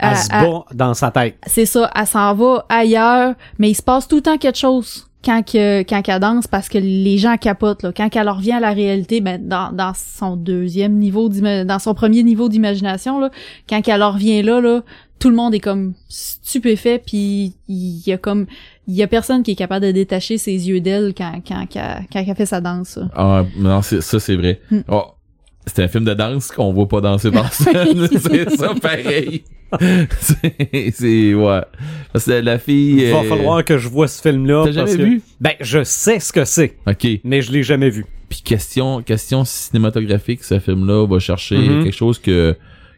[0.00, 1.36] Elle elle- se elle- bat dans sa tête.
[1.46, 5.06] c'est ça, elle s'en va ailleurs, mais il se passe tout le temps quelque chose
[5.24, 7.92] quand que quand elle danse parce que les gens capotent là.
[7.96, 12.22] Quand elle revient à la réalité, ben dans, dans son deuxième niveau dans son premier
[12.22, 13.30] niveau d'imagination là,
[13.68, 14.82] quand elle revient là là,
[15.18, 18.46] tout le monde est comme stupéfait puis il y a comme
[18.86, 21.98] il y a personne qui est capable de détacher ses yeux d'elle quand quand quand,
[22.12, 22.96] quand elle fait sa danse.
[22.98, 23.08] là.
[23.14, 24.60] Ah, non, c'est- ça, c'est vrai.
[24.70, 24.80] Hmm.
[24.88, 25.04] Oh,
[25.66, 28.06] C'est un film de danse qu'on voit pas danser dans scène.
[28.18, 29.44] c'est ça, pareil.
[30.20, 31.60] c'est, c'est, ouais.
[32.12, 33.02] Parce que la fille...
[33.06, 34.64] Il va euh, falloir que je vois ce film-là.
[34.66, 35.22] T'as jamais que- vu?
[35.40, 37.06] Ben, je sais ce que c'est, Ok.
[37.24, 38.04] mais je l'ai jamais vu.
[38.28, 41.84] Puis question, question cinématographique, ce film-là va chercher Mhm.
[41.84, 42.56] quelque chose que,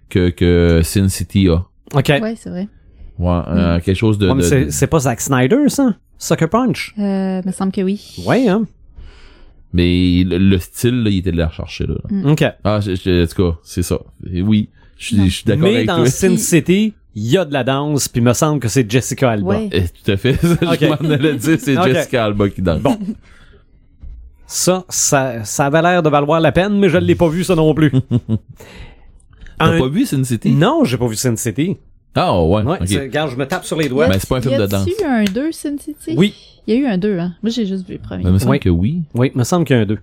[0.08, 1.64] que, que Sin City a.
[1.94, 2.08] OK.
[2.20, 2.68] Ouais, c'est vrai.
[3.18, 4.28] Ouais, euh, quelque chose de...
[4.28, 5.94] Ouais, mais de- c'est, c'est pas Zack Snyder, ça?
[6.18, 6.94] Sucker Punch?
[6.98, 8.14] Euh, me semble que oui.
[8.26, 8.64] Ouais, hein?
[9.72, 11.96] mais le, le style, là, il était de la rechercher, là.
[12.30, 12.44] OK.
[12.64, 13.98] Ah, je, je- en tout cas, c'est ça.
[14.32, 14.68] Et oui,
[14.98, 16.06] je suis- je suis d'accord Mais avec dans toi.
[16.06, 19.30] Sin City, il y a de la danse, puis il me semble que c'est Jessica
[19.30, 19.46] Alba.
[19.48, 19.68] Ouais.
[19.72, 20.32] Eh, tout à fait.
[20.62, 20.78] Ok.
[20.80, 21.88] je m'en allais dire, c'est Ok.
[21.88, 22.80] Jessica Alba qui danse.
[22.82, 22.98] Bon.
[24.46, 27.54] Ça, ça, ça avait l'air de valoir la peine, mais je l'ai pas vu, ça
[27.56, 27.90] non plus.
[29.58, 30.50] T'as Un- pas vu Sin City?
[30.52, 31.76] Non, j'ai pas vu Sin City.
[32.14, 32.62] Ah, ouais.
[32.62, 34.08] Ouais, regarde, je me tape sur les doigts.
[34.08, 34.86] Ben, c'est pas un film y de danse.
[34.88, 36.14] eu un 2 Sin City?
[36.16, 36.34] Oui.
[36.66, 37.34] Il y a eu un 2, hein.
[37.42, 38.22] Moi, j'ai juste vu le premier.
[38.24, 38.60] Ben, il me semble Oui.
[38.60, 39.02] que oui.
[39.14, 39.98] Oui, il me semble qu'il y a un deux.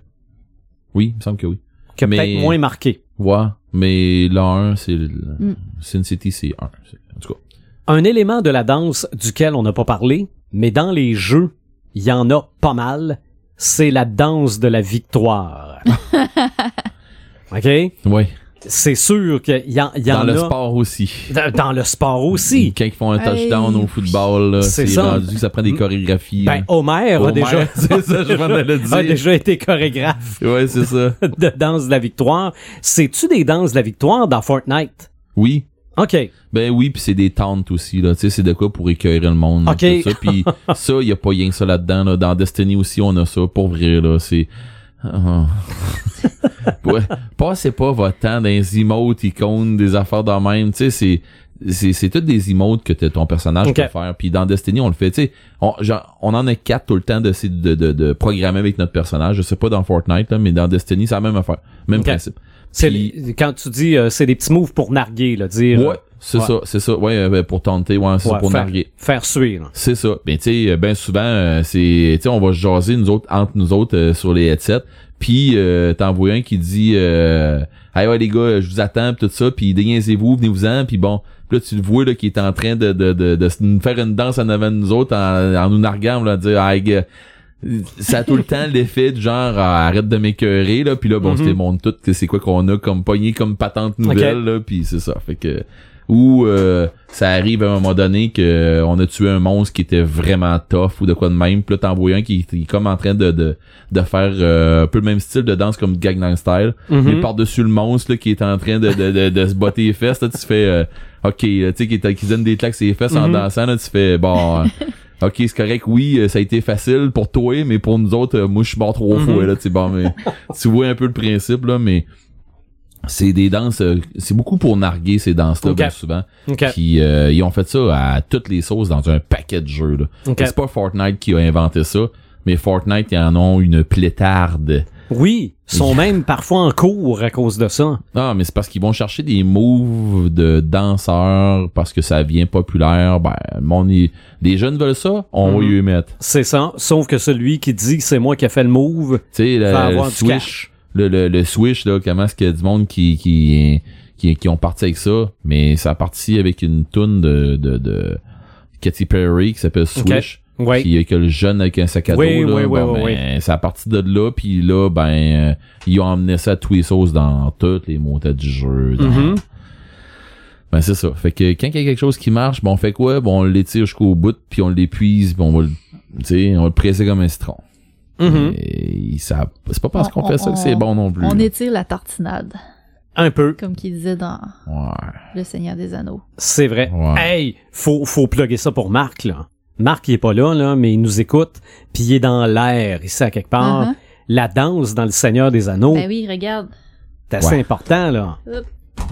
[0.94, 1.58] Oui, il me semble que oui.
[1.96, 3.02] Qui a Mais- peut-être moins marqué.
[3.18, 4.92] Ouais, mais le 1, c'est...
[4.94, 5.56] le- Mm.
[5.80, 6.66] Sin City, c'est 1.
[6.66, 7.40] En tout cas.
[7.88, 11.50] Un élément de la danse duquel on n'a pas parlé, mais dans les jeux,
[11.94, 13.18] il y en a pas mal,
[13.56, 15.80] c'est la danse de la victoire.
[17.52, 17.64] OK?
[18.06, 18.28] Ouais.
[18.66, 20.44] C'est sûr qu'il y, en- il y Dans le a.
[20.46, 21.10] sport aussi.
[21.32, 22.72] Dans, dans le sport aussi.
[22.76, 23.48] Quand ils font un Hey.
[23.48, 26.44] touchdown au football, là, C'est rendu, ça prend des chorégraphies.
[26.44, 26.64] Ben, là.
[26.68, 28.94] Homer, a déjà, c'est ça, je allais dire.
[28.94, 31.14] a déjà été chorégraphe Ouais, c'est ça.
[31.38, 32.52] de danse de la victoire.
[32.82, 35.10] C'est-tu des danses de la victoire dans Fortnite?
[35.36, 35.64] Oui.
[35.96, 36.16] OK.
[36.52, 39.20] Ben oui, puis c'est des tentes aussi là, tu sais, c'est de quoi pour écœurer
[39.20, 39.68] le monde.
[39.68, 39.84] Ok.
[40.02, 40.44] ça, puis
[40.74, 42.16] ça, y a pas rien que ça là-dedans là.
[42.16, 44.48] Dans Destiny aussi, on a ça pour vrai là, c'est
[45.04, 45.46] Ah.
[46.84, 47.00] ouais,
[47.36, 51.20] passez pas votre temps dans les emotes, icônes, des affaires de même, tu sais, c'est
[51.68, 54.14] c'est c'est toutes des emotes que ton personnage peut faire.
[54.18, 56.96] Puis dans Destiny, on le fait, tu sais, on, genre, on en a quatre tout
[56.96, 59.36] le temps de, de, de, de programmer avec notre personnage.
[59.36, 62.38] Je sais pas dans Fortnite, là, mais dans Destiny, c'est la même affaire, même principe.
[62.72, 62.90] C'est
[63.38, 65.96] quand tu dis euh, c'est des petits moves pour narguer, là, dire Ouais,
[66.26, 66.44] c'est ouais.
[66.46, 66.96] ça, c'est ça.
[66.96, 68.88] Ouais, euh, pour tenter, ouais, c'est Ouais, ça pour faire, narguer.
[68.96, 69.68] faire là.
[69.72, 70.16] C'est ça.
[70.24, 73.26] Ben tu sais, ben souvent euh, c'est tu sais on va se jaser nous autres
[73.30, 74.82] entre nous autres euh, sur les headsets.
[75.18, 77.60] Puis euh, t'en vois un qui dit euh,
[77.94, 81.20] "Hey ouais les gars, je vous attends pis tout ça, puis déniaisez-vous, venez-vous-en." Puis bon,
[81.48, 83.78] Puis là tu le vois là qui est en train de de de, de, se-
[83.82, 86.82] faire une danse en avant de nous autres en, en nous narguant là dire "Hey
[86.82, 87.04] gars,
[87.98, 91.18] ça a tout le temps l'effet du genre Ah, arrête de m'écœurer là puis là
[91.20, 91.38] bon Mhm.
[91.38, 94.60] je te montre tout que c'est quoi qu'on a comme pogné comme patente nouvelle là
[94.60, 95.62] puis c'est ça fait que
[96.08, 99.72] ou euh, ça arrive à un moment donné que euh, on a tué un monstre
[99.72, 102.66] qui était vraiment tough ou de quoi de même puis là un qui, qui est
[102.66, 103.56] comme en train de de,
[103.90, 107.02] de faire euh, un peu le même style de danse comme Gangnam Style Mhm.
[107.04, 109.86] mais par-dessus le monstre là, qui est en train de, de, de, de se botter
[109.86, 110.84] les fesses là, tu fais euh,
[111.24, 113.32] ok là, tu sais qui, donne des claques sur les fesses en Mhm.
[113.32, 114.64] dansant là, tu fais bon
[115.22, 118.62] Ok, c'est correct, oui, ça a été facile pour toi, mais pour nous autres, moi
[118.64, 120.12] je suis mort trois fois, là, tu sais, bon, mais
[120.60, 122.04] tu vois un peu le principe, là, mais
[123.08, 125.76] c'est des danses, euh, c'est beaucoup pour narguer ces danses-là, Ok.
[125.76, 126.22] bien souvent.
[126.48, 126.64] OK.
[126.72, 127.78] Puis euh, ils ont fait ça
[128.14, 130.04] à toutes les sauces dans un paquet de jeux, là.
[130.26, 130.42] OK.
[130.44, 132.00] C'est pas Fortnite qui a inventé ça,
[132.46, 134.84] mais Fortnite, ils en ont une plétarde.
[135.10, 137.98] Oui, ils sont même parfois en cours à cause de ça.
[138.14, 142.46] Ah, mais c'est parce qu'ils vont chercher des moves de danseurs parce que ça devient
[142.46, 143.20] populaire.
[143.20, 145.72] Ben, monde, il- les jeunes veulent ça, on va Mhm.
[145.78, 146.12] y mettre.
[146.20, 146.72] C'est ça.
[146.76, 149.58] Sauf que celui qui dit que c'est moi qui ai fait le move Tu sais,
[149.58, 150.70] le, le cash.
[150.94, 153.82] Le, le, le Swish, là, comment est-ce qu'il y a du monde qui, qui,
[154.16, 157.76] qui, qui ont parti avec ça, mais ça a parti avec une toune de, de,
[157.78, 158.18] de
[158.80, 160.40] Katy Perry qui s'appelle Swish.
[160.56, 160.82] Oui.
[160.82, 163.14] Puis que le jeune avec un sac à dos, Oui, là, oui, oui, bon, oui,
[163.16, 165.54] ben, ça a parti de là, puis là, ben, euh,
[165.88, 168.94] ils ont emmené ça à tous les sauces dans toutes les motets du jeu.
[168.96, 169.34] dans- Mhm.
[170.70, 171.12] Ben, c'est ça.
[171.16, 173.20] Fait que quand il y a quelque chose qui marche, bon, on fait quoi?
[173.20, 175.70] Bon, on l'étire jusqu'au bout, puis on l'épuise, puis on va le,
[176.20, 177.56] tu sais, on va le presser comme un citron.
[178.18, 178.54] Mhm.
[179.18, 179.34] C'est
[179.82, 181.24] pas parce On- qu'on fait ça que c'est on- bon non plus.
[181.26, 181.44] On là.
[181.44, 182.52] étire la tartinade,
[183.16, 183.54] Un peu.
[183.58, 184.92] comme qu'il disait dans Ouais.
[185.34, 186.20] Le Seigneur des Anneaux.
[186.36, 186.90] C'est vrai.
[186.92, 187.14] Ouais.
[187.18, 189.48] Hey, faut, faut plugger ça pour Marc, là.
[189.78, 191.54] Marc, il est pas là, là, mais il nous écoute,
[191.92, 193.88] puis il est dans l'air, ici, à quelque part.
[193.88, 193.94] Uh-huh.
[194.28, 196.68] La danse dans le Seigneur des Anneaux, Ben oui, regarde.
[197.28, 197.60] c'est assez Ouais.
[197.60, 198.38] important, là.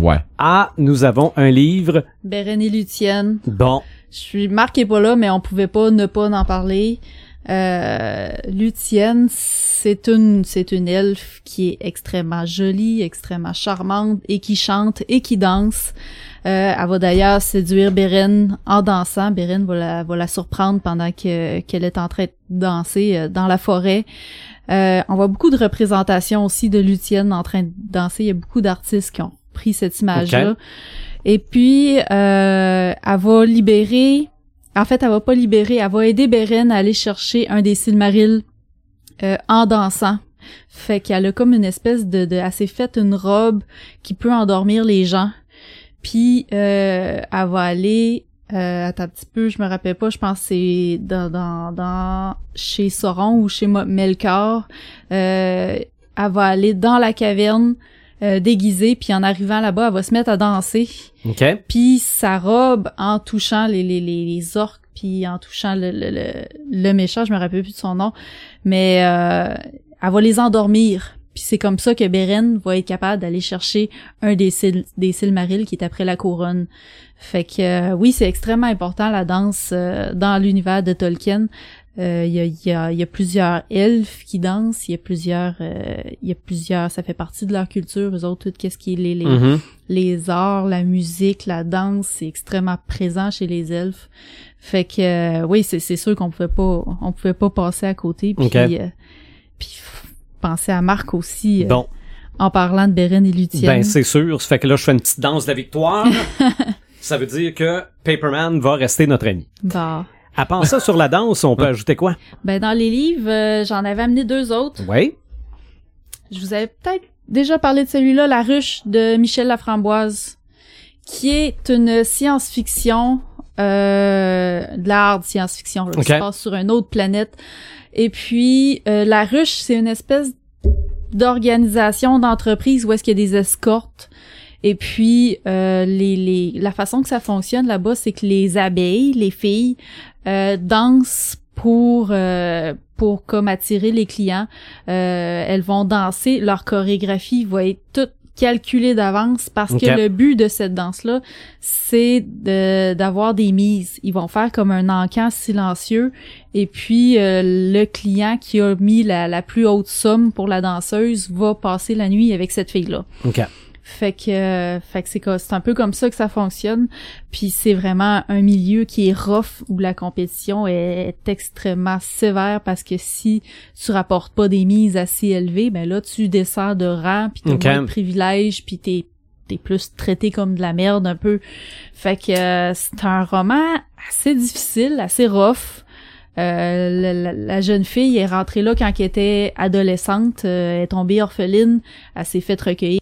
[0.01, 0.19] Ouais.
[0.39, 2.05] Ah, nous avons un livre.
[2.23, 3.39] Beren et Lucienne.
[3.47, 3.83] Bon.
[4.11, 7.01] Je suis Marc est pas là, mais on pouvait pas ne pas en parler.
[7.49, 14.55] Euh, Lucienne, c'est une, c'est une elfe qui est extrêmement jolie, extrêmement charmante et qui
[14.55, 15.93] chante et qui danse.
[16.47, 19.33] Euh, elle va d'ailleurs séduire Beren en dansant.
[19.33, 23.29] Beren va la, va la surprendre pendant que, qu'elle est en train de danser euh,
[23.29, 24.05] dans la forêt.
[24.71, 28.25] Euh, on voit beaucoup de représentations aussi de Lucienne en train de danser.
[28.25, 30.55] Il y a beaucoup d'artistes qui ont pris cette image-là.
[31.25, 34.29] Et puis, euh, elle va libérer...
[34.75, 37.75] En fait, elle va pas libérer, elle va aider Beren à aller chercher un des
[37.75, 38.43] Silmarils
[39.23, 40.19] euh, en dansant.
[40.69, 43.63] Fait qu'elle a comme une espèce de, de elle s'est faite une robe
[44.03, 45.31] qui peut endormir les gens.
[46.03, 50.19] Puis euh, elle va aller euh, attends un petit peu, je me rappelle pas, je
[50.19, 54.69] pense que c'est dans, dans, dans chez Sauron ou chez Melkor.
[55.11, 55.79] Euh,
[56.17, 57.77] elle va aller dans la caverne
[58.23, 60.89] euh, déguisée, puis en arrivant là-bas, elle va se mettre à danser.
[61.25, 61.45] OK.
[61.69, 66.11] Puis sa robe, en touchant les, les, les, les orques, puis en touchant le, le,
[66.11, 66.33] le,
[66.71, 68.13] le méchant, je me rappelle plus de son nom,
[68.65, 69.55] mais euh,
[70.03, 71.17] elle va les endormir.
[71.35, 73.89] Puis c'est comme ça que Beren va être capable d'aller chercher
[74.21, 76.67] un des, Sil des Silmarils qui est après la couronne.
[77.17, 81.47] Fait que euh, oui, c'est extrêmement important la danse euh, dans l'univers de Tolkien.
[81.99, 84.99] Euh, Il y, a, y, a, y a plusieurs elfes qui dansent, il y a
[84.99, 88.57] plusieurs, euh, il y a plusieurs, ça fait partie de leur culture, eux autres, tout
[88.59, 89.61] qu'est-ce qui est les, les, Mhm.
[89.91, 94.09] les arts, la musique, la danse, c'est extrêmement présent chez les elfes.
[94.59, 95.03] Fait que
[95.43, 98.79] euh, oui, c'est c'est sûr qu'on pouvait pas on pouvait pas passer à côté puis
[98.79, 98.87] euh,
[100.41, 101.87] penser à Marc aussi euh, Bon,
[102.39, 103.69] en parlant de Beren et Luthien.
[103.71, 104.41] ben c'est sûr.
[104.41, 106.07] Ça fait que là, je fais une petite danse de la victoire.
[107.01, 109.47] ça veut dire que Paperman va rester notre ami.
[109.63, 110.07] Bah.
[110.37, 112.17] À part ça, sur la danse, on peut ajouter quoi?
[112.45, 114.83] Ben dans les livres, euh, j'en avais amené deux autres.
[114.89, 115.15] Oui.
[116.31, 120.39] Je vous avais peut-être déjà parlé de celui-là, La ruche de Michel Laframboise,
[121.07, 123.21] qui est une science-fiction,
[123.61, 127.37] euh, de la hard science-fiction, qui se passe sur une autre planète.
[127.93, 130.33] Et puis, euh, La ruche, c'est une espèce
[131.13, 134.09] d'organisation d'entreprise où est-ce qu'il y a des escortes.
[134.63, 139.13] Et puis, euh, les, les, la façon que ça fonctionne là-bas, c'est que les abeilles,
[139.13, 139.77] les filles,
[140.27, 144.47] euh, dansent pour euh, pour comme attirer les clients.
[144.89, 150.37] Euh, elles vont danser, leur chorégraphie va être toute calculée d'avance parce que le but
[150.37, 151.21] de cette danse-là,
[151.61, 154.01] c'est de d'avoir des mises.
[154.03, 156.13] Ils vont faire comme un encan silencieux
[156.55, 160.61] et puis euh, le client qui a mis la, la plus haute somme pour la
[160.61, 163.05] danseuse va passer la nuit avec cette fille-là.
[163.85, 166.87] Fait que, euh, fait que c'est c'est un peu comme ça que ça fonctionne.
[167.33, 172.61] Puis c'est vraiment un milieu qui est rough où la compétition est, est extrêmement sévère
[172.61, 173.43] parce que si
[173.75, 177.55] tu rapportes pas des mises assez élevées, ben là tu descends de rang puis t'as
[177.55, 177.65] Ok.
[177.65, 179.07] moins de privilèges puis t'es
[179.49, 181.41] t'es plus traité comme de la merde un peu.
[181.93, 183.65] Fait que euh, c'est un roman
[184.09, 185.83] assez difficile, assez rough.
[186.39, 190.83] Euh, la, la- la jeune fille est rentrée là quand elle était adolescente, euh, elle
[190.83, 191.81] est tombée orpheline,
[192.15, 193.01] elle s'est fait recueillir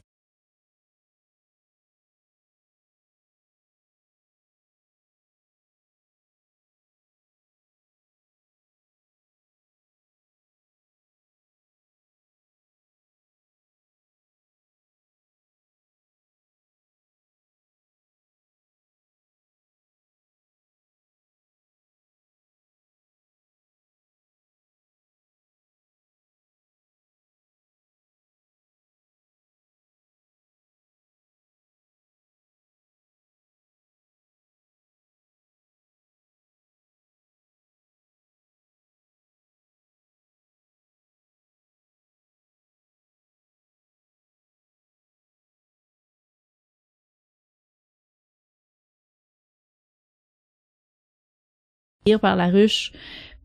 [52.21, 52.93] par la ruche.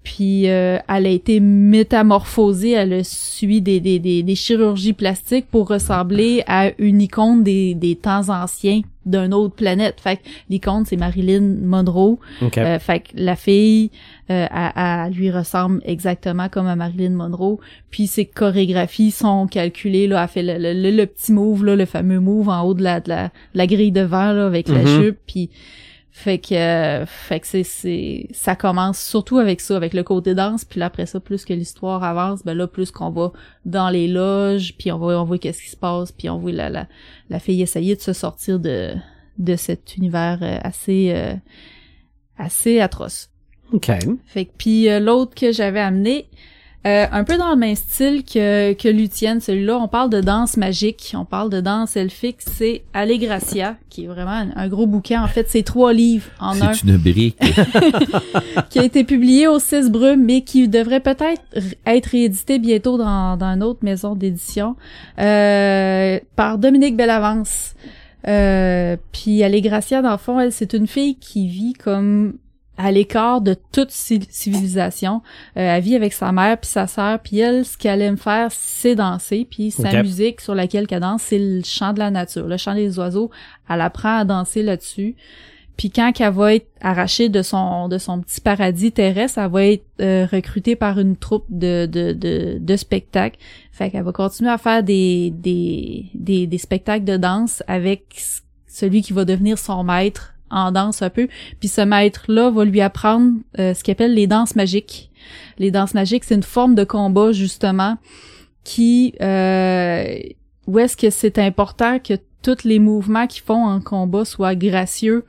[0.03, 5.47] Puis euh, elle a été métamorphosée, elle a suivi des, des, des, des chirurgies plastiques
[5.49, 9.99] pour ressembler à une icône des, des temps anciens d'une autre planète.
[9.99, 12.19] Fait que l'icône, c'est Marilyn Monroe.
[12.43, 12.57] OK.
[12.59, 13.89] Euh, fait que la fille,
[14.29, 14.71] euh, elle,
[15.07, 17.57] elle lui ressemble exactement comme à Marilyn Monroe.
[17.89, 20.05] Puis ses chorégraphies sont calculées.
[20.07, 22.73] Là, elle fait le, le, le- le petit move, là, le fameux move en haut
[22.75, 25.01] de la, de la, de la grille de verre là, avec la Mhm.
[25.01, 25.17] jupe.
[25.27, 25.49] Puis
[26.17, 30.33] fait que, euh, fait que c'est, c'est, ça commence surtout avec ça, avec le côté
[30.33, 30.63] danse.
[30.63, 33.33] Puis là, après ça, plus que l'histoire avance, ben là, plus qu'on va
[33.65, 36.53] dans les loges, puis on va, on voit qu'est-ce qui se passe, puis on voit
[36.53, 36.87] la, la,
[37.29, 38.93] la fille essayer de se sortir de,
[39.39, 41.35] de cet univers euh, assez, euh,
[42.37, 43.29] assez atroce.
[43.73, 43.91] OK.
[44.25, 46.29] Fait que puis euh, l'autre que j'avais amené,
[46.85, 50.57] euh, un peu dans le même style que que Lucienne, celui-là, on parle de danse
[50.57, 55.23] magique, on parle de danse elfique, c'est Allegracia, qui est vraiment un, un gros bouquin.
[55.23, 57.39] En fait, c'est trois livres en un C'est une brique.
[58.69, 61.41] qui a été publié au 6 Brume, mais qui devrait peut-être
[61.85, 64.75] être réédité bientôt dans, dans une autre maison d'édition,
[65.19, 67.73] euh, par Dominique Bellavance.
[68.27, 72.33] Euh, puis Allegracia, dans le fond, elle, c'est une fille qui vit comme
[72.77, 75.21] à l'écart de toute ci- civilisation.
[75.57, 78.49] Euh, elle vit avec sa mère puis sa sœur, puis elle, ce qu'elle aime faire,
[78.51, 79.47] c'est danser.
[79.49, 82.75] Puis sa musique sur laquelle elle danse, c'est le chant de la nature, le chant
[82.75, 83.31] des oiseaux.
[83.69, 85.15] Elle apprend à danser là-dessus.
[85.77, 89.63] Puis quand elle va être arrachée de son de son petit paradis terrestre, elle va
[89.65, 93.37] être euh, recrutée par une troupe de de de, de spectacles.
[93.73, 98.03] Fait qu'elle va continuer à faire des des des, des spectacles de danse avec
[98.67, 101.27] celui qui va devenir son maître en danse un peu.
[101.59, 105.09] Puis ce maître-là va lui apprendre euh, ce qu'il appelle les danses magiques.
[105.57, 107.97] Les danses magiques, c'est une forme de combat justement
[108.63, 110.05] qui euh,
[110.67, 115.25] où est-ce que c'est important que tous les mouvements qu'ils font en combat soient gracieux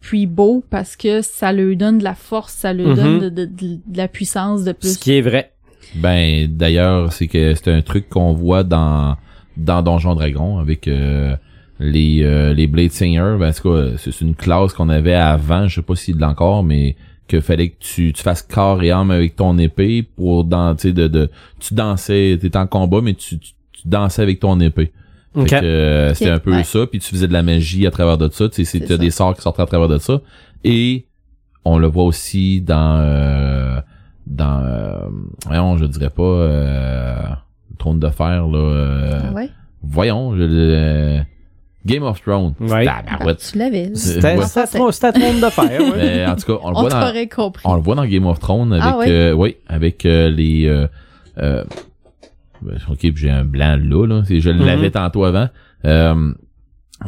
[0.00, 2.94] puis beaux parce que ça leur donne de la force, ça leur Mhm.
[2.96, 4.94] donne de, de- de- de la puissance de plus.
[4.94, 5.52] Ce qui est vrai.
[5.96, 9.16] Ben d'ailleurs, c'est que c'est un truc qu'on voit dans
[9.56, 11.34] dans Donjon Dragon avec euh,
[11.78, 13.36] les euh, les Blade Singers.
[13.38, 16.96] Ben, c'est une classe qu'on avait avant, je sais pas s'il l'a encore, mais
[17.28, 20.88] que fallait que tu, tu fasses corps et âme avec ton épée pour dans tu
[20.88, 21.30] sais de, de
[21.60, 24.92] tu dansais, t'étais en combat mais tu, tu, tu dansais avec ton épée.
[25.34, 25.48] Fait Ok.
[25.50, 26.64] que, euh, c'était un peu ouais.
[26.64, 29.34] ça, puis tu faisais de la magie à travers de ça, tu sais, des sorts
[29.36, 30.20] qui sortent à travers de ça.
[30.64, 31.04] Et
[31.66, 33.78] on le voit aussi dans euh,
[34.26, 34.98] dans euh,
[35.46, 37.22] voyons, je dirais pas euh,
[37.70, 38.58] le trône de fer là.
[38.58, 39.50] euh, Ah ouais?
[39.82, 41.18] Voyons, je, euh,
[41.88, 42.54] Game of Thrones.
[42.60, 42.84] Ouais.
[42.84, 43.48] Tabarouette.
[43.52, 43.90] Tu l'avais.
[43.94, 44.66] C'était ouais.
[44.72, 45.80] trop de faire.
[45.80, 45.92] ouais.
[45.96, 47.62] Mais en tout cas, on le On voit dans compris.
[47.64, 49.10] on le voit dans Game of Thrones avec Ah ouais?
[49.10, 50.86] euh, oui, avec euh, les euh,
[51.38, 51.64] euh,
[52.62, 55.48] ben, OK, j'ai un blanc là là, c'est je l'avais tantôt avant.
[55.84, 56.32] Euh,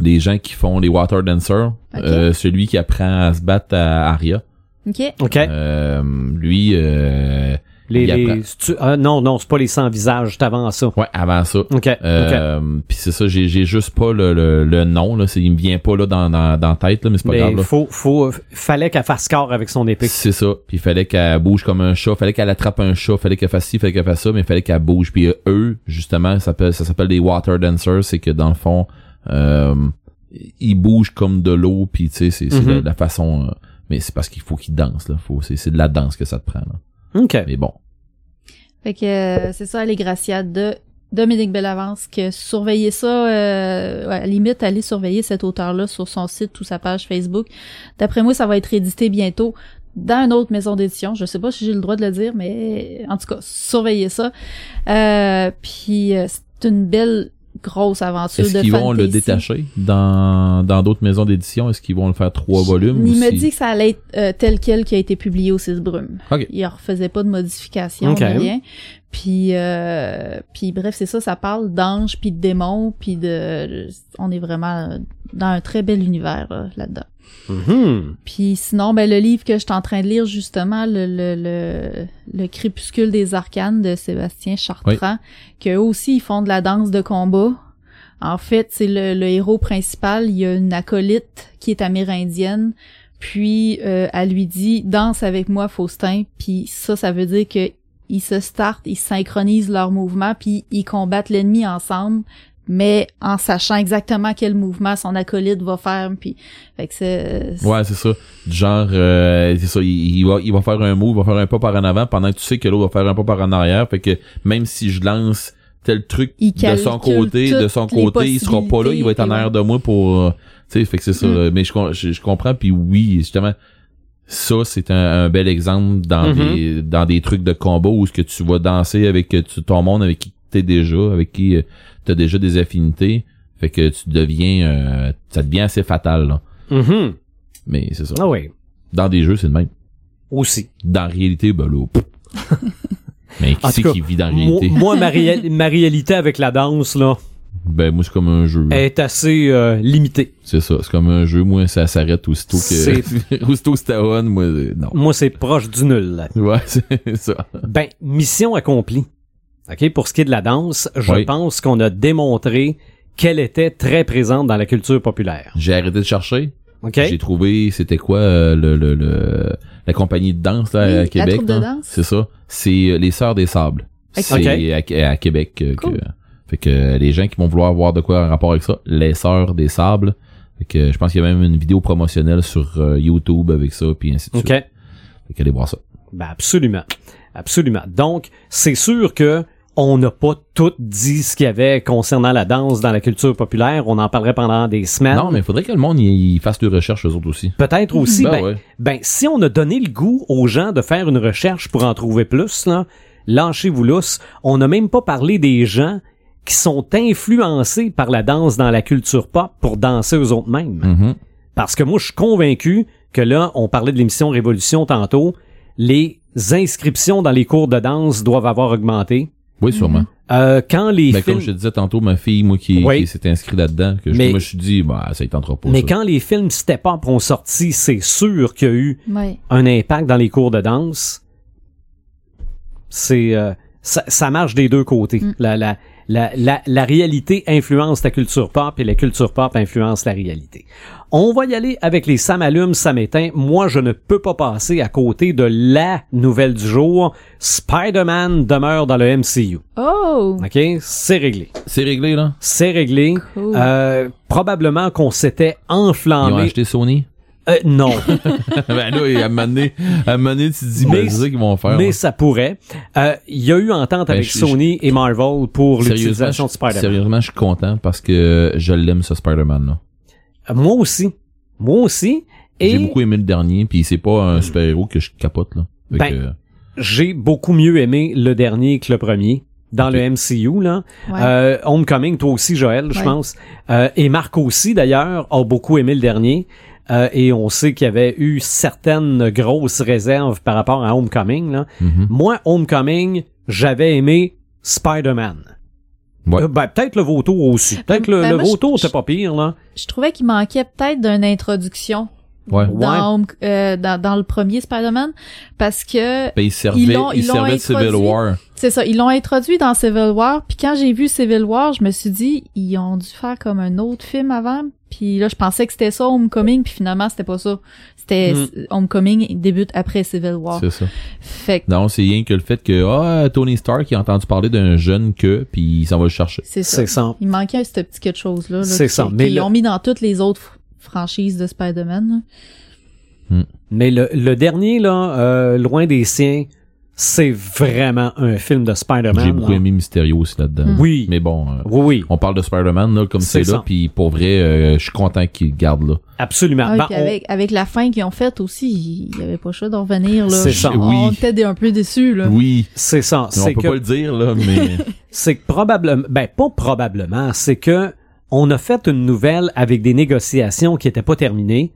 [0.01, 2.01] les gens qui font les water dancers, Ok.
[2.05, 4.43] euh, celui qui apprend à se battre à Arya,
[4.87, 5.03] OK.
[5.21, 5.37] OK.
[5.37, 6.03] euh,
[6.37, 7.57] lui euh,
[7.91, 10.91] les, les- tu- ah, non, non, c'est pas les sans visage, c'est avant ça.
[10.97, 11.59] ouais, avant ça.
[11.61, 11.89] OK.
[12.03, 15.51] Euh, puis c'est ça, j'ai j'ai juste pas le, le, le nom là, c'est il
[15.53, 17.63] me vient pas là dans dans, dans tête là, mais c'est pas grave là.
[17.63, 20.07] faut, faut, fallait qu'elle fasse corps avec son épée.
[20.09, 20.55] C'est ça.
[20.67, 23.49] Puis il fallait qu'elle bouge comme un chat, fallait qu'elle attrape un chat, fallait qu'elle
[23.49, 25.13] fasse ci, fallait qu'elle fasse ça, mais il fallait qu'elle bouge.
[25.13, 28.55] Puis euh, eux, justement, ça s'appelle ça s'appelle des water dancers, c'est que dans le
[28.55, 28.87] fond,
[29.29, 29.75] euh,
[30.61, 32.75] ils bougent comme de l'eau, puis tu sais, c'est c'est Mhm.
[32.77, 33.47] la, la façon.
[33.49, 33.51] euh,
[33.89, 35.17] mais c'est parce qu'il faut qu'ils dansent là.
[35.19, 36.79] Faut c'est c'est de la danse que ça te prend là.
[37.15, 37.37] OK.
[37.47, 37.73] Mais bon.
[38.83, 40.75] Fait que euh, c'est ça, les Graciades de
[41.13, 46.07] Dominique Bellavance, que surveillez ça, euh, ouais, à la limite, allez surveiller cet auteur-là sur
[46.07, 47.49] son site ou sa page Facebook.
[47.99, 49.55] D'après moi, ça va être édité bientôt
[49.97, 51.15] dans une autre maison d'édition.
[51.15, 54.09] Je sais pas si j'ai le droit de le dire, mais en tout cas, surveillez
[54.09, 54.33] ça.
[54.89, 57.33] Euh, puis euh, c'est une belle
[57.63, 61.71] grosse aventure Est-ce de qu'ils vont le détacher dans dans d'autres maisons d'édition?
[61.71, 64.03] Est-ce qu'ils vont le faire trois volumes Il me si- dit que ça allait être
[64.17, 66.19] euh, tel quel qui a été publié au 6 Brumes.
[66.31, 66.47] Ok.
[66.51, 68.21] Il refaisait pas de modifications, Ok.
[68.21, 68.61] ni rien.
[69.11, 73.89] Puis, euh, puis bref, c'est ça, ça parle d'anges, puis de démons, puis de...
[74.19, 75.01] On est vraiment
[75.33, 77.07] dans un très bel univers là, là-dedans.
[77.49, 78.17] Mhm.
[78.25, 81.35] Puis sinon, ben le livre que je suis en train de lire justement, le, le,
[81.37, 85.19] le, le Crépuscule des Arcanes de Sébastien Chartrand,
[85.59, 87.53] qu'eux aussi ils font de la danse de combat.
[88.21, 92.73] En fait, c'est le, le héros principal, il y a une acolyte qui est amérindienne,
[93.19, 97.71] puis euh, elle lui dit danse avec moi Faustin, puis ça ça veut dire que
[98.11, 102.25] ils se startent, ils synchronisent leurs mouvements, puis ils combattent l'ennemi ensemble,
[102.67, 106.37] mais en sachant exactement quel mouvement son acolyte va faire, puis
[106.77, 108.11] fait que c'est Ouais, c'est ça.
[108.49, 111.37] Genre, euh, c'est ça, il, il va, il va faire un move, il va faire
[111.37, 113.25] un pas par en avant pendant que tu sais que l'autre va faire un pas
[113.25, 113.89] par en arrière.
[113.89, 115.55] Fait que même si je lance
[115.85, 119.21] tel truc de son côté, de son côté, il sera pas là, il va être
[119.21, 120.31] en arrière de moi pour, euh,
[120.71, 121.27] tu sais, fait que c'est ça.
[121.27, 121.51] Mm.
[121.51, 123.53] Mais je, je, je comprends, puis oui, justement,
[124.33, 126.35] ça c'est un, un bel exemple dans Mhm.
[126.55, 129.63] des dans des trucs de combat où ce que tu vas danser avec euh, tu-
[129.63, 131.63] ton monde avec qui t'es déjà, avec qui euh,
[132.05, 133.25] t'as déjà des affinités,
[133.59, 136.29] fait que tu deviens, euh, ça devient assez fatal.
[136.29, 136.41] Là.
[136.71, 137.13] Mhm.
[137.67, 138.15] Mais c'est ça.
[138.21, 138.51] Ah oui.
[138.93, 139.69] Dans des jeux, c'est le même.
[140.31, 140.69] Aussi.
[140.85, 141.87] Dans la réalité, ben là.
[143.41, 144.69] Mais qui c'est qui vit dans la réalité?
[144.71, 147.17] moi, ma, réa- ma réalité avec la danse, là,
[147.67, 148.67] Ben, moi, c'est comme un jeu.
[148.71, 150.33] est assez euh, limitée.
[150.43, 150.77] C'est ça.
[150.83, 151.45] C'est comme un jeu.
[151.45, 154.89] Moi, ça s'arrête aussitôt que, aussitôt que c'est on, moi, euh, non.
[154.95, 156.17] Moi, c'est proche du nul.
[156.17, 156.29] là.
[156.37, 157.47] Ouais, c'est ça.
[157.67, 159.05] Ben, mission accomplie.
[159.71, 161.25] OK, pour ce qui est de la danse, je Oui.
[161.25, 162.79] pense qu'on a démontré
[163.17, 165.53] qu'elle était très présente dans la culture populaire.
[165.55, 166.51] J'ai arrêté de chercher.
[166.83, 166.95] OK?
[166.95, 169.53] J'ai trouvé, c'était quoi, euh, le, le, le,
[169.87, 171.41] la compagnie de danse, là, Oui, à la Québec.
[171.83, 172.27] C'est ça.
[172.49, 173.87] C'est euh, les Sœurs des Sables.
[174.13, 175.99] C'est à, à Québec euh, Cool.
[175.99, 176.05] que,
[176.51, 179.15] fait que les gens qui vont vouloir voir de quoi en rapport avec ça, les
[179.15, 180.17] Sœurs des Sables.
[180.59, 183.73] Fait que je pense qu'il y a même une vidéo promotionnelle sur euh, YouTube avec
[183.73, 184.47] ça, puis ainsi de OK.
[184.47, 184.65] suite.
[185.29, 185.79] Fait qu'allez voir ça.
[186.13, 186.83] Ben, absolument.
[187.37, 187.83] Absolument.
[187.87, 189.45] Donc, c'est sûr que
[189.77, 193.37] on n'a pas tout dit ce qu'il y avait concernant la danse dans la culture
[193.37, 193.87] populaire.
[193.87, 195.17] On en parlerait pendant des semaines.
[195.17, 197.51] Non, mais il faudrait que le monde y, y fasse des recherches eux autres aussi.
[197.57, 198.57] Peut-être aussi, Ben ben, ouais.
[198.81, 201.95] ben, si on a donné le goût aux gens de faire une recherche pour en
[201.95, 202.87] trouver plus, là,
[203.29, 204.19] lâchez-vous lousse.
[204.43, 206.01] On n'a même pas parlé des gens
[206.45, 210.81] qui sont influencés par la danse dans la culture pop pour danser eux autres mêmes.
[210.83, 211.15] Mhm.
[211.55, 215.35] Parce que moi, je suis convaincu que là, on parlait de l'émission Révolution tantôt,
[215.77, 216.21] les
[216.53, 219.31] inscriptions dans les cours de danse doivent avoir augmenté.
[219.61, 220.05] Oui, sûrement.
[220.33, 221.35] Euh, quand les Ben, films...
[221.37, 223.01] comme je te disais tantôt, ma fille, moi, qui, Oui.
[223.01, 225.57] qui s'est inscrite là-dedans, que je, Mais- moi, je suis dit, bah, ça y tentera
[225.57, 225.69] pas.
[225.69, 225.87] Mais ça.
[225.89, 229.01] quand les films Step Up ont sorti, c'est sûr qu'il y a eu
[229.51, 231.23] un impact dans les cours de danse.
[232.89, 233.53] C'est euh,
[233.83, 235.21] ça, ça marche des deux côtés.
[235.21, 235.35] Mm.
[235.39, 235.77] La, la,
[236.09, 240.65] la, la, la réalité influence la culture pop et la culture pop influence la réalité.
[241.13, 243.31] On va y aller avec les Sam allume, Sam éteint.
[243.35, 247.15] Moi, je ne peux pas passer à côté de la nouvelle du jour.
[247.41, 249.59] Spider-Man demeure dans le MCU.
[249.77, 250.37] Oh!
[250.45, 250.59] OK?
[250.81, 251.51] C'est réglé.
[251.67, 252.35] C'est réglé, là?
[252.41, 253.15] C'est réglé.
[253.35, 253.53] Cool.
[253.57, 256.43] Euh, probablement qu'on s'était Ils ont enflammé.
[256.43, 257.07] acheté Sony?
[257.51, 257.91] Euh, non.
[258.69, 259.73] ben là, à donné,
[260.07, 261.77] à un moment donné, tu te dis, Mais- ben, c'est ça qu'ils vont faire.
[261.77, 261.93] Mais ouais.
[261.93, 262.59] ça pourrait.
[262.97, 266.51] Euh, Il y a eu entente Ben, avec je- Sony et Marvel pour l'utilisation de
[266.51, 266.81] Spider-Man.
[266.81, 269.79] Sérieusement, je suis content parce que je l'aime, ce Spider-Man-là.
[270.51, 271.11] Euh, Moi aussi.
[271.59, 272.25] Moi aussi.
[272.61, 275.67] J'ai Et beaucoup aimé le dernier, puis c'est pas un super-héros que je capote, là.
[275.91, 276.35] Ben,
[276.77, 280.83] j'ai beaucoup mieux aimé le dernier que le premier dans le MCU là.
[281.11, 281.19] Ouais.
[281.23, 283.05] Euh, Homecoming, toi aussi Joël, je Ouais.
[283.05, 283.35] pense.
[283.71, 286.47] Euh, et Marc aussi d'ailleurs a beaucoup aimé le dernier.
[286.91, 291.53] Euh, et on sait qu'il y avait eu certaines grosses réserves par rapport à Homecoming.
[291.53, 291.67] Là.
[291.81, 292.07] mhm.
[292.11, 295.45] Moi, Homecoming, j'avais aimé Spider-Man.
[296.27, 296.43] Ouais.
[296.43, 297.77] Euh, ben, peut-être le vautour aussi.
[297.83, 299.55] Peut-être le, Ben, le moi, vautour, je- c'était pas pire, là.
[299.77, 302.09] Je trouvais qu'il manquait peut-être d'une introduction
[302.51, 302.67] Ouais.
[302.67, 305.13] dans, Home- euh, dans, dans le premier Spider-Man
[305.59, 308.09] parce que Ben, il servait, Ils l'ont- il ils l'ont servait de Civil introduit.
[308.09, 308.37] War.
[308.57, 311.85] c'est ça, ils l'ont introduit dans Civil War, puis quand j'ai vu Civil War, je
[311.85, 315.37] me suis dit ils ont dû faire comme un autre film avant, puis là je
[315.37, 317.61] pensais que c'était ça Homecoming, puis finalement c'était pas ça.
[317.97, 318.47] C'était Mm.
[318.71, 320.59] Homecoming débute après Civil War.
[320.61, 320.87] C'est ça.
[321.21, 324.27] Fait que Non, c'est rien que le fait que, ah, Tony Stark, il a entendu
[324.27, 326.43] parler d'un jeune que, puis il s'en va le chercher.
[326.45, 326.77] c'est ça.
[326.79, 327.15] C'est ça.
[327.21, 328.65] Il manquait ce petit quelque chose là.
[328.65, 332.09] C'est ça, mais qu'ils le- ont mis dans toutes les autres fr- franchises de Spider-Man.
[333.31, 333.37] là.
[333.71, 336.45] Mais le, le dernier, là, euh, Loin des siens,
[337.03, 339.25] c'est vraiment un film de Spider-Man.
[339.25, 340.67] J'ai beaucoup aimé Mysterio aussi là-dedans.
[340.67, 340.81] Mm.
[340.81, 341.07] Oui.
[341.09, 344.11] Mais bon, euh, Oui, oui, on parle de Spider-Man, là, comme C'est là, puis pour
[344.11, 345.95] vrai, euh, je suis content qu'il garde là.
[346.19, 346.65] absolument.
[346.67, 349.51] Ah, Ben, on- avec, avec la fin qu'ils ont faite aussi, il y avait pas
[349.51, 350.31] choix d'en revenir là.
[350.31, 350.73] C'est ça.
[350.75, 351.15] On Oui.
[351.19, 352.29] était un peu déçus là.
[352.31, 353.23] Oui, C'est ça.
[353.29, 354.77] on C'est peut que, pas le dire, là, mais
[355.11, 357.95] c'est que probablement, ben pas probablement, c'est que
[358.31, 361.73] on a fait une nouvelle avec des négociations qui étaient pas terminées.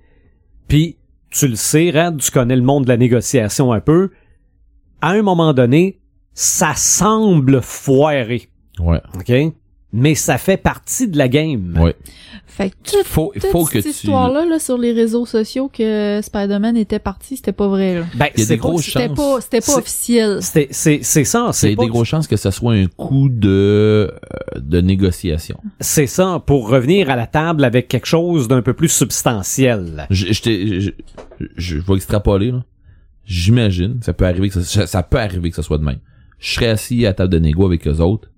[0.69, 0.97] Puis
[1.31, 4.11] tu le sais, Red, tu connais le monde de la négociation un peu.
[5.05, 5.99] À un moment donné,
[6.33, 8.49] ça semble foirer,
[8.81, 9.53] ouais, ok?
[9.97, 11.79] Mais ça fait partie de la game.
[11.81, 11.95] ouais.
[12.47, 16.21] Fait que toute, Faut, toute faut que cette histoire-là là, sur les réseaux sociaux que
[16.23, 18.01] Spider-Man était parti, c'était pas vrai.
[18.01, 18.07] Là.
[18.17, 19.17] Ben, Il y a c'est des grosses C'était chances.
[19.17, 20.39] pas, c'était pas officiel.
[20.41, 23.29] C'est c'est c'est ça, C'est c'est des pas grosses chances que ça soit un coup
[23.29, 24.11] de, euh,
[24.57, 25.59] de négociation.
[25.81, 30.07] c'est ça pour revenir à la table avec quelque chose d'un peu plus substantiel.
[30.11, 30.91] Je, je, t'ai- je,
[31.57, 32.65] je vais extrapoler, là.
[33.27, 36.01] J'imagine, ça peut arriver que ça, ça peut arriver que ça soit de même.
[36.39, 38.31] Je serais assis à la table de négo avec eux autres.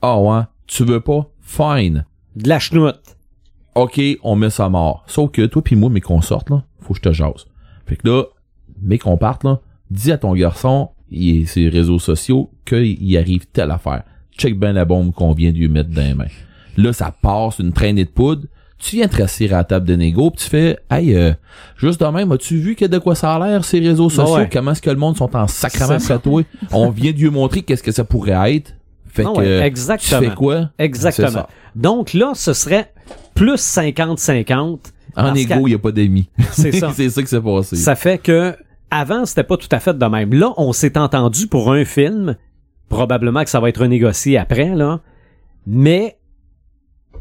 [0.00, 1.28] Ah ouais, tu veux pas?
[1.40, 2.04] Fine.
[2.36, 3.16] De la chenoute.
[3.74, 5.04] OK, on met ça à mort.
[5.06, 7.46] Sauf que toi puis moi, mais qu'on sorte, là, faut que je te jase.
[7.86, 8.24] Fait que là,
[8.82, 9.60] mais qu'on parte, là,
[9.90, 14.04] dis à ton garçon, sur les réseaux sociaux, qu'il arrive telle affaire.
[14.36, 16.26] Check bien la bombe qu'on vient de lui mettre dans les mains.
[16.76, 18.46] Là, ça passe une traînée de poudre.
[18.78, 21.32] Tu viens te rasseoir à la table de négo, pis tu fais, hey, euh,
[21.76, 24.36] juste de même, as-tu vu que de quoi ça a l'air, ces réseaux sociaux?
[24.36, 24.48] ouais.
[24.52, 26.42] Comment est-ce que le monde sont en sacrament toi?
[26.72, 28.74] On vient de lui montrer qu'est-ce que ça pourrait être.
[29.08, 30.20] Fait Ah que, ouais, euh, tu exactement.
[30.20, 30.70] fais quoi?
[30.78, 31.46] Exactement.
[31.74, 32.92] Donc là, ce serait
[33.34, 34.78] plus 50-50.
[35.16, 36.28] En égo, il n'y a pas d'amis.
[36.52, 36.92] C'est ça.
[36.94, 37.74] c'est ça qui s'est passé.
[37.76, 38.54] Ça fait que
[38.90, 40.32] avant, c'était pas tout à fait de même.
[40.34, 42.36] Là, on s'est entendu pour un film.
[42.88, 45.00] Probablement que ça va être renégocié après, là.
[45.66, 46.17] Mais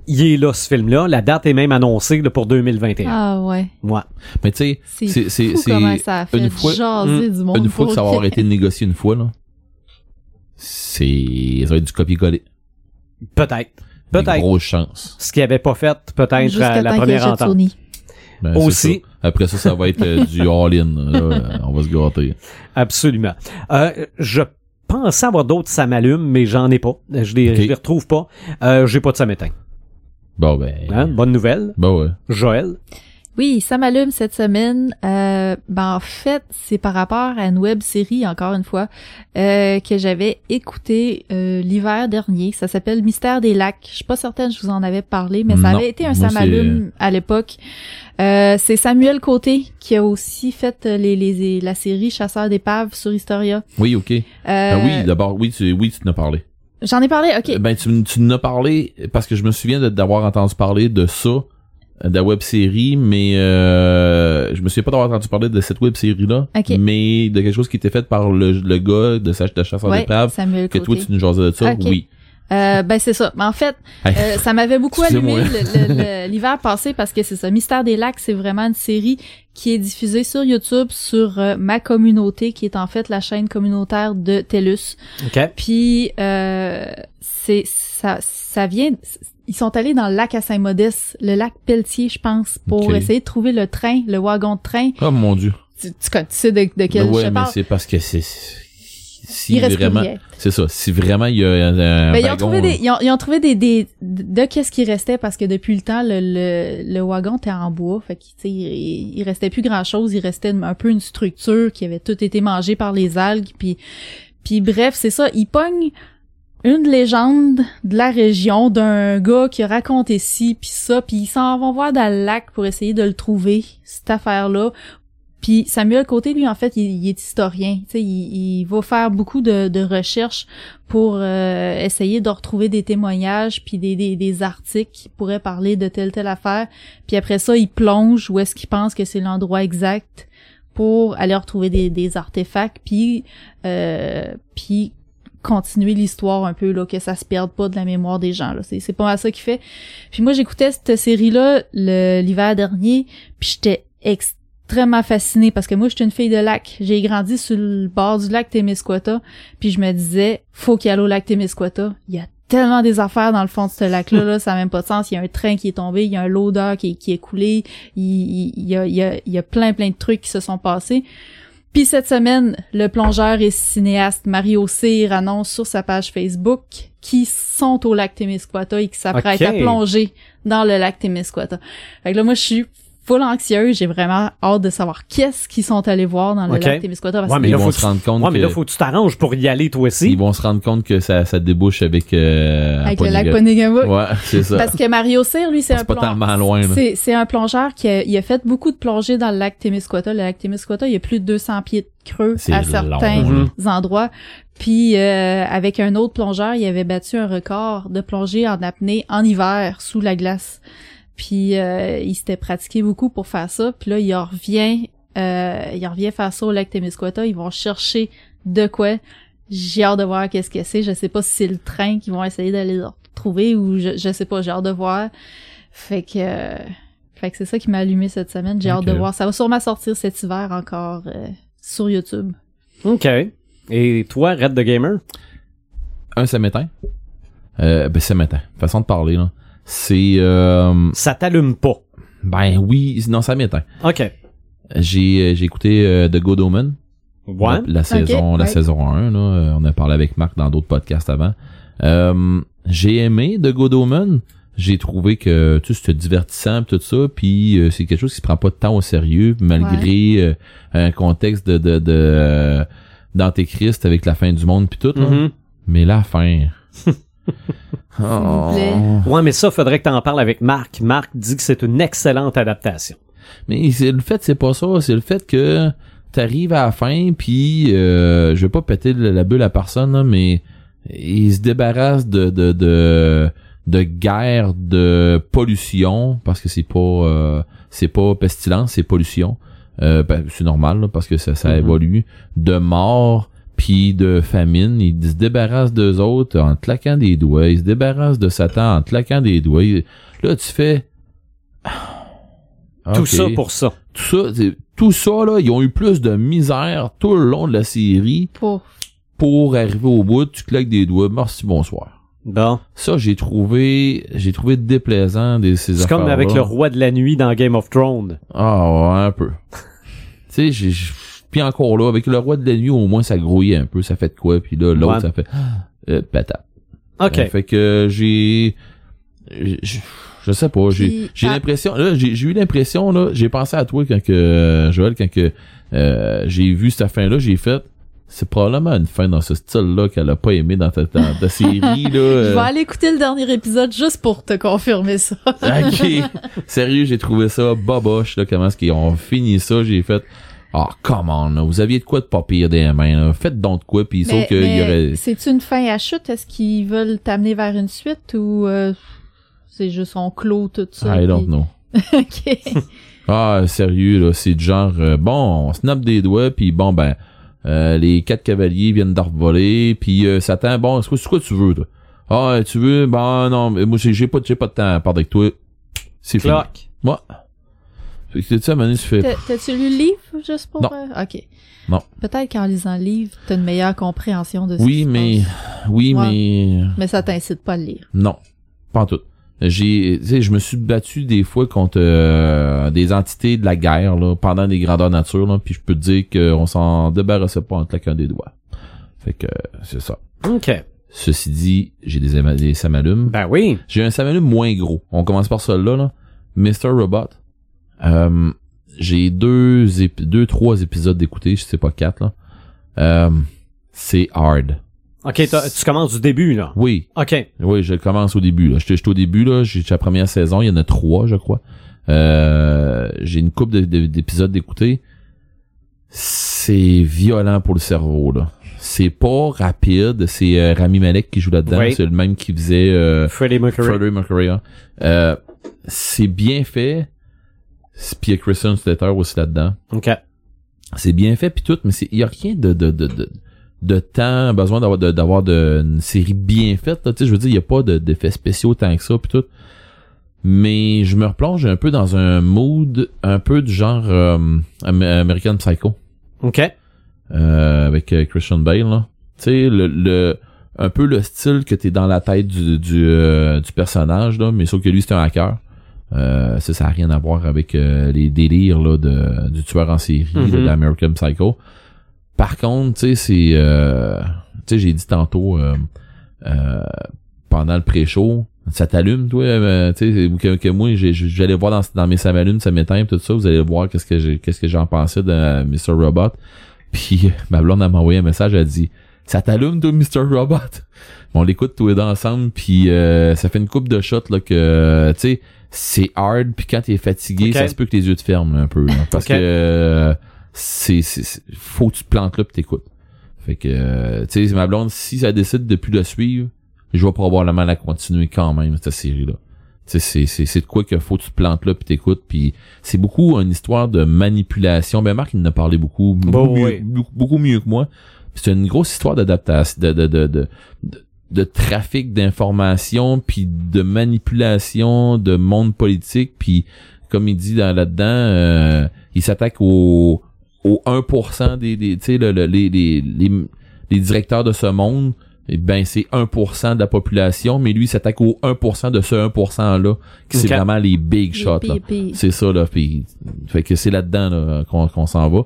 [0.07, 1.07] il est là, ce film-là.
[1.07, 3.09] La date est même annoncée là, pour 2021.
[3.11, 3.67] Ah ouais.
[3.83, 4.01] Ouais.
[4.43, 7.29] Mais tu sais, C'est C'est- c'est- fou c'est comment ça a fait une fois- jaser
[7.29, 7.57] du monde.
[7.57, 9.31] une fois que ça va avoir été négocié une fois, là,
[10.55, 12.43] c'est, ça va être du copier-coller.
[13.35, 13.71] Peut-être.
[14.11, 14.39] Des Peut-être.
[14.39, 15.15] grosses chances.
[15.19, 17.49] Ce qu'il avait pas fait, peut-être, à la première entente.
[17.49, 17.75] Sony.
[18.41, 19.01] Ben, Aussi.
[19.03, 19.27] ça.
[19.27, 20.85] Après ça, ça va être euh, du all-in.
[21.11, 22.35] là, on va se gâter.
[22.75, 23.33] Absolument.
[23.71, 24.43] Euh, je
[24.87, 26.93] pensais avoir d'autres ça m'allume, mais j'en ai pas.
[27.11, 28.27] Je les, je les retrouve pas.
[28.63, 29.49] Euh, j'ai pas de ça m'éteint.
[30.37, 30.73] Bon, ben.
[30.91, 31.07] Hein?
[31.07, 31.73] Bonne nouvelle.
[31.77, 32.09] Bon, ouais.
[32.29, 32.75] Joël?
[33.37, 34.95] Oui, ça m'allume cette semaine.
[35.05, 38.87] Euh, ben en fait, c'est par rapport à une web série encore une fois
[39.37, 42.51] euh, que j'avais écouté euh, l'hiver dernier.
[42.51, 43.87] Ça s'appelle Mystère des lacs.
[43.87, 46.15] Je suis pas certaine, je vous en avais parlé, mais ça Non, avait été un
[46.15, 47.57] ça m'allume à l'époque.
[48.19, 53.13] Euh, c'est Samuel Côté qui a aussi fait les, les la série Chasseur d'épaves sur
[53.13, 53.61] Historia.
[53.77, 54.09] Oui, ok.
[54.09, 56.43] Euh, Ben oui, d'abord, oui, tu, oui, tu en as parlé.
[56.81, 57.29] J'en ai parlé.
[57.37, 57.57] Ok.
[57.59, 61.05] Ben, tu, tu en as parlé parce que je me souviens d'avoir entendu parler de
[61.05, 61.43] ça
[62.03, 65.81] de la web série, mais euh, je me souviens pas d'avoir entendu parler de cette
[65.81, 66.69] web série là, Ok.
[66.79, 69.33] mais de quelque chose qui était fait par le, le gars de, de
[69.63, 70.31] chasseur Ouais, d'épave.
[70.31, 72.07] Samuel Que toi tu nous jasais de ça, oui.
[72.51, 73.33] Euh, ben c'est ça.
[73.35, 73.75] Mais en fait,
[74.05, 75.43] euh, ça m'avait beaucoup allumé
[76.29, 77.51] l'hiver passé parce que c'est ça.
[77.51, 79.17] Mystère des lacs, c'est vraiment une série
[79.53, 83.49] qui est diffusée sur YouTube sur euh, ma communauté, qui est en fait la chaîne
[83.49, 84.95] communautaire de TELUS.
[85.25, 85.39] OK.
[85.55, 86.85] Puis euh,
[87.19, 88.91] c'est ça, ça vient.
[89.47, 93.19] Ils sont allés dans le lac à Saint-Modeste, le lac Pelletier, je pense, pour essayer
[93.19, 94.91] de trouver le train, le wagon de train.
[95.01, 95.53] Oh mon dieu.
[95.81, 97.99] Tu, tu, connais- tu sais de, de quel Ben ouais, je mais c'est parce que
[97.99, 98.23] c'est
[99.29, 100.03] si vraiment
[100.37, 102.79] c'est ça, si vraiment il y a un, un Ben, ils ont wagon, trouvé des,
[102.81, 105.81] ils ont, ils ont trouvé des, des, de qu'est-ce qui restait parce que depuis le
[105.81, 108.01] temps, le, le, le wagon était en bois.
[108.07, 110.13] Fait que, tu sais, il, il restait plus grand chose.
[110.13, 113.51] Il restait un peu une structure qui avait tout été mangée par les algues.
[113.57, 113.77] Puis,
[114.45, 115.27] puis bref, c'est ça.
[115.33, 115.91] Ils pognent
[116.63, 121.27] une légende de la région d'un gars qui a raconté ci puis ça puis ils
[121.27, 124.71] s'en vont voir dans le lac pour essayer de le trouver cette affaire là
[125.41, 127.79] puis Samuel Côté lui en fait il, est historien.
[127.93, 130.47] Il, il va faire beaucoup de, de recherches
[130.87, 135.75] pour euh, essayer de retrouver des témoignages puis des, des, des articles qui pourraient parler
[135.75, 136.67] de telle telle affaire.
[137.07, 140.27] Puis après ça il plonge où est-ce qu'il pense que c'est l'endroit exact
[140.73, 143.23] pour aller retrouver des, des artefacts puis
[143.65, 144.93] euh, puis
[145.43, 148.53] continuer l'histoire un peu là que ça se perde pas de la mémoire des gens
[148.53, 148.63] là.
[148.63, 149.61] C'est c'est pas mal ça qu'il fait.
[150.09, 153.05] Puis moi j'écoutais cette série là l'hiver dernier
[153.39, 153.85] puis j'étais
[154.67, 156.75] extrêmement fascinée parce que moi j'étais une fille de lac.
[156.81, 159.21] J'ai grandi sur le bord du lac Témiscouata
[159.61, 161.95] puis je me disais faut qu'il y ait au lac Témiscouata.
[162.09, 164.51] Il y a tellement des affaires dans le fond de ce lac là là ça
[164.51, 165.09] n'a même pas de sens.
[165.09, 166.95] Il y a un train qui est tombé il y a un loader qui est,
[166.95, 167.63] qui est coulé
[167.95, 170.21] il, il, il y a il y a il y a plein plein de trucs
[170.21, 171.05] qui se sont passés.
[171.71, 176.61] Puis cette semaine, le plongeur et cinéaste Mario Cyr annonce sur sa page Facebook
[177.01, 180.13] qu'ils sont au lac Témiscouata et qu'ils s'apprêtent à plonger
[180.43, 181.59] dans le lac Témiscouata.
[182.03, 182.65] Fait que là, moi, je suis
[183.07, 183.77] full anxieuse.
[183.77, 187.21] J'ai vraiment hâte de savoir qu'est-ce qu'ils sont allés voir dans le lac Témiscouata.
[187.21, 188.53] Parce Ouais, mais ils là, vont faut se que- rendre compte Ouais, mais là, que
[188.53, 190.11] faut que tu t'arranges pour y aller, toi aussi.
[190.11, 193.69] ils vont se rendre compte que ça ça débouche avec euh, avec le lac Ponega.
[193.71, 193.85] Ponegama.
[194.09, 194.57] Ouais, c'est ça.
[194.57, 196.67] Parce que Mario Cyr, lui, c'est C'est un pas plon- tellement loin, là.
[196.73, 199.57] C'est, c'est un plongeur qui a, il a fait beaucoup de plongées dans le lac
[199.57, 200.11] Témiscouata.
[200.13, 203.23] Le lac Témiscouata, il y a plus de 200 pieds de creux C'est à certains
[203.23, 203.71] là.
[203.77, 204.09] endroits.
[204.59, 209.05] Puis euh, avec un autre plongeur, il avait battu un record de plongée en apnée
[209.07, 210.61] en hiver sous la glace.
[211.17, 213.73] Puis euh, il s'était pratiqué beaucoup pour faire ça.
[213.77, 217.25] Puis là, il en revient, euh, il en revient faire ça au lac Témiscouata.
[217.25, 218.09] Ils vont chercher
[218.45, 218.97] de quoi.
[219.49, 220.83] J'ai hâte de voir qu'est-ce que c'est.
[220.83, 223.97] Je sais pas si c'est le train qu'ils vont essayer d'aller le retrouver ou je,
[223.97, 224.41] je sais pas.
[224.41, 225.09] J'ai hâte de voir.
[225.71, 226.57] Fait que, euh,
[227.15, 228.61] fait que c'est ça qui m'a allumé cette semaine.
[228.61, 229.13] J'ai hâte de voir.
[229.13, 231.27] Ça va sûrement sortir cet hiver encore euh,
[231.61, 232.31] sur YouTube.
[232.83, 233.07] OK.
[233.69, 234.99] Et toi, Red the Gamer?
[236.15, 236.69] Un ça m'éteint.
[237.59, 238.41] Euh, ben ça m'éteint.
[238.59, 239.31] Façon de parler là.
[239.69, 241.73] C'est euh, Ça t'allume pas.
[242.23, 243.63] ben oui, non ça m'éteint.
[243.83, 244.01] OK.
[244.75, 246.73] J'ai euh, j'ai écouté euh, The Good Omen.
[247.27, 247.57] Ouais.
[247.67, 248.49] La, la saison la ouais.
[248.49, 251.33] saison 1 là, Euh, on a parlé avec Marc dans d'autres podcasts avant.
[251.83, 254.21] Euh, j'ai aimé The Good Omen.
[254.55, 258.11] J'ai trouvé que tu sais c'était divertissant pis tout ça puis euh, c'est quelque chose
[258.11, 260.33] qui se prend pas tant au sérieux malgré euh,
[260.73, 262.65] un contexte de de, de euh,
[263.15, 265.09] d'antéchrist avec la fin du monde puis tout là.
[265.09, 265.29] Mhm.
[265.67, 266.47] Mais la fin.
[267.99, 268.51] Oh.
[269.05, 270.81] Ouais, mais ça, faudrait que t'en parles avec Marc.
[270.81, 272.97] Marc dit que c'est une excellente adaptation.
[273.47, 274.67] Mais c'est le fait, c'est pas ça.
[274.81, 275.69] C'est le fait que
[276.11, 280.03] t'arrives à la fin, puis euh, je vais pas péter la bulle à personne, là,
[280.03, 280.41] mais
[280.89, 283.29] il se débarrasse de de de,
[283.67, 289.37] de guerre, de pollution, parce que c'est pas euh, c'est pas pestilence, c'est pollution.
[289.81, 291.57] Euh, ben, c'est normal là, parce que ça, ça Mhm.
[291.57, 292.05] évolue.
[292.35, 297.47] De mort, puis de famine, il se débarrasse d'eux autres en claquant des doigts.
[297.49, 299.63] Il se débarrasse de Satan en claquant des doigts.
[300.23, 300.87] Là, tu fais.
[302.93, 303.07] Tout Ok.
[303.07, 303.73] ça pour ça.
[303.93, 304.43] Tout ça,
[304.75, 308.29] tout ça, là, ils ont eu plus de misère tout le long de la série
[308.33, 308.61] Pour
[309.17, 310.25] pour arriver au bout.
[310.27, 311.09] Tu claques des doigts.
[311.11, 312.03] Merci, bonsoir.
[312.23, 312.59] Bon.
[312.75, 316.91] Ça, j'ai trouvé, j'ai trouvé déplaisant des, ces C'est comme avec le roi de la
[316.91, 318.19] nuit dans Game of Thrones.
[318.33, 319.29] Ah, ouais, un peu.
[319.51, 319.57] tu
[320.29, 320.93] sais, j'ai, j'ai-
[321.31, 323.81] puis encore là, avec le roi de la nuit, au moins, ça grouillait un peu,
[323.81, 324.99] ça fait de quoi, puis là, l'autre, Ouais.
[325.01, 325.25] ça fait,
[325.89, 326.45] euh, patate.
[326.99, 327.17] OK.
[327.19, 328.55] Euh, fait que j'ai,
[329.31, 333.65] je sais pas, j'ai, j'ai l'impression, là, j'ai, j'ai eu l'impression, là, j'ai pensé à
[333.65, 335.31] toi quand que, euh, Joël, quand que,
[335.73, 337.63] euh, j'ai vu cette fin-là, j'ai fait,
[338.09, 341.29] c'est probablement une fin dans ce style-là qu'elle a pas aimé dans ta, ta, ta
[341.29, 341.89] série, là.
[341.91, 342.33] Je euh.
[342.33, 345.17] vais aller écouter le dernier épisode juste pour te confirmer ça.
[345.25, 345.85] ok.
[346.47, 350.03] Sérieux, j'ai trouvé ça boboche, là, comment est-ce qu'ils ont fini ça, j'ai fait,
[350.59, 353.13] ah, come on, là, vous aviez de quoi de pas pire des mains, là.
[353.13, 356.09] Faites donc de quoi, pis sauf qu'il y aurait, C'est-tu une fin à chute?
[356.09, 358.73] Est-ce qu'ils veulent t'amener vers une suite ou euh,
[359.47, 360.99] c'est juste on clôt tout ça?
[360.99, 361.45] I don't puis- know.
[361.93, 362.63] ok.
[363.09, 366.95] Ah, sérieux, là, c'est du genre, euh, bon, on snap des doigts, puis bon, ben,
[367.45, 371.33] euh, les quatre cavaliers viennent d'arvoler, puis euh, Satan, bon, c'est quoi, c'est quoi tu
[371.33, 371.65] veux, toi?
[372.09, 374.99] Ah, tu veux, ben non, mais moi, j'ai pas, j'ai pas de temps à parler
[374.99, 375.29] avec toi.
[376.01, 376.33] C'est fini.
[376.83, 377.01] Moi.
[378.09, 380.61] Fait que tu sais, à un tu T'as-tu lu le livre, juste pour...
[380.61, 380.69] Non.
[380.73, 381.21] euh, ok.
[381.69, 381.79] Non.
[381.99, 385.17] Peut-être qu'en lisant le livre, t'as une meilleure compréhension de ce qui oui, se mais,
[385.19, 385.67] passe.
[385.69, 386.07] oui, Ouais.
[386.09, 387.89] mais, Mais ça t'incite pas à le lire.
[387.93, 388.15] non.
[388.73, 388.99] Pas en tout.
[389.39, 393.55] J'ai, tu sais, je me suis battu des fois contre euh, des entités de la
[393.55, 397.41] guerre, là, pendant des grandeurs nature, là, puis je peux te dire qu'on s'en débarrassait
[397.41, 398.33] pas en claquant des doigts.
[398.99, 399.27] Fait que,
[399.63, 399.99] c'est ça.
[400.27, 400.49] OK.
[400.89, 403.09] Ceci dit, j'ai des, des samalumes.
[403.09, 403.59] Ben oui.
[403.67, 404.83] J'ai un samalume moins gros.
[404.91, 405.93] On commence par celui-là, là.
[406.35, 406.69] Mr.
[406.69, 407.09] Robot.
[407.83, 408.31] Euh,
[408.77, 409.65] j'ai deux,
[409.99, 412.13] deux, trois épisodes d'écouter, je sais pas quatre, là.
[412.77, 413.09] Euh,
[413.71, 414.57] c'est hard.
[415.03, 416.51] OK, tu commences du début, là.
[416.55, 417.27] Oui, OK.
[417.39, 418.57] oui, je commence au début, là.
[418.59, 419.43] J'étais j'étais au début, là.
[419.43, 421.41] J'ai la première saison, il y en a trois, je crois.
[421.89, 424.81] Euh, j'ai une coupe d'épisodes d'écouter.
[425.89, 428.31] C'est violent pour le cerveau, là.
[428.59, 430.07] C'est pas rapide.
[430.07, 431.59] C'est euh, Rami Malek qui joue là-dedans.
[431.59, 431.73] Oui.
[431.73, 433.67] C'est le même qui faisait euh, Freddie Mercury.
[433.67, 434.27] Freddie Mercury.
[434.27, 434.41] hein.
[434.81, 435.15] Euh,
[435.67, 436.87] c'est bien fait.
[438.01, 439.53] Puis il y a Christian Slater aussi là-dedans.
[439.71, 439.89] OK.
[440.75, 443.09] C'est bien fait puis tout, mais c'est il y a rien de de de de,
[443.61, 446.81] de temps besoin d'avoir d'avoir de, une série bien faite.
[446.83, 448.97] Tu sais, je veux dire, il y a pas de d'effets spéciaux tant que ça
[448.97, 449.23] puis tout.
[450.23, 454.17] Mais je me replonge un peu dans un mood un peu du genre euh,
[454.63, 455.75] Am- American Psycho
[456.21, 456.41] OK.
[457.11, 458.87] euh, avec euh, Christian Bale là.
[459.17, 460.17] Tu sais le, le
[460.59, 464.31] un peu le style que t'es dans la tête du du, euh, du personnage là,
[464.31, 465.37] mais sauf que lui c'est un hacker.
[465.93, 469.69] Euh, ça, ça a rien à voir avec euh, les délires là de du tueur
[469.69, 470.35] en série Mhm.
[470.35, 471.37] là, d'American Psycho.
[472.17, 473.99] Par contre, tu sais c'est euh,
[474.45, 475.55] tu sais j'ai dit tantôt euh,
[476.25, 476.63] euh,
[477.29, 479.23] pendant le pré-show, ça t'allume toi
[479.73, 482.99] tu sais que, que moi j'allais voir dans dans mes ça m'allume, ça m'éteint tout
[482.99, 486.09] ça, vous allez voir qu'est-ce que j'ai qu'est-ce que j'en pensais de Mr Robot.
[486.71, 488.69] Puis ma blonde elle m'a envoyé un message, elle a dit
[489.07, 490.37] "Ça t'allume toi Mr Robot?
[491.13, 494.19] On l'écoute tous les deux ensemble puis euh, ça fait une coupe de shots là
[494.19, 497.95] que tu sais c'est hard puis quand t'es fatigué, ça se peut que les yeux
[497.95, 499.09] te ferment un peu là, parce Ok.
[499.09, 499.93] que euh,
[500.33, 502.65] c'est c'est c'est- faut que tu te plantes là puis t'écoutes.
[503.17, 506.27] Fait que euh, tu sais ma blonde si ça décide de plus le suivre,
[506.73, 509.13] je vais probablement la continuer quand même cette série là.
[509.65, 511.65] Tu sais, c'est, c'est, c'est de quoi qu'il faut que tu te plantes là puis
[511.65, 514.81] t'écoutes puis c'est beaucoup une histoire de manipulation.
[514.81, 516.59] Ben Marc il en a parlé beaucoup, beaucoup, Bon, mieux, oui.
[516.61, 517.67] beaucoup, beaucoup mieux que moi.
[518.21, 520.27] C'est une grosse histoire d'adaptation, de, de, de, de,
[521.11, 526.45] de, trafic d'informations puis de manipulation de monde politique puis
[526.89, 530.01] comme il dit dans, là-dedans, euh, il s'attaque au,
[530.43, 533.11] au 1% des, des tu sais, le- le- les, les, les,
[533.69, 534.93] les directeurs de ce monde.
[535.29, 538.95] Eh ben c'est 1% de la population, mais lui il s'attaque au 1% de ce
[538.95, 539.73] 1% là,
[540.09, 541.39] qui c'est vraiment les big shots
[541.93, 542.85] C'est ça là, puis
[543.27, 545.23] fait que c'est là-dedans là, qu'on qu'on s'en va.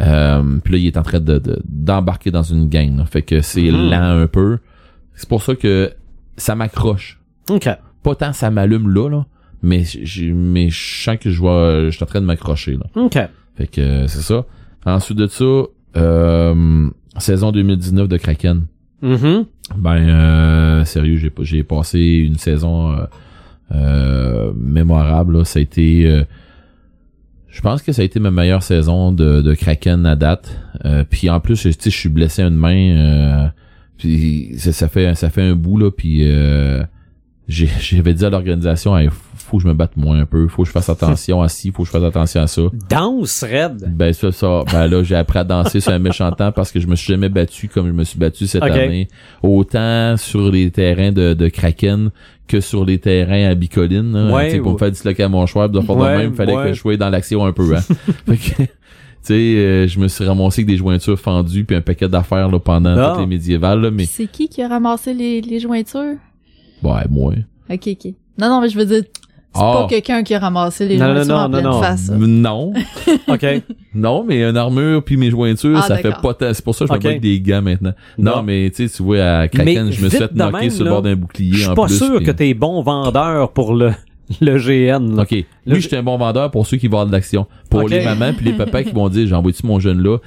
[0.00, 3.06] Euh, puis là il est en train de de- d'embarquer dans une gang, là.
[3.06, 3.90] fait que c'est Mhm.
[3.90, 4.58] lent un peu.
[5.14, 5.92] C'est pour ça que
[6.36, 7.18] ça m'accroche.
[7.50, 7.68] OK.
[8.02, 9.24] Pas tant ça m'allume là là,
[9.62, 9.84] mais
[10.34, 12.84] mais je sens que je vois je suis en train de m'accrocher là.
[13.02, 13.18] OK.
[13.56, 14.44] Fait que euh, c'est ça.
[14.84, 15.44] Ensuite de ça,
[15.96, 18.66] euh, saison 2019 de Kraken.
[19.02, 19.46] Mhm.
[19.78, 23.06] Ben euh, sérieux, j'ai j'ai passé une saison euh,
[23.72, 25.38] euh, mémorable.
[25.38, 25.44] là.
[25.44, 26.24] Ça a été, euh,
[27.56, 30.54] je pense que ça a été ma meilleure saison de, de Kraken à date.
[30.84, 32.76] Euh, puis en plus, je- suis blessé une main.
[32.96, 33.46] euh,
[33.96, 35.90] puis ça, fait ça fait un bout là.
[35.90, 36.82] Puis euh,
[37.48, 39.08] j'avais dit à l'organisation, Hey,
[39.46, 41.70] faut que je me batte moins un peu, faut que je fasse attention à ci,
[41.70, 42.62] faut que je fasse attention à ça.
[42.90, 43.94] Danse, Red.
[43.96, 46.80] Ben ça, ça, ben là j'ai appris à danser sur un méchant temps parce que
[46.80, 49.08] je me suis jamais battu comme je me suis battu cette année.
[49.42, 52.10] Autant sur les terrains de, de Kraken
[52.48, 54.12] que sur les terrains à Bicoline.
[54.12, 54.34] là.
[54.34, 54.72] Ouais, Tu sais, pour ouais.
[54.74, 56.64] me faire disloquer à mon choix, de faire de Ouais, même, il fallait ouais.
[56.68, 57.74] que je sois dans l'action un peu.
[57.74, 57.80] Hein.
[58.26, 58.68] fait que, tu
[59.22, 62.58] sais, euh, je me suis ramassé avec des jointures fendues puis un paquet d'affaires là,
[62.60, 63.10] pendant Ah.
[63.12, 63.80] toutes les médiévales.
[63.80, 66.14] Là, mais c'est qui qui a ramassé les, les jointures?
[66.82, 67.32] ouais, moi.
[67.68, 68.12] Ok, ok.
[68.38, 69.02] Non, non, mais je veux dire,
[69.56, 69.72] c'est Ah.
[69.82, 71.80] pas quelqu'un qui a ramassé les Non, jointures non, en non, pleine non.
[71.82, 72.00] face.
[72.02, 72.14] ça.
[72.16, 72.72] Non,
[73.28, 73.46] OK.
[73.94, 76.52] non, mais une armure puis mes jointures, Ah, ça fait pas tant.
[76.52, 77.02] C'est pour ça que je me Ok.
[77.02, 77.92] bats avec des gants maintenant.
[78.18, 78.42] Non, Non.
[78.42, 80.84] mais tu sais, tu vois, à Kraken, Mais je me suis fait knocker même, sur
[80.84, 81.96] le bord d'un bouclier Je suis pas plus.
[81.98, 83.92] sûr que t'es bon vendeur pour le,
[84.40, 85.16] le GN.
[85.16, 85.22] là.
[85.22, 85.32] OK.
[85.32, 87.46] Le- Lui, j'étais un bon vendeur pour ceux qui vont avoir de l'action.
[87.70, 90.18] Pour les mamans puis les papas qui vont dire, j'envoie-tu mon jeune là?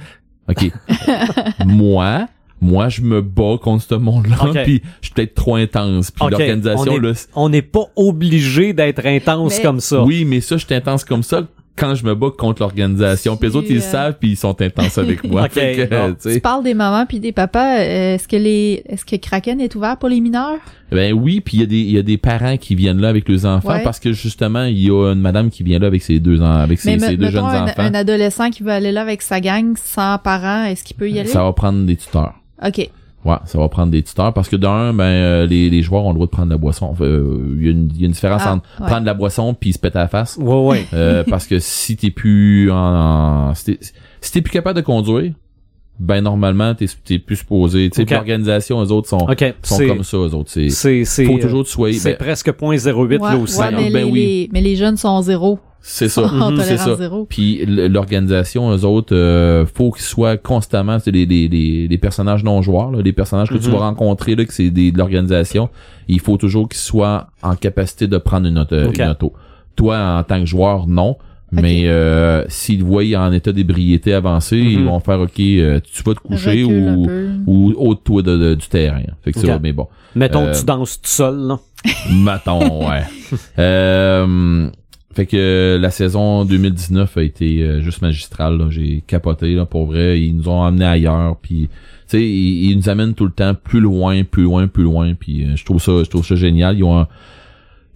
[0.48, 0.70] OK.
[1.66, 2.26] moi,
[2.60, 4.62] moi, je me bats contre ce monde-là, Ok.
[4.64, 6.10] puis je suis peut-être trop intense.
[6.10, 6.94] Puis l'organisation,
[7.34, 10.02] on n'est pas obligé d'être intense Mais- comme ça.
[10.04, 11.46] oui, mais ça, je suis intense comme ça.
[11.76, 13.38] quand je me bats contre l'organisation.
[13.38, 15.42] Puis les autres, ils le euh, savent, puis ils sont intenses avec moi.
[15.44, 16.14] Ok, Fait que, bon.
[16.34, 17.78] tu parles des mamans puis des papas.
[17.78, 20.58] euh, Est-ce que les, est-ce que Kraken est ouvert pour les mineurs?
[20.92, 23.08] Ben oui, puis il y a des il y a des parents qui viennent là
[23.08, 23.82] avec leurs enfants Ouais.
[23.82, 26.44] parce que justement il y a une madame qui vient là avec ses deux en-
[26.58, 27.72] avec ses, Mais ses deux jeunes un, enfants.
[27.78, 31.18] un adolescent qui veut aller là avec sa gang sans parents, est-ce qu'il peut y
[31.18, 31.30] aller?
[31.30, 32.34] Ça va prendre des tuteurs.
[32.66, 32.90] Ok.
[33.22, 36.08] Ouais, ça va prendre des tuteurs parce que d'un ben euh, les, les joueurs ont
[36.08, 36.94] le droit de prendre de la boisson.
[37.02, 38.86] Euh, Il y, a une- il y a une différence Ah, entre ouais.
[38.86, 40.38] prendre de la boisson puis se péter à la face.
[40.40, 40.86] Ouais, ouais.
[40.94, 42.76] Euh, parce que si t'es plus en,
[43.50, 43.78] en- si t'es
[44.22, 45.32] si t'es plus capable de conduire,
[45.98, 47.90] ben normalement t'es t'es plus supposé.
[47.90, 49.26] Tu sais, l'organisation eux autres sont sont
[49.62, 50.50] C'est, comme ça eux autres.
[50.50, 51.98] C'est c'est, c'est, faut euh, toujours te soigner.
[51.98, 53.60] c'est Ben, presque 0.08 là Ouais, aussi.
[53.60, 54.18] ouais, mais, Ben les, oui.
[54.20, 55.58] les- mais les jeunes sont zéro.
[55.82, 56.30] C'est ça.
[56.62, 56.94] C'est ça.
[56.96, 57.24] zéro.
[57.28, 62.44] Puis l'organisation, eux autres, euh, faut qu'ils soient constamment, c'est les, les, les, les personnages
[62.44, 63.72] non joueurs, là, les personnages que tu Mhm.
[63.74, 65.68] vas rencontrer, là, que c'est des- de l'organisation,
[66.08, 68.76] il faut toujours qu'ils soient en capacité de prendre une auto.
[68.76, 69.32] Une auto.
[69.76, 71.16] Toi, en tant que joueur, non.
[71.52, 74.84] Mais euh, s'ils voient en état d'ébriété avancé, ils Mhm.
[74.86, 77.08] vont faire OK, euh, tu vas te coucher ou
[77.46, 79.02] ou ôte-toi de, de- du terrain.
[79.24, 79.88] Fait que ça, mais bon.
[80.14, 81.58] Mettons Euh, que tu danses tout seul, là.
[82.12, 83.02] Maton, ouais.
[83.58, 84.68] Euh,
[85.12, 88.66] fait que la saison 2019 a été euh, juste magistrale.
[88.70, 90.20] J'ai capoté là, pour vrai.
[90.20, 91.36] Ils nous ont amenés ailleurs.
[91.42, 94.84] Puis, tu sais, ils, ils nous amènent tout le temps plus loin, plus loin, plus
[94.84, 95.14] loin.
[95.14, 96.78] Puis, euh, je trouve ça, je trouve ça génial.
[96.78, 97.08] Ils ont un,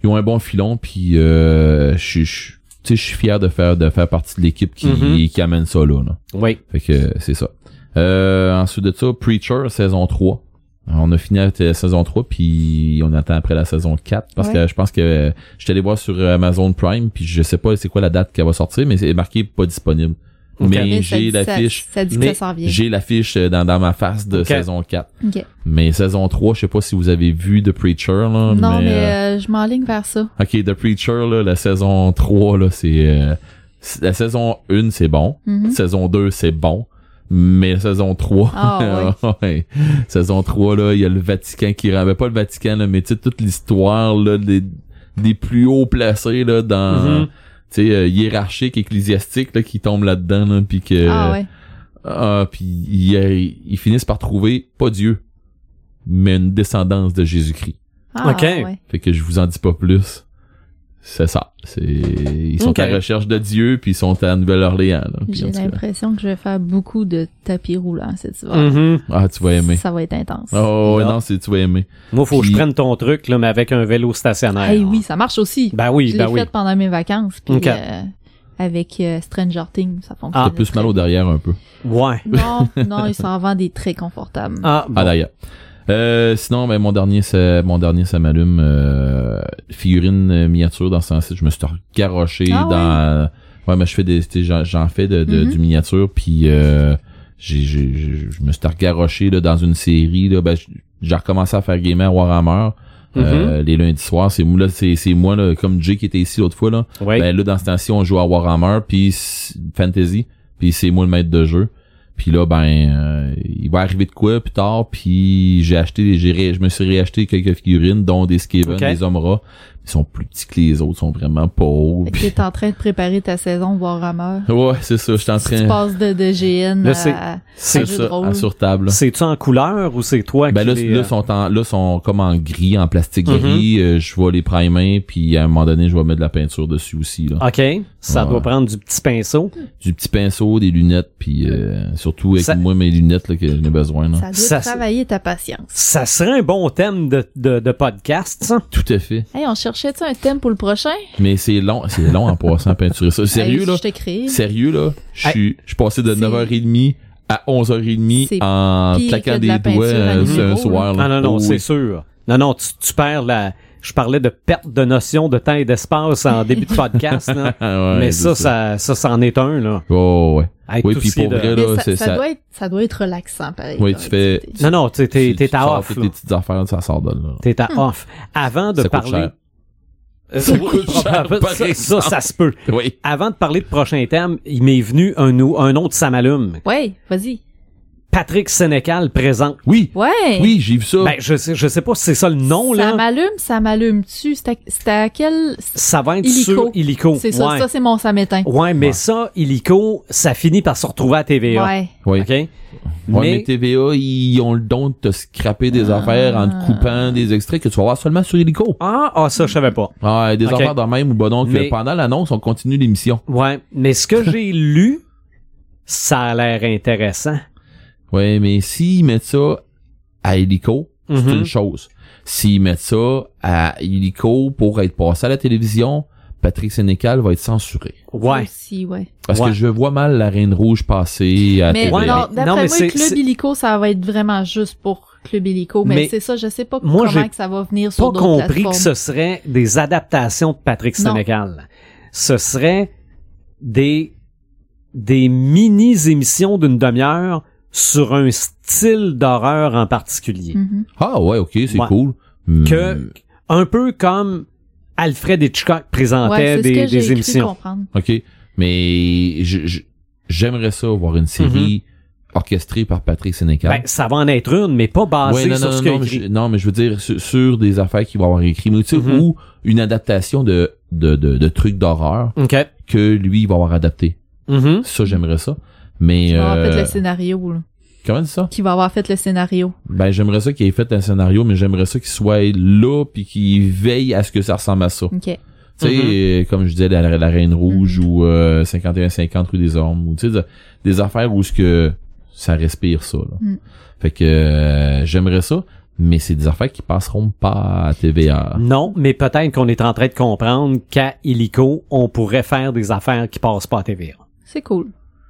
[0.03, 0.75] ils ont un bon filon.
[0.77, 2.51] Puis, euh, je suis, je-
[2.83, 5.27] tu sais, je suis fier de faire, de faire partie de l'équipe qui, Mhm.
[5.29, 6.03] qui amène ça là.
[6.03, 6.17] là.
[6.33, 6.57] Oui.
[6.71, 7.49] Fait que euh, c'est ça.
[7.97, 10.43] Euh, ensuite de ça, Preacher, saison 3.
[10.87, 14.49] On a fini avec la saison 3, puis on attend après la saison 4, parce
[14.49, 14.53] Ouais.
[14.53, 17.57] que je pense que euh, je suis allé voir sur Amazon Prime, puis je sais
[17.57, 20.13] pas c'est quoi la date qu'elle va sortir, mais c'est marqué pas disponible.
[20.59, 22.69] Mais Mais j'ai l'affiche, Ça dit que Mais ça s'en vient.
[22.69, 25.09] j'ai l'affiche euh, dans, dans ma face de saison 4.
[25.27, 25.43] Ok.
[25.65, 28.53] Mais saison 3, je sais pas si vous avez vu The Preacher, là.
[28.55, 30.29] Non, mais, euh, euh, je m'enligne vers ça.
[30.39, 33.05] Ok, The Preacher, là, la saison 3, là, c'est...
[33.09, 33.35] euh,
[34.01, 35.35] la saison 1, c'est bon.
[35.45, 35.71] Mhm.
[35.71, 36.85] Saison 2, c'est bon.
[37.29, 39.65] Mais la saison 3, Ah, ouais.
[40.07, 41.89] saison 3, là, il y a le Vatican qui.
[41.91, 44.63] Ben, pas le Vatican, là, mais tu sais, toute l'histoire, là, des,
[45.17, 47.25] des plus hauts placés, là, dans, Mhm.
[47.25, 47.31] tu
[47.87, 51.45] sais, euh, hiérarchique, ecclésiastique, là, qui tombent là-dedans, là, puis que, Ah ouais.
[52.03, 55.23] ah, puis ils, ils finissent par trouver, pas Dieu,
[56.05, 57.77] mais une descendance de Jésus-Christ.
[58.13, 58.41] Ah, Ok.
[58.43, 58.79] ouais.
[58.87, 60.25] Fait que je vous en dis pas plus.
[61.07, 61.51] C'est ça.
[61.63, 65.03] C'est ils sont à la recherche de Dieu puis ils sont à Nouvelle-Orléans.
[65.29, 68.55] J'ai l'impression que je vais faire beaucoup de tapis roulants cet hiver.
[68.55, 69.01] Mhm.
[69.11, 69.77] Ah, tu vas aimer.
[69.77, 70.49] Ça va être intense.
[70.51, 71.85] Oh non, c'est tu vas aimer.
[72.11, 74.71] Moi, faut que je prenne ton truc, là, mais avec un vélo stationnaire.
[74.71, 75.69] Hey, oui, ça marche aussi.
[75.75, 76.39] Ben oui, je ben l'ai oui.
[76.39, 77.39] fait pendant mes vacances.
[77.39, 78.01] Puis, euh,
[78.57, 80.43] avec euh, Stranger Things, ça fonctionne.
[80.43, 80.49] Ah.
[80.49, 81.53] T'as plus mal au derrière un peu.
[81.85, 82.19] Ouais.
[82.25, 84.57] Non, non, il s'en vend des très confortables.
[84.63, 84.95] Ah, bon.
[84.97, 85.29] Ah d'ailleurs.
[85.89, 88.59] Euh, sinon, ben mon dernier, c'est mon dernier, ça m'allume.
[88.61, 89.39] Euh,
[89.69, 91.35] figurine euh, miniature dans ce sens-ci.
[91.35, 91.59] Je me suis
[91.95, 93.29] garoché Ah dans.
[93.71, 95.51] Ouais, mais je fais des, tu sais, j'en, fais de, de- Mhm.
[95.51, 96.95] du miniature, puis euh,
[97.37, 100.41] j'ai, j'ai, j'ai- je me suis garoché là dans une série là.
[100.41, 100.55] Ben,
[101.01, 102.69] j'ai recommencé à faire gamer à Warhammer.
[103.17, 106.19] euh, les lundis soirs, c'est moi là, c'est, c'est moi là, comme Jay qui était
[106.19, 106.85] ici l'autre fois là.
[106.99, 107.19] Ouais.
[107.19, 110.25] Ben là dans ce temps-ci, on joue à Warhammer puis s- Fantasy,
[110.59, 111.69] puis c'est moi le maître de jeu.
[112.15, 116.53] Puis là ben euh, il va arriver de quoi plus tard, puis j'ai acheté j'ai
[116.53, 119.41] je me suis réacheté quelques figurines dont des Skaven, des Omra.
[119.87, 122.09] Ils sont plus petits que les autres, ils sont vraiment pauvres.
[122.11, 124.39] Que t'es en train de préparer ta saison Warhammer.
[124.49, 127.39] Ouais, c'est ça, je suis en Tu train passes de, de GN Là, c'est- à,
[127.55, 128.89] c'est à de ça, à sur table.
[128.89, 131.63] C'est-tu en couleur ou c'est toi Ben qui là, les, là, euh, sont en, là,
[131.63, 133.37] sont comme en gris, en plastique Mhm.
[133.37, 133.79] gris.
[133.79, 136.29] euh, je vais les primer, puis à un moment donné, je vais mettre de la
[136.29, 137.27] peinture dessus aussi.
[137.27, 137.37] Là.
[137.47, 137.61] OK.
[137.99, 138.29] Ça Ouais.
[138.29, 139.51] doit prendre du petit pinceau.
[139.81, 143.47] Du petit pinceau, des lunettes, puis euh, surtout avec Ça- moi mes lunettes là, que
[143.47, 144.09] j'en ai besoin.
[144.09, 144.15] Là.
[144.17, 145.59] Ça doit Ça, c'est- travailler ta patience.
[145.69, 148.59] Ça serait un bon thème de, de, de podcast, ça.
[148.71, 149.25] Tout à fait.
[149.33, 150.89] Hey, on cherchait-tu un thème pour le prochain?
[151.19, 153.25] Mais c'est long, c'est long en passant à peinturer ça.
[153.25, 153.75] Sérieux Hey, là?
[153.75, 154.27] Je.
[154.29, 154.91] Sérieux là?
[155.13, 156.95] Je suis je suis passé de C'est- 9h30
[157.29, 160.95] à 11h30 C'est en claquant de des doigts euh, un soir.
[160.97, 161.21] Ah Là.
[161.21, 161.59] non, non, Oh, c'est oui.
[161.59, 162.03] sûr.
[162.27, 163.53] Non, non, tu, tu perds la...
[163.81, 167.53] Je parlais de perte de notion de temps et d'espace en début de podcast, là.
[167.61, 169.83] Ouais, Mais ça, ça, ça, c'en est un, là.
[169.89, 170.49] Oh ouais.
[170.67, 172.15] Avec Oui, puis pour de- vrai, là, ça, c'est ça ça.
[172.15, 173.77] doit être, ça doit être relaxant, pareil.
[173.79, 174.41] Oui, tu fais-.
[174.63, 177.11] Non, non, t'es, t'es, Tu- t'es tu à off, tes petites affaires, ça sort de
[177.11, 177.35] là.
[177.43, 178.07] T'es à off.
[178.33, 179.11] Avant de Ça coûte parler...
[179.11, 179.31] cher.
[180.37, 181.27] Ça oui, coûte cher,
[181.75, 182.53] ça, ça, se peut.
[182.71, 182.97] Oui.
[183.03, 186.59] Avant de parler de prochain thème, il m'est venu un, un autre samalume.
[186.65, 187.41] Ouais, vas-y.
[188.15, 189.57] Patrick Sénécal présente.
[189.65, 190.07] Oui, Ouais.
[190.39, 191.03] oui, j'ai vu ça.
[191.03, 192.95] Ben, je sais, je sais pas si c'est ça le nom, ça là.
[192.95, 194.35] m'allume, ça m'allume-tu?
[194.35, 195.57] C'était c'était à quel...
[195.59, 196.43] Ça va être Illico.
[196.53, 197.15] sur Illico.
[197.19, 197.59] C'est ça, ouais.
[197.59, 198.43] ça c'est mon ça m'éteint.
[198.45, 198.93] Ouais, mais Ouais.
[198.93, 201.65] ça, Illico, ça finit par se retrouver à TVA.
[201.65, 201.89] Ouais.
[202.05, 202.21] oui.
[202.21, 202.29] OK?
[202.29, 202.47] Ouais,
[203.07, 203.43] mais...
[203.43, 207.61] TVA, ils ont le don de te scraper des affaires en te coupant des extraits
[207.61, 208.77] que tu vas voir seulement sur Helico.
[208.79, 209.89] Ah, ah, ça, je savais pas.
[210.01, 213.19] Ouais, des affaires de même ou bon donc Mais- pendant l'annonce, on continue l'émission.
[213.27, 215.01] Ouais, mais ce que j'ai lu,
[215.85, 217.35] ça a l'air intéressant.
[218.15, 219.61] Ouais, mais s'ils mettent ça
[220.23, 221.29] à Helico, c'est Mhm.
[221.39, 221.89] une chose.
[222.23, 226.05] S'ils mettent ça à Helico pour être passé à la télévision,
[226.41, 227.95] Patrick Sénécal va être censuré.
[228.13, 228.43] Ouais.
[228.43, 229.07] Aussi, ouais.
[229.25, 229.47] Parce Ouais.
[229.47, 231.91] que je vois mal la Reine Rouge passer à Mais.
[231.91, 235.07] Ouais, non, mais- d'après non, mais moi, Club Illico, ça va être vraiment juste pour
[235.23, 235.85] Club Illico.
[235.85, 238.05] Mais, Mais c'est ça, je sais pas moi, j'ai comment que ça va venir sur
[238.05, 238.73] Pas d'autres compris plateformes.
[238.73, 241.11] que ce serait des adaptations de Patrick Non.
[241.13, 241.67] Sénécal.
[242.11, 242.91] Ce serait
[243.61, 244.13] des
[244.93, 247.43] des mini-émissions d'une demi-heure
[247.77, 250.53] sur un style d'horreur en particulier.
[250.55, 250.85] Mhm.
[250.97, 251.87] Ah ouais, ok, c'est Ouais.
[251.87, 252.13] cool.
[252.65, 253.09] Que, Hmm,
[253.49, 254.45] un peu comme
[254.95, 257.47] Alfred Hitchcock présentait Ouais, c'est ce des, que des émissions.
[257.47, 257.83] comprendre.
[257.93, 258.23] OK.
[258.57, 259.81] Mais je- je-
[260.29, 261.83] j'aimerais ça voir une série
[262.33, 263.71] orchestrée par Patrick Sénécal.
[263.71, 265.99] Ben, ça va en être une, mais pas basée Ouais, non, sur non, ce non,
[265.99, 266.21] mais écrit.
[266.23, 268.83] je, non, mais je veux dire sur, sur des affaires qu'il va avoir écrit, mais
[268.83, 269.19] tu sais, Mhm.
[269.19, 269.35] ou
[269.65, 272.31] une adaptation de, de, de, de trucs d'horreur
[272.87, 274.17] que lui il va avoir adapté.
[274.83, 275.57] Ça, j'aimerais ça.
[275.99, 277.61] Mais Qui va avoir euh, fait le scénario, là.
[278.05, 278.47] comment ça?
[278.51, 279.73] Qui va avoir fait le scénario.
[279.89, 283.25] Ben j'aimerais ça qu'il ait fait un scénario, mais j'aimerais ça qu'il soit là puis
[283.25, 285.05] qu'il veille à ce que ça ressemble à ça.
[285.07, 285.21] OK.
[285.21, 285.37] Tu
[285.77, 286.01] sais, Mhm.
[286.05, 288.05] euh, comme je disais, la, la Reine Rouge Mhm.
[288.05, 290.45] ou euh, 51-50 rue des Ormes, ou tu sais, de-
[290.85, 291.91] des affaires où ce que
[292.33, 293.17] ça respire ça.
[293.17, 293.37] Là.
[293.41, 293.57] Mhm.
[293.99, 295.63] Fait que euh, j'aimerais ça,
[295.99, 298.55] mais c'est des affaires qui passeront pas à TVA.
[298.59, 302.91] Non, mais peut-être qu'on est en train de comprendre qu'à Illico, on pourrait faire des
[302.91, 304.13] affaires qui passent pas à TVA.
[304.45, 304.87] C'est cool.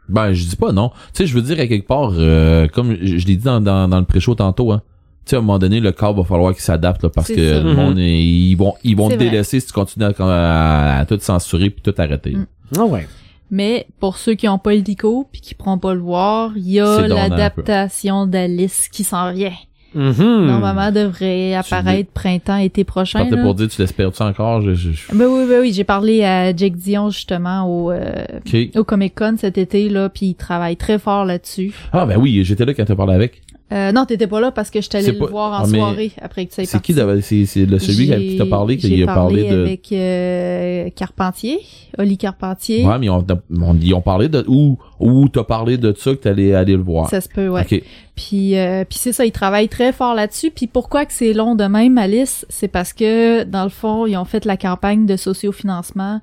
[0.10, 0.90] Ben, je dis pas non.
[0.90, 3.60] Tu sais, je veux dire, à quelque part, euh, comme je, je l'ai dit dans,
[3.62, 4.82] dans, dans le pré-show tantôt, hein,
[5.26, 7.36] tu sais, à un moment donné, le corps va falloir qu'il s'adapte, là, parce que
[7.54, 7.60] ça.
[7.62, 7.76] le Mhm.
[7.76, 9.26] monde, est- ils vont, ils vont te vrai.
[9.26, 12.32] délaisser si tu continues à, à- à tout censurer puis tout arrêter.
[12.36, 12.46] Mhm.
[12.78, 13.08] Ah ouais.
[13.52, 16.80] Mais pour ceux qui ont pas Illico puis qui pourront pas le voir, il y
[16.80, 19.54] a l'adaptation d'Alice qui s'en vient.
[19.96, 20.46] Mhm.
[20.48, 23.24] Normalement, devrait apparaître printemps, été Je prochain.
[23.30, 23.42] là.
[23.42, 24.62] pour dire, tu l'espères-tu encore?
[24.62, 28.12] Je, je, je- Ben oui, ben oui, j'ai parlé à Jake Dion justement au, euh,
[28.46, 28.58] Ok.
[28.76, 31.72] au Comic Con cet été là, puis il travaille très fort là-dessus.
[31.94, 33.42] Ah, ben oui, j'étais là quand t'as parlé avec.
[33.76, 36.12] Euh, non, t'étais pas là parce que je t'allais le pas- voir en Ah, soirée
[36.22, 36.94] après que tu aies C'est qui?
[36.94, 39.64] C'est, celui qui t'a parlé, qu'il a parlé de...
[39.64, 41.60] avec euh, Carpentier,
[41.98, 42.86] Oli Carpentier.
[42.86, 43.26] Ouais, mais on,
[43.60, 46.84] on, ils ont parlé de, ou, ou t'as parlé de ça que t'allais aller le
[46.84, 47.10] voir.
[47.10, 47.62] Ça se peut, ouais.
[47.70, 47.84] Ok.
[48.16, 50.52] Puis, euh, puis c'est ça, ils travaillent très fort là-dessus.
[50.52, 54.16] Puis pourquoi que c'est long de même, Alice, c'est parce que dans le fond, ils
[54.16, 56.22] ont fait la campagne de sociofinancement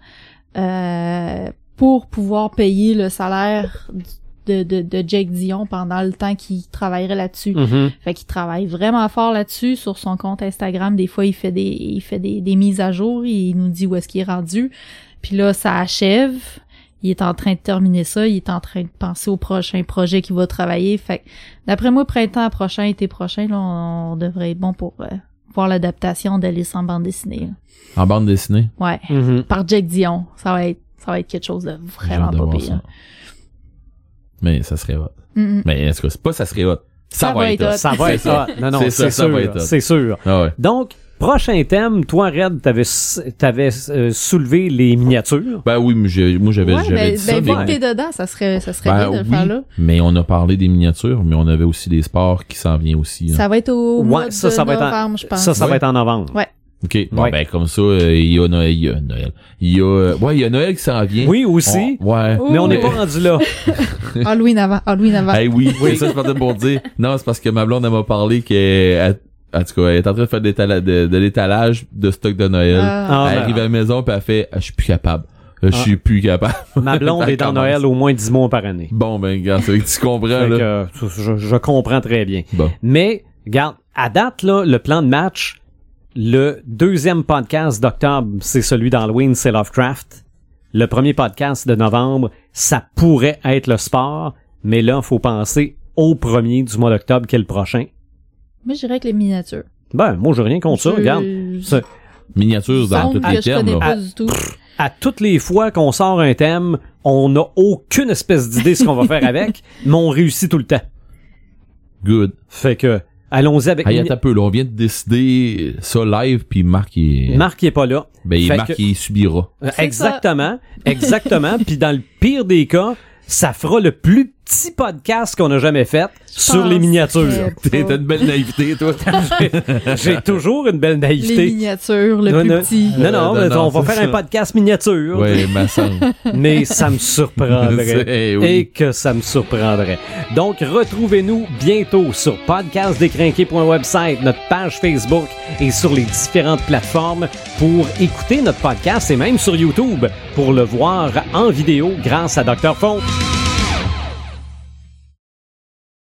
[0.56, 3.90] euh, pour pouvoir payer le salaire
[4.46, 7.54] de, de, de Jake Dion pendant le temps qu'il travaillerait là-dessus.
[7.54, 7.90] Mhm.
[8.00, 10.96] Fait qu'il travaille vraiment fort là-dessus sur son compte Instagram.
[10.96, 13.24] Des fois, il fait des, il fait des, des mises à jour.
[13.24, 14.70] Il nous dit où est-ce qu'il est rendu.
[15.20, 16.34] Puis là, ça achève.
[17.04, 18.26] Il est en train de terminer ça.
[18.28, 20.96] Il est en train de penser au prochain projet qu'il va travailler.
[20.98, 21.24] Fait que,
[21.66, 25.06] d'après moi, printemps prochain, été prochain, là, on, on devrait être bon pour euh,
[25.54, 27.40] voir l'adaptation d'Alice en bande dessinée.
[27.96, 28.02] là.
[28.02, 28.70] En bande dessinée?
[28.78, 29.00] Ouais.
[29.10, 29.42] Mhm.
[29.42, 30.26] Par Jack Dion.
[30.36, 32.80] Ça va être, ça va être quelque chose de vraiment pas pire.
[34.42, 35.10] Mais ça serait hot.
[35.34, 35.62] Mm.
[35.64, 36.76] Mais est-ce que c'est pas ça serait hot?
[37.08, 37.76] Ça, va être hot.
[37.76, 38.46] Ça va être ça.
[38.60, 39.38] Non, non, C'est ça, va sûr.
[39.38, 39.60] être hot.
[39.60, 40.18] C'est sûr.
[40.24, 40.52] Ah ouais.
[40.58, 42.82] Donc, prochain thème, toi, Red, t'avais,
[43.38, 45.62] t'avais euh, soulevé les miniatures.
[45.64, 47.78] Ben oui, mais j'ai- moi j'avais Ouais, j'avais ben, dit ça, ben, mais, vu que
[47.80, 49.62] t'es dedans, ça serait, ça serait Ben bien de le faire là.
[49.78, 52.96] mais on a parlé des miniatures, mais on avait aussi des sports qui s'en viennent
[52.98, 53.30] aussi.
[53.30, 53.36] hein.
[53.36, 55.44] Ça va être au Ouais, mois ça, de ça va être en- novembre, je pense.
[55.44, 56.34] Ça, ça va être en novembre.
[56.34, 56.46] Ouais.
[56.84, 56.98] OK.
[57.12, 57.30] Bon, Ouais.
[57.30, 58.72] ben comme ça, euh, il y a Noël.
[58.72, 59.32] Il y a Noël.
[59.60, 61.26] Il y a, euh, ouais, il y a Noël qui s'en vient.
[61.26, 61.96] Oui, aussi.
[62.00, 62.36] Ouais.
[62.50, 62.82] Mais on n'est oui.
[62.82, 63.38] pas rendu là.
[64.24, 65.32] Halloween avant, Halloween avant.
[65.34, 66.80] Hey, oui, c'est ça que je partais pour dire.
[66.98, 69.18] Non, c'est parce que ma blonde, elle m'a parlé qu'elle,
[69.54, 72.10] en tout cas, elle est en train de faire de l'étala- de, de l'étalage de
[72.10, 72.78] stock de Noël.
[72.82, 73.06] Ah.
[73.08, 75.24] Ah, elle ben, arrive à la maison puis elle fait, Ah, je suis plus capable.
[75.62, 75.76] Je Ah.
[75.76, 76.54] suis plus capable.
[76.82, 77.62] Ma blonde est dans commence.
[77.62, 78.88] Noël au moins 10 mois par année.
[78.90, 80.48] Bon, ben, gars, c'est que tu comprends, là.
[80.48, 82.42] que, euh, je, je comprends très bien.
[82.54, 82.70] Bon.
[82.82, 85.60] Mais, regarde, à date, là, le plan de match,
[86.14, 90.24] le deuxième podcast d'octobre, c'est celui d'Halloween, c'est Lovecraft.
[90.74, 96.14] Le premier podcast de novembre, ça pourrait être le sport, mais là, faut penser au
[96.14, 97.86] premier du mois d'octobre, qui est le prochain.
[98.64, 99.64] Moi, je dirais que les miniatures.
[99.94, 101.24] Ben, moi, j'ai rien contre ça, regarde.
[102.34, 104.28] Miniatures dans que les termes, pas du tout.
[104.78, 108.94] à toutes les fois qu'on sort un thème, on n'a aucune espèce d'idée ce qu'on
[108.94, 110.80] va faire avec, mais on réussit tout le temps.
[112.04, 112.32] Good.
[112.48, 113.00] Fait que,
[113.32, 114.42] allons-y avec Hey, attends un peu, là.
[114.42, 118.06] On vient de décider ça live puis Marc, il, Marc il est pas là.
[118.24, 119.50] ben, Fait Marc, que- il subira.
[119.78, 121.56] Exactement, exactement.
[121.66, 122.94] Puis dans le pire des cas,
[123.26, 127.28] ça fera le plus petit podcast qu'on a jamais fait sur les miniatures.
[127.70, 128.92] T'as une belle naïveté, toi.
[129.96, 131.46] J'ai toujours une belle Les naïveté.
[131.46, 132.60] miniatures, le Non, plus non.
[132.60, 132.90] petit.
[132.98, 135.18] Non, non, Euh, mais non, on va faire un podcast miniature.
[135.18, 135.66] ouais, ma
[136.34, 138.36] mais ça me surprendrait.
[138.42, 138.46] Oui.
[138.46, 139.98] Et que ça me surprendrait.
[140.34, 145.26] Donc, retrouvez-nous bientôt sur podcastdécrinqué.website, notre page Facebook
[145.60, 150.62] et sur les différentes plateformes pour écouter notre podcast et même sur YouTube pour le
[150.62, 152.76] voir en vidéo grâce à Dr.
[152.76, 153.00] Font.